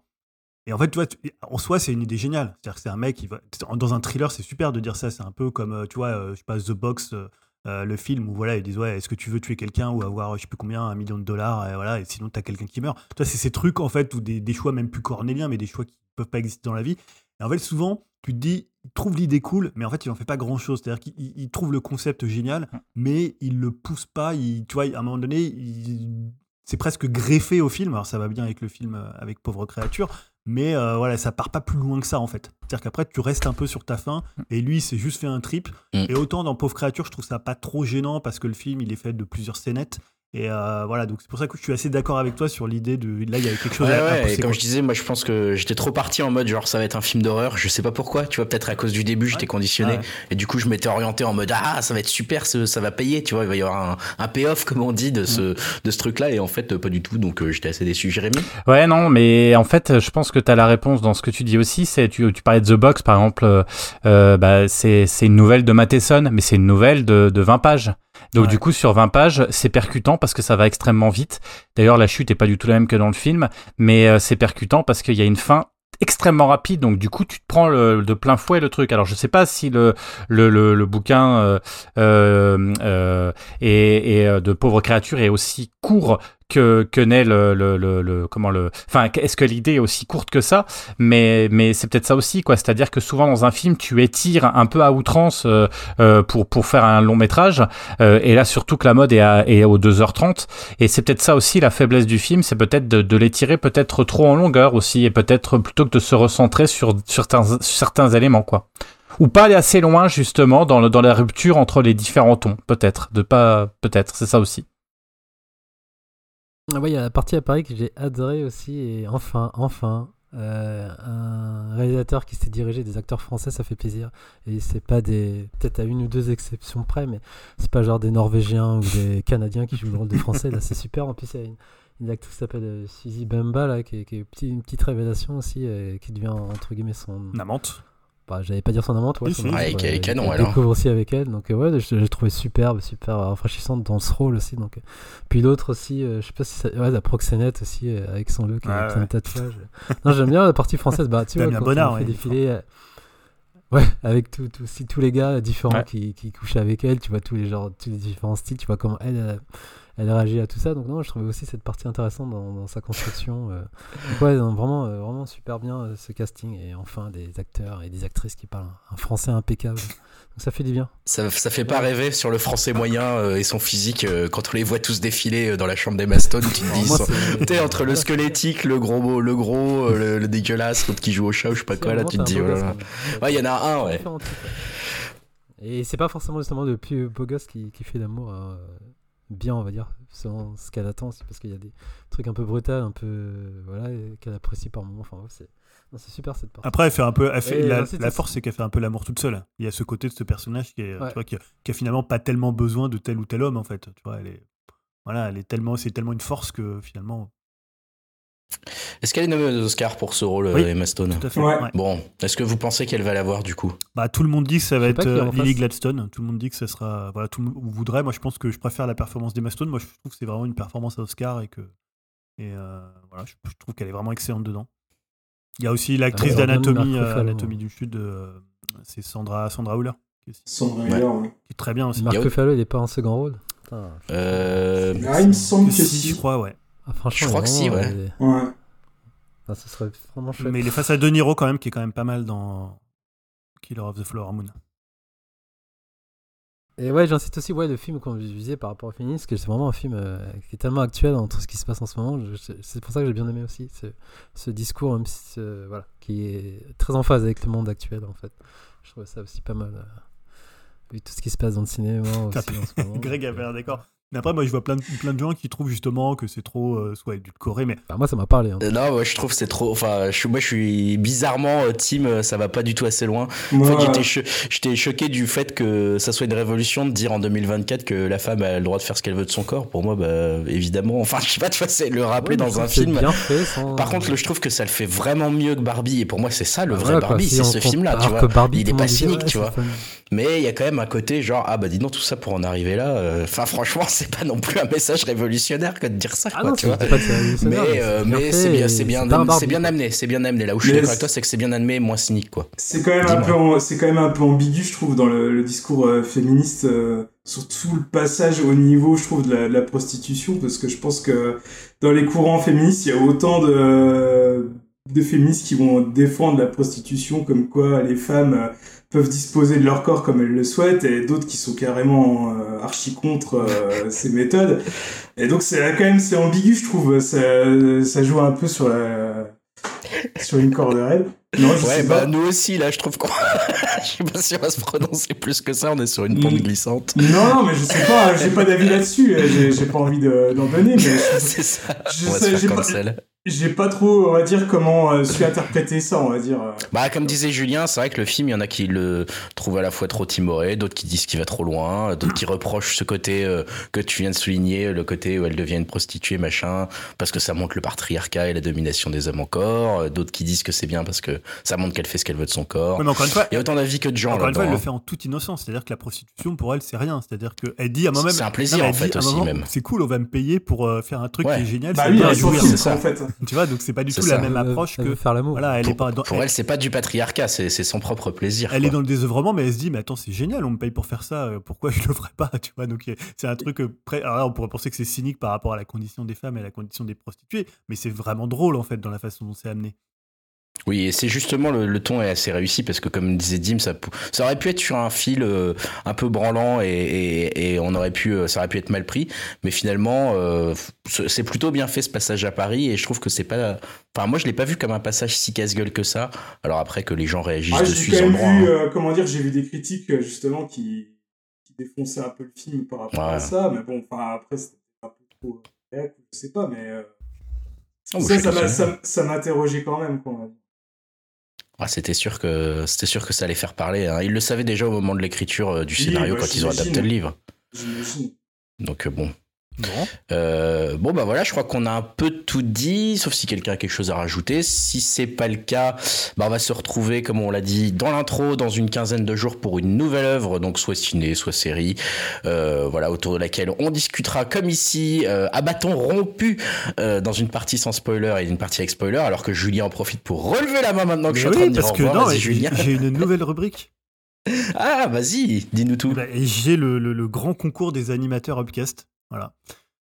[0.67, 1.07] Et en fait, tu vois,
[1.41, 2.55] en soi, c'est une idée géniale.
[2.61, 3.41] C'est-à-dire que c'est un mec qui va.
[3.75, 5.09] Dans un thriller, c'est super de dire ça.
[5.11, 7.13] C'est un peu comme, euh, tu vois, euh, je sais pas, The Box,
[7.67, 10.01] euh, le film où voilà, ils disent, ouais, est-ce que tu veux tuer quelqu'un ou
[10.03, 12.65] avoir, je sais plus combien, un million de dollars, et voilà, et sinon t'as quelqu'un
[12.65, 12.97] qui meurt.
[13.15, 15.57] Tu vois, c'est ces trucs, en fait, ou des, des choix même plus cornéliens, mais
[15.57, 16.97] des choix qui peuvent pas exister dans la vie.
[17.39, 20.09] Et en fait, souvent, tu te dis, il trouve l'idée cool, mais en fait, il
[20.11, 20.81] en fait pas grand-chose.
[20.83, 24.33] C'est-à-dire qu'il il- il trouve le concept génial, mais il le pousse pas.
[24.35, 26.31] Il, tu vois, à un moment donné, il-
[26.65, 27.93] c'est presque greffé au film.
[27.93, 30.09] Alors, ça va bien avec le film avec Pauvre Créature,
[30.45, 32.51] mais euh, voilà, ça part pas plus loin que ça, en fait.
[32.61, 35.27] C'est-à-dire qu'après, tu restes un peu sur ta fin, et lui, il s'est juste fait
[35.27, 35.69] un trip.
[35.93, 36.05] Mm.
[36.09, 38.81] Et autant dans Pauvre Créature, je trouve ça pas trop gênant parce que le film,
[38.81, 39.99] il est fait de plusieurs scénettes.
[40.33, 42.65] Et euh, voilà, donc c'est pour ça que je suis assez d'accord avec toi sur
[42.65, 43.29] l'idée de.
[43.29, 44.53] Là, il y a quelque chose Ouais, à, à ouais, pousser, et comme quoi.
[44.53, 46.95] je disais, moi je pense que j'étais trop parti en mode genre ça va être
[46.95, 49.45] un film d'horreur, je sais pas pourquoi, tu vois, peut-être à cause du début j'étais
[49.45, 49.99] conditionné, Ouais.
[50.29, 52.91] et du coup je m'étais orienté en mode ah ça va être super, ça va
[52.91, 55.53] payer, tu vois, il va y avoir un, un payoff comme on dit de ce,
[55.83, 58.09] de ce truc-là, et en fait euh, pas du tout, donc euh, j'étais assez déçu.
[58.09, 58.37] Jérémy?
[58.67, 61.31] Ouais, non, mais en fait, je pense que tu as la réponse dans ce que
[61.31, 61.85] tu dis aussi.
[61.85, 63.43] C'est tu, tu parlais de The Box, par exemple.
[63.43, 63.63] euh,
[64.05, 67.57] euh, bah, c'est c'est une nouvelle de Matheson, mais c'est une nouvelle de, de 20
[67.57, 67.91] pages.
[68.33, 68.49] Donc Ouais.
[68.49, 71.39] du coup, sur 20 pages, c'est percutant parce que ça va extrêmement vite.
[71.75, 74.19] D'ailleurs, la chute est pas du tout la même que dans le film, mais euh,
[74.19, 75.65] c'est percutant parce qu'il y a une fin
[75.99, 79.05] extrêmement rapide donc du coup tu te prends le, de plein fouet le truc alors
[79.05, 79.93] je sais pas si le
[80.29, 81.59] le, le, le bouquin euh,
[81.99, 83.31] euh,
[83.61, 86.19] et, et, euh, de pauvres créatures est aussi court
[86.51, 90.05] que, que n'est le, le, le, le- comment le enfin est-ce que l'idée est aussi
[90.05, 90.65] courte que ça?
[90.99, 92.57] Mais mais c'est peut-être ça aussi quoi.
[92.57, 95.67] C'est-à-dire que souvent dans un film tu étires un peu à outrance euh,
[95.99, 97.63] euh, pour pour faire un long métrage
[98.01, 100.47] euh, et là surtout que la mode est, à, est aux 2h30
[100.79, 104.03] et c'est peut-être ça aussi la faiblesse du film c'est peut-être de, de l'étirer peut-être
[104.03, 108.09] trop en longueur aussi et peut-être plutôt que de se recentrer sur sur certains, certains
[108.09, 108.67] éléments quoi.
[109.19, 112.57] Ou pas aller assez loin justement dans, le, dans la rupture entre les différents tons
[112.67, 114.65] peut-être de pas peut-être c'est ça aussi
[116.73, 119.51] Ah ouais, il y a la partie à Paris que j'ai adoré aussi, et enfin,
[119.55, 124.11] enfin, euh, un réalisateur qui s'est dirigé des acteurs français, ça fait plaisir.
[124.47, 125.49] Et c'est pas des.
[125.59, 127.19] Peut-être à une ou deux exceptions près, mais
[127.57, 130.61] c'est pas genre des Norvégiens ou des Canadiens qui jouent le rôle des Français, là
[130.61, 131.07] c'est super.
[131.07, 131.57] En plus, il y a une,
[131.99, 135.37] une actrice qui s'appelle euh, Suzy Bemba, là, qui est, qui est une petite révélation
[135.37, 137.19] aussi, euh, qui devient entre guillemets son.
[137.33, 137.83] Namante.
[138.31, 139.29] Bah, j'allais pas dire son amante, ouais.
[139.33, 139.47] Si, son si.
[139.49, 140.47] amante, Ouais, qui est ouais, canon, je alors.
[140.47, 144.13] découvre aussi avec elle, donc euh, ouais, je, l'ai trouvé superbe, super rafraîchissante dans ce
[144.13, 144.55] rôle aussi.
[144.55, 144.81] Donc, euh.
[145.27, 148.29] puis l'autre aussi, euh, je sais pas si ça, ouais, la proxénète aussi euh, avec
[148.29, 149.01] son look, avec ouais.
[149.01, 149.57] de tatouages.
[150.05, 151.09] non, j'aime bien la partie française.
[151.09, 152.61] Bah, tu vois, quand Bonnard, on fait ouais, défiler, euh,
[153.73, 155.83] ouais, avec tout, tout- aussi tous les gars différents Ouais.
[155.83, 158.65] qui, qui couchent avec elle, tu vois tous les genres, tous les différents styles, tu
[158.65, 159.39] vois comment elle.
[160.01, 162.65] Elle réagit à tout ça, donc non, je trouvais aussi cette partie intéressante dans, dans
[162.65, 163.51] sa construction.
[163.51, 163.61] euh.
[164.09, 167.83] Donc ouais, non, vraiment, euh, vraiment super bien euh, ce casting et enfin des acteurs
[167.83, 169.77] et des actrices qui parlent un, français impeccable.
[169.77, 170.89] Donc ça fait du bien.
[171.05, 174.63] ça, ça fait pas rêver sur le français moyen et son physique quand on les
[174.63, 178.63] voit tous défiler dans la chambre d'Emma Stone, tu te dis T'es entre le squelettique,
[178.63, 181.65] le gros, le gros, le, le dégueulasse, l'autre qui joue au chat ou je sais
[181.65, 182.45] pas quoi, là tu te dis, oh.
[183.21, 184.01] Ouais, il y en a un, ouais.
[185.61, 188.33] Et c'est pas forcément justement le plus beau gosse qui, qui fait l'amour
[189.31, 191.71] bien, on va dire, selon ce qu'elle attend parce qu'il y a des
[192.09, 193.05] trucs un peu brutals, un peu.
[193.07, 195.01] euh, voilà, qu'elle apprécie par moments.
[195.01, 195.49] Enfin, ouais, c'est.
[196.09, 196.67] super cette partie.
[196.67, 197.31] Après, elle fait un peu.
[197.33, 199.45] Elle fait, la, force, c'est qu'elle fait un peu l'amour toute seule.
[199.59, 201.07] Il y a ce côté de ce personnage qui, est, Ouais.
[201.09, 203.57] tu vois, qui, a, qui a finalement pas tellement besoin de tel ou tel homme,
[203.57, 203.89] en fait.
[203.95, 204.45] Tu vois, elle est.
[205.05, 207.31] Voilà, elle est tellement, c'est tellement une force que finalement.
[209.01, 210.61] Est-ce qu'elle est nommée aux Oscars pour ce rôle, euh, Oui.
[210.63, 211.39] Emma Stone Tout à fait.
[211.41, 211.57] Ouais.
[211.73, 213.73] Bon, est-ce que vous pensez qu'elle va l'avoir du coup?
[213.95, 215.55] Bah, tout le monde dit que ça va être euh, Lily.
[215.55, 216.09] Gladstone.
[216.11, 217.11] Tout le monde dit que ça sera.
[217.11, 218.03] Voilà, tout le monde voudrait.
[218.03, 219.69] Moi, je pense que je préfère la performance d'Emma Stone.
[219.69, 221.61] Moi, je trouve que c'est vraiment une performance à Oscar et que.
[222.37, 222.79] Et euh,
[223.09, 224.67] voilà, je, je trouve qu'elle est vraiment excellente dedans.
[225.59, 227.19] Il y a aussi l'actrice d'Anatomie euh, Ruffalo.
[227.21, 227.95] Anatomie du Sud.
[227.95, 228.31] euh,
[228.83, 229.91] c'est Sandra, Sandra Hüller.
[230.23, 230.85] Qui est, Sandra.
[230.85, 231.27] Hüller, ouais.
[231.29, 232.03] qui est très bien aussi.
[232.03, 232.15] Marc.
[232.17, 233.89] Ruffalo, il est pas en second rôle Putain.
[234.09, 236.09] Ah, il me semble que si.
[236.09, 236.55] je crois, ouais.
[236.87, 237.93] Ah, franchement, Je crois que si, ouais.
[237.93, 238.07] euh,
[239.47, 239.55] Ouais.
[239.55, 240.51] serait vraiment chouette.
[240.51, 242.25] Mais il est face à De Niro quand même, qui est quand même pas mal
[242.25, 242.79] dans
[243.61, 244.45] Killer of the Flower Moon.
[246.77, 249.45] Et ouais, j'incite aussi, ouais, le film qu'on visait par rapport au féminisme, que c'est
[249.45, 250.17] vraiment un film euh,
[250.49, 252.23] qui est tellement actuel entre ce qui se passe en ce moment.
[252.61, 253.87] C'est pour ça que j'ai bien aimé aussi ce,
[254.33, 258.03] ce discours, même si, euh, voilà, qui est très en phase avec le monde actuel,
[258.05, 258.31] en fait.
[258.83, 259.83] Je trouve ça aussi pas mal, euh,
[260.91, 262.95] vu tout ce qui se passe dans le cinéma aussi en ce moment.
[262.99, 263.85] Greg avait l'air d'accord.
[264.13, 266.41] Mais après, moi, je vois plein de, plein de gens qui trouvent justement que c'est
[266.41, 268.51] trop euh, soit édulcoré, mais Enfin, moi, ça m'a parlé.
[268.51, 268.59] hein.
[268.61, 269.71] Euh, Non, moi je trouve que c'est trop.
[269.71, 272.05] Enfin, je suis, moi je suis bizarrement euh, team.
[272.05, 273.29] euh, Ça va pas du tout assez loin.
[273.53, 276.91] En Moi, fait, j'étais, cho- j'étais choqué du fait que ça soit une révolution de
[276.91, 279.31] dire en 2024 que la femme a le droit de faire ce qu'elle veut de
[279.31, 279.69] son corps.
[279.69, 280.07] Pour moi, bah,
[280.45, 280.99] évidemment.
[280.99, 282.99] Enfin, je sais pas, tu vois, c'est le rappeler Ouais, dans un film.
[282.99, 285.61] bien fait, sans- Par contre, le- je trouve que ça le fait vraiment mieux que
[285.61, 286.01] Barbie.
[286.01, 288.09] Et pour moi, c'est ça le Bah vrai voilà, Barbie, si c'est ce film-là, tu
[288.09, 288.19] vois.
[288.19, 289.51] que Barbie, il est pas cynique, ouais, tu vois.
[289.51, 289.63] fun.
[290.13, 292.17] Mais il y a quand même un côté genre, ah bah dis donc, tout ça
[292.17, 292.89] pour en arriver là.
[292.97, 296.41] euh, Enfin, franchement, c'est pas non plus un message révolutionnaire que de dire ça, Ah
[296.41, 296.77] quoi, non, tu c'est vois.
[296.77, 300.45] pas c'est Mais, euh, mais c'est bien, c'est c'est amené, c'est bien amené.
[300.45, 302.29] Là où je suis d'accord c'est- avec toi, c'est que c'est bien amené, moins cynique,
[302.29, 302.49] quoi.
[302.57, 305.05] C'est quand même un peu, en- c'est quand même un peu ambigu, je trouve, dans
[305.05, 309.47] le, le discours euh, féministe, euh, surtout le passage au niveau, je trouve, de la,
[309.47, 311.37] de la prostitution, parce que je pense que
[311.81, 314.49] dans les courants féministes, il y a autant de,
[314.91, 318.47] de féministes qui vont défendre la prostitution, comme quoi les femmes euh,
[318.91, 322.61] peuvent disposer de leur corps comme elles le souhaitent, et d'autres qui sont carrément euh,
[322.61, 324.61] archi contre euh, ces méthodes.
[325.17, 326.99] Et donc c'est quand même c'est ambigu, je trouve.
[326.99, 327.19] Ça,
[327.85, 329.27] ça joue un peu sur la
[330.21, 331.05] sur une corde raide.
[331.39, 332.05] Non, je Ouais, sais bah pas.
[332.07, 333.07] nous aussi, là, je trouve qu'on.
[333.83, 336.19] je sais pas si on va se prononcer plus que ça, on est sur une
[336.19, 336.37] pente Mm.
[336.41, 336.93] glissante.
[336.97, 340.33] Non, non, mais je sais pas, j'ai pas d'avis là-dessus, j'ai j'ai pas envie de-
[340.35, 341.61] d'en donner, mais je- c'est ça.
[341.93, 342.63] Je on va sais, se faire pas-.
[343.27, 346.41] J'ai pas trop, on va dire, comment euh, suis interpréter ça, on va dire.
[346.41, 346.51] euh.
[346.73, 349.05] Bah, comme disait Julien, c'est vrai que le film, il y en a qui le
[349.35, 352.25] trouvent à la fois trop timoré, d'autres qui disent qu'il va trop loin, d'autres qui
[352.25, 355.67] reprochent ce côté euh, que tu viens de souligner, le côté où elle devient une
[355.67, 356.67] prostituée, machin,
[356.97, 360.23] parce que ça montre le patriarcat et la domination des hommes encore, euh, d'autres qui
[360.23, 362.43] disent que c'est bien parce que ça montre qu'elle fait ce qu'elle veut de son
[362.43, 362.79] corps.
[362.79, 364.33] Ouais, mais encore une fois, Il y a autant d'avis que de gens encore une
[364.33, 365.43] fois, elle le fait en toute innocence.
[365.45, 366.99] C'est-à-dire que la prostitution, pour elle, c'est rien.
[367.07, 368.11] C'est-à-dire qu'elle dit à moi-même.
[368.13, 369.43] C'est un plaisir, Non, en fait, aussi, moment, même.
[369.47, 371.35] C'est cool, on va me payer pour euh, faire un truc Ouais.
[371.37, 371.73] qui est génial.
[371.75, 372.41] Bah c'est oui, bien jouir.
[372.41, 372.73] c'est ça.
[372.73, 372.99] en fait.
[373.27, 374.15] Tu vois, donc c'est pas du tout ça.
[374.15, 374.89] la même Elle veut- approche elle que.
[374.89, 375.31] veut faire l'amour.
[375.33, 376.03] Voilà, elle est pas dans.
[376.03, 378.53] Pour elle, c'est pas du patriarcat, c'est c'est son propre plaisir.
[378.53, 378.67] Elle quoi.
[378.67, 380.71] est dans le désœuvrement, mais elle se dit, mais attends, c'est génial, on me paye
[380.71, 383.35] pour faire ça, euh, pourquoi je le ferais pas, tu vois Donc euh, c'est un
[383.35, 385.65] truc, euh, près- alors là, on pourrait penser que c'est cynique par rapport à la
[385.65, 388.77] condition des femmes et à la condition des prostituées, mais c'est vraiment drôle en fait
[388.77, 389.75] dans la façon dont c'est amené.
[390.67, 393.57] Oui, et c'est justement le, le ton est assez réussi parce que comme disait Dim,
[393.57, 393.73] ça,
[394.19, 395.53] aurait pu être sur un fil euh,
[395.85, 398.85] un peu branlant et, et, et on aurait pu, euh, ça aurait pu être mal
[398.85, 399.07] pris,
[399.43, 400.53] mais finalement euh,
[400.85, 403.59] c'est plutôt bien fait ce passage à Paris et je trouve que c'est pas,
[403.95, 406.11] enfin moi je l'ai pas vu comme un passage si casse-gueule que ça.
[406.43, 408.31] Alors après que les gens réagissent Ah, j'ai dessus, quand même droit.
[408.31, 408.47] vu, hein.
[408.47, 410.89] euh, comment dire, j'ai vu des critiques justement qui,
[411.43, 414.57] qui défonçaient un peu le film par rapport à ça, mais bon, enfin après c'était
[414.83, 415.41] un peu trop,
[415.73, 416.83] je sais pas, mais
[417.93, 420.29] Oh, ça, ça ça, m'interrogeait quand même, quoi.
[421.63, 423.85] Ah, c'était sûr que c'était sûr que ça allait faire parler.
[423.85, 424.01] Hein.
[424.01, 426.43] Ils le savaient déjà au moment de l'écriture euh, du Oui, scénario bah, quand ils
[426.47, 427.15] ont adapté le livre.
[428.57, 429.13] Donc euh, bon.
[429.61, 429.87] Bon.
[430.11, 433.53] Euh, bon bah voilà, je crois qu'on a un peu tout dit, sauf si quelqu'un
[433.53, 434.43] a quelque chose à rajouter.
[434.43, 435.75] Si c'est pas le cas,
[436.17, 439.15] bah on va se retrouver, comme on l'a dit dans l'intro, dans une quinzaine de
[439.15, 441.75] jours pour une nouvelle œuvre, donc soit ciné, soit série,
[442.25, 446.37] euh, voilà autour de laquelle on discutera comme ici euh, à bâton rompu
[446.77, 450.01] dans une partie sans spoiler et une partie avec spoiler, alors que Julien en profite
[450.01, 451.79] pour relever la main maintenant que je suis en Mais train oui, de dire parce
[451.79, 452.11] au revoir.
[452.11, 452.49] Julien.
[452.53, 453.71] j'ai une nouvelle rubrique.
[454.55, 455.93] Ah vas-y, dis-nous tout.
[455.93, 458.85] Bah, et j'ai le, le- le grand concours des animateurs Upcast.
[459.11, 459.35] Voilà.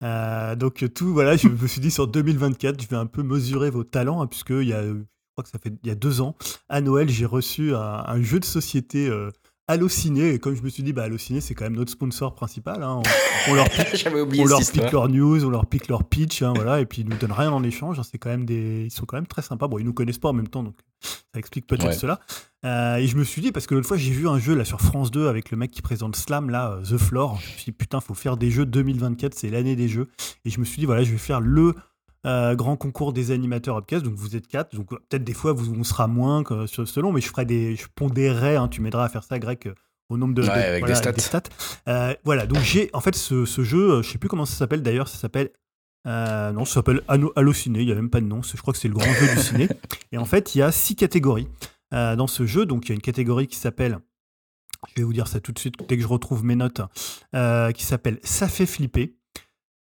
[0.03, 3.69] Euh, donc tout, voilà, je me suis dit sur 2024, je vais un peu mesurer
[3.69, 5.91] vos talents, hein, puisque il y a, euh, je crois que ça fait il y
[5.91, 6.35] a deux ans,
[6.69, 9.31] à Noël, j'ai reçu un, jeu de société euh,
[9.69, 12.81] Allociné, et comme je me suis dit, bah Allociné, c'est quand même notre sponsor principal.
[12.83, 13.01] hein,
[13.47, 14.07] on, on leur pique,
[14.39, 17.17] on leur pique news, on leur pique leur pitch, hein, voilà, et puis ils nous
[17.17, 17.99] donnent rien en échange.
[17.99, 19.67] hein, c'est quand même des, ils sont quand même très sympas.
[19.67, 21.93] Bon, ils nous connaissent pas en même temps, donc ça explique peut-être Ouais.
[21.93, 22.21] cela.
[22.65, 24.63] Euh, et je me suis dit, parce que l'autre fois, j'ai vu un jeu là
[24.63, 27.37] sur France 2 avec le mec qui présente Slam, là, euh, The Floor.
[27.41, 30.07] Je me suis dit, putain, faut faire des jeux 2024, c'est l'année des jeux.
[30.45, 31.75] Et je me suis dit, voilà, je vais faire le
[32.25, 34.03] euh, grand concours des animateurs Upcast.
[34.03, 34.75] Donc vous êtes quatre.
[34.75, 37.75] Donc euh, peut-être des fois, vous, on sera moins que selon, mais je ferai des.
[37.75, 39.59] Je pondérerai, hein, tu m'aideras à faire ça, Greg.
[39.67, 39.73] euh,
[40.09, 41.41] au nombre de, Ouais, de- avec des voilà, stats.
[41.89, 44.81] Euh, voilà, donc j'ai en fait ce, ce jeu, je sais plus comment ça s'appelle
[44.81, 45.49] d'ailleurs, ça s'appelle
[46.07, 47.01] euh, non, ça s'appelle
[47.35, 49.27] Allociné, il n'y a même pas de nom, je crois que c'est le grand jeu
[49.35, 49.67] du ciné.
[50.13, 51.49] Et en fait, il y a six catégories
[51.91, 52.65] dans ce jeu.
[52.65, 53.99] Donc il y a une catégorie qui s'appelle,
[54.87, 56.79] je vais vous dire ça tout de suite dès que je retrouve mes notes,
[57.33, 59.17] qui s'appelle Ça fait flipper,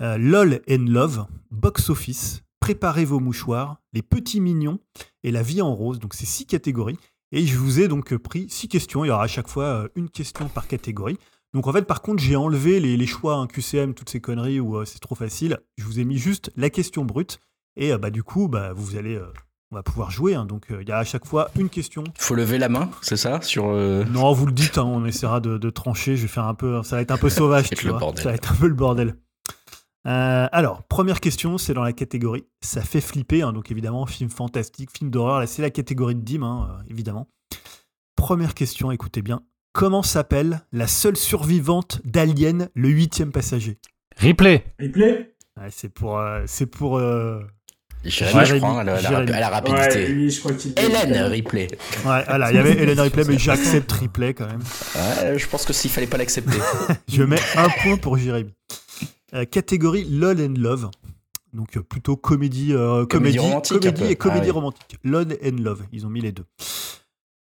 [0.02, 4.80] euh, LOL and Love, Box Office, Préparez vos mouchoirs, Les petits mignons
[5.22, 5.98] et La vie en rose.
[6.00, 6.98] Donc c'est six catégories.
[7.32, 9.04] Et je vous ai donc pris six questions.
[9.04, 11.18] Il y aura à chaque fois euh, une question par catégorie.
[11.54, 14.58] Donc en fait, par contre, j'ai enlevé les, les choix hein, QCM, toutes ces conneries
[14.60, 15.58] où euh, c'est trop facile.
[15.76, 17.38] Je vous ai mis juste la question brute.
[17.76, 19.26] Et euh, bah, du coup, bah, vous allez, euh,
[19.70, 20.34] on va pouvoir jouer.
[20.34, 20.44] hein.
[20.46, 22.04] Donc euh, il y a à chaque fois une question.
[22.18, 25.40] Faut lever la main, c'est ça sur euh, Non, vous le dites, hein, on essaiera
[25.40, 26.16] de, de trancher.
[26.16, 28.00] Je vais faire un peu, ça va être un peu sauvage, tu vois.
[28.16, 29.16] Ça va être un peu le bordel.
[30.06, 32.44] Euh, alors, première question, c'est dans la catégorie.
[32.60, 35.40] Ça fait flipper, hein, donc évidemment, film fantastique, film d'horreur.
[35.40, 37.28] Là, c'est la catégorie de Dim, hein, euh, évidemment.
[38.16, 39.42] Première question, écoutez bien.
[39.72, 43.78] Comment s'appelle la seule survivante d'Alien, le huitième passager?
[44.18, 44.64] Replay.
[44.80, 47.40] Replay Ouais, C'est pour, euh, c'est pour euh,
[48.04, 50.06] Jérémy, je crois, à la, à la- la Ouais, rapidité.
[50.08, 50.72] lui, je crois qu'il.
[50.78, 51.66] Hélène Ripley.
[52.06, 54.62] Ouais, voilà, il y avait Hélène Ripley, mais j'accepte Ripley quand même.
[54.94, 56.58] Ouais, je pense que s'il fallait pas l'accepter.
[57.08, 58.52] Je mets un point pour Jérémy.
[59.36, 60.90] Euh, catégorie LOL and Love.
[61.52, 64.50] Donc euh, plutôt comédie, euh, Comédie comédie, romantique, comédie et comédie Ah oui.
[64.50, 64.96] romantique.
[65.04, 66.44] LOL and Love, ils ont mis les deux.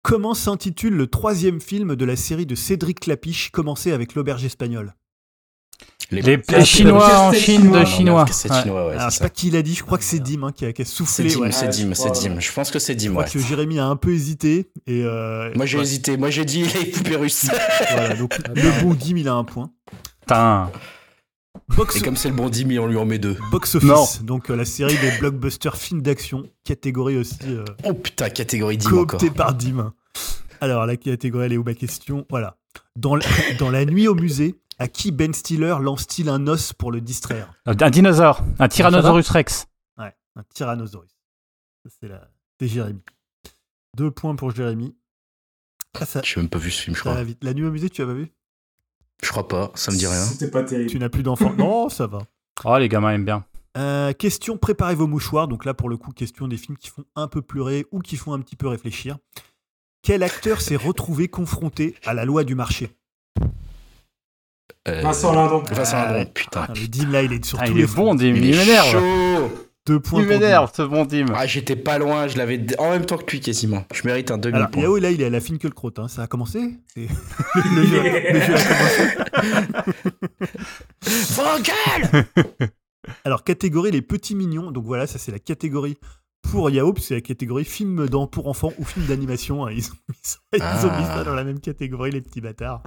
[0.04, 4.96] Comment s'intitule le troisième film de la série de Cédric Clapiche, commencé avec l'auberge espagnole?
[6.12, 7.80] Les, Les- les c'est Chinois le en Chine chinois.
[7.80, 8.26] de Chinois.
[8.32, 8.62] C'est Ouais.
[8.62, 10.44] chinois, ouais, Alors, je c'est sais pas qui l'a dit, je crois que c'est Dim
[10.44, 11.30] hein, qui, a, qui a C'est soufflé.
[11.30, 11.52] Dim, ouais.
[11.52, 12.40] c'est Dim, je c'est crois, Dim.
[12.40, 13.30] Je pense que c'est Je Dim, crois ouais.
[13.30, 14.72] que Jérémy a un peu hésité.
[14.88, 17.46] Et euh, Moi j'ai ouais, hésité, moi j'ai dit les poupées russes.
[17.92, 19.72] voilà, donc le bon Dim, il a un point.
[20.22, 20.70] Putain.
[21.56, 23.38] Et Box, comme c'est le bon Dim, on lui en met deux.
[23.50, 27.38] box office, donc euh, la série des blockbusters films d'action, catégorie aussi.
[27.46, 29.20] euh, Oh putain, catégorie Dim encore.
[29.36, 29.94] par Dim.
[30.60, 32.26] Alors, la catégorie, elle est où ma question?
[32.30, 32.58] Voilà.
[32.96, 33.26] Dans, la-
[33.60, 37.54] dans La nuit au musée, à qui Ben Stiller lance-t-il un os pour le distraire?
[37.66, 38.42] Un dinosaure.
[38.60, 39.68] Un Tyrannosaurus Rex.
[39.98, 41.10] Ouais, un tyrannosaurus.
[42.00, 42.30] C'est la...
[42.60, 43.02] c'est Jérémy.
[43.98, 44.96] Deux points pour Jérémy.
[46.00, 47.22] Ah, ça, J'ai même pas vu ce film, je crois.
[47.24, 47.44] vite.
[47.44, 48.32] La nuit au musée, tu as pas vu?
[49.24, 50.24] Je crois pas, ça me dit rien.
[50.24, 50.90] C'était pas terrible.
[50.90, 52.20] Tu n'as plus d'enfants Non, ça va.
[52.66, 53.46] Oh, les gamins aiment bien.
[53.78, 55.48] Euh, question, préparez vos mouchoirs.
[55.48, 58.18] Donc là, pour le coup, question des films qui font un peu pleurer ou qui
[58.18, 59.18] font un petit peu réfléchir.
[60.04, 62.90] Quel acteur s'est retrouvé confronté à la loi du marché?
[64.88, 65.64] Euh, Vincent Lindon.
[65.72, 66.66] Vincent Lindon, putain.
[66.68, 68.34] Ah, Le Dim, là, il est sur Ah, tous il les est bon, Dim.
[68.36, 69.00] Il Il est chaud
[69.88, 71.26] Deux points Il m'énerve, ce bon Dim.
[71.36, 73.84] Ah, j'étais pas loin, je l'avais en même temps que lui quasiment.
[73.94, 74.84] Je mérite un Alors, demi-point.
[74.84, 75.92] Yao, là, il est à la Finkielkraut.
[75.98, 76.08] Hein.
[76.08, 76.60] Ça a commencé
[76.96, 79.62] le, jeu, le jeu a commencé.
[83.26, 84.72] Alors, catégorie les petits mignons.
[84.72, 85.98] Donc voilà, ça, c'est la catégorie
[86.44, 89.66] pour Yao, puis c'est la catégorie film dans, pour enfants ou film d'animation.
[89.66, 89.72] hein.
[89.72, 91.18] Ils, ont mis ça, ils ont mis Ah.
[91.18, 92.84] ça dans la même catégorie, les petits bâtards.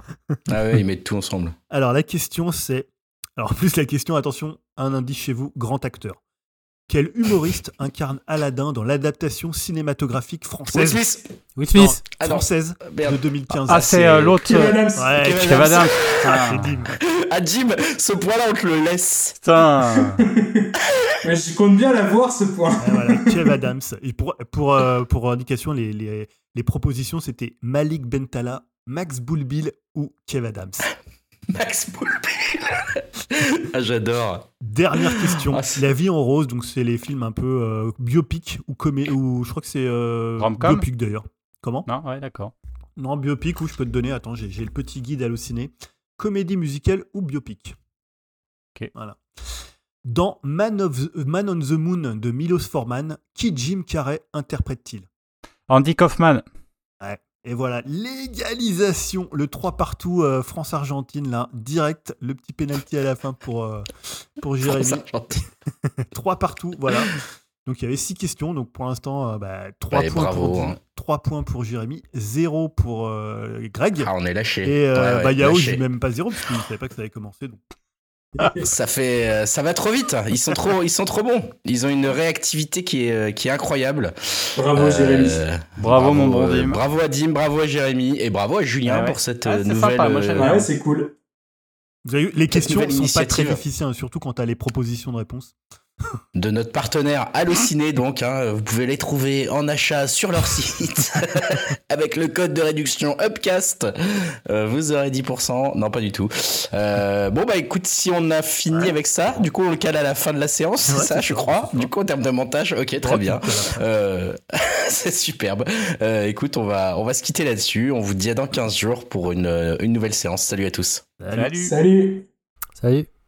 [0.49, 1.53] Ah ouais, ils mettent tout ensemble.
[1.69, 2.87] Alors, la question, c'est.
[3.37, 6.23] Alors, en plus, la question, attention, un indice chez vous, grand acteur.
[6.87, 12.03] Quel humoriste incarne Aladdin dans l'adaptation cinématographique Will française Smith Will Smith.
[12.19, 13.19] Ah non, française de merde.
[13.21, 14.43] 2015 Ah, c'est euh, c'est l'autre.
[14.43, 14.91] Kevin euh, Adams.
[14.99, 15.87] Ouais, Kevin Kev Adams.
[16.25, 16.83] Ah, Dim.
[17.31, 17.67] Ah Jim,
[17.97, 19.33] ce point-là on te le laisse.
[19.35, 20.15] Putain.
[21.25, 22.71] Mais je compte bien la voir ce point.
[22.71, 23.81] Ah, voilà, Kev Adams.
[24.03, 29.71] Et pour, pour, euh, pour indication, les, les, les propositions, c'était Malik Bentala, Max Boulbil
[29.95, 30.71] ou Kev Adams.
[31.49, 32.59] Max Poulpil.
[33.73, 34.51] ah j'adore.
[34.61, 35.55] Dernière question.
[35.57, 39.09] Ah, La vie en rose, donc c'est les films un peu euh, biopic ou comé
[39.09, 41.25] ou je crois que c'est euh, Rom-com biopic d'ailleurs.
[41.61, 42.53] Comment Non, ouais, d'accord.
[42.97, 44.11] Non, biopic ou je peux te donner.
[44.11, 45.71] Attends, j'ai j'ai le petit guide halluciné.
[46.17, 47.75] Comédie musicale ou biopic.
[48.79, 48.91] Ok.
[48.95, 49.17] Voilà.
[50.05, 55.01] Dans Man, of the- Man on the Moon de Milos Forman, qui Jim Carrey interprète-t-il?
[55.67, 56.41] Andy Kaufman.
[57.47, 63.15] Et voilà, légalisation, le 3 partout euh, France-Argentine, là, direct, le petit penalty à la
[63.15, 63.83] fin pour, euh,
[64.41, 64.83] pour Jérémy.
[64.85, 65.43] France Argentine.
[66.11, 66.99] 3 partout, voilà.
[67.67, 70.47] Donc il y avait 6 questions, donc pour l'instant, euh, bah, 3 Allez, points bravo,
[70.47, 70.67] pour hein.
[70.73, 74.03] Dim, 3 points pour Jérémy, 0 pour euh, Greg.
[74.07, 74.63] Ah on est lâché.
[74.67, 75.61] Et euh, Ouais, ouais, bah, Yao, lâché.
[75.71, 77.47] j'ai même pas 0 parce qu'il ne savait pas que ça allait commencer.
[77.47, 77.59] Donc.
[78.63, 80.15] Ça fait, euh, ça va trop vite.
[80.29, 81.41] Ils sont trop, ils sont trop bons.
[81.65, 84.13] Ils ont une réactivité qui est, euh, qui est incroyable.
[84.57, 85.29] Bravo Euh, Jérémy.
[85.77, 86.67] Bravo, mon bon Dim.
[86.69, 89.05] Bravo à Dim, bravo à Jérémy et bravo à Julien Ah ouais.
[89.05, 89.99] pour cette Ah, nouvelle.
[89.99, 90.51] euh.
[90.53, 91.15] Ouais, c'est cool.
[92.03, 94.55] Vous avez vu, les questions sont pas très difficiles, hein, surtout quand tu as les
[94.55, 95.55] propositions de réponse.
[96.35, 101.13] De notre partenaire Allociné donc hein, vous pouvez les trouver en achat sur leur site
[101.89, 103.87] avec le code de réduction Upcast.
[104.49, 106.27] Euh, vous aurez 10% non pas du tout.
[106.73, 108.89] Euh, bon bah écoute si on a fini Ouais.
[108.89, 111.05] avec ça du coup on le cale à la fin de la séance Ouais, c'est
[111.05, 111.69] ça je crois.
[111.73, 113.39] Du coup en termes de montage ok très Ouais, bien.
[113.79, 114.33] Euh,
[114.89, 115.63] c'est superbe.
[116.01, 117.91] Euh, écoute on va on va se quitter là-dessus.
[117.91, 120.43] On vous dit à dans 15 jours pour une, une nouvelle séance.
[120.43, 121.05] Salut à tous.
[121.21, 121.55] Salut.
[121.65, 122.27] Salut.
[122.81, 123.05] Salut.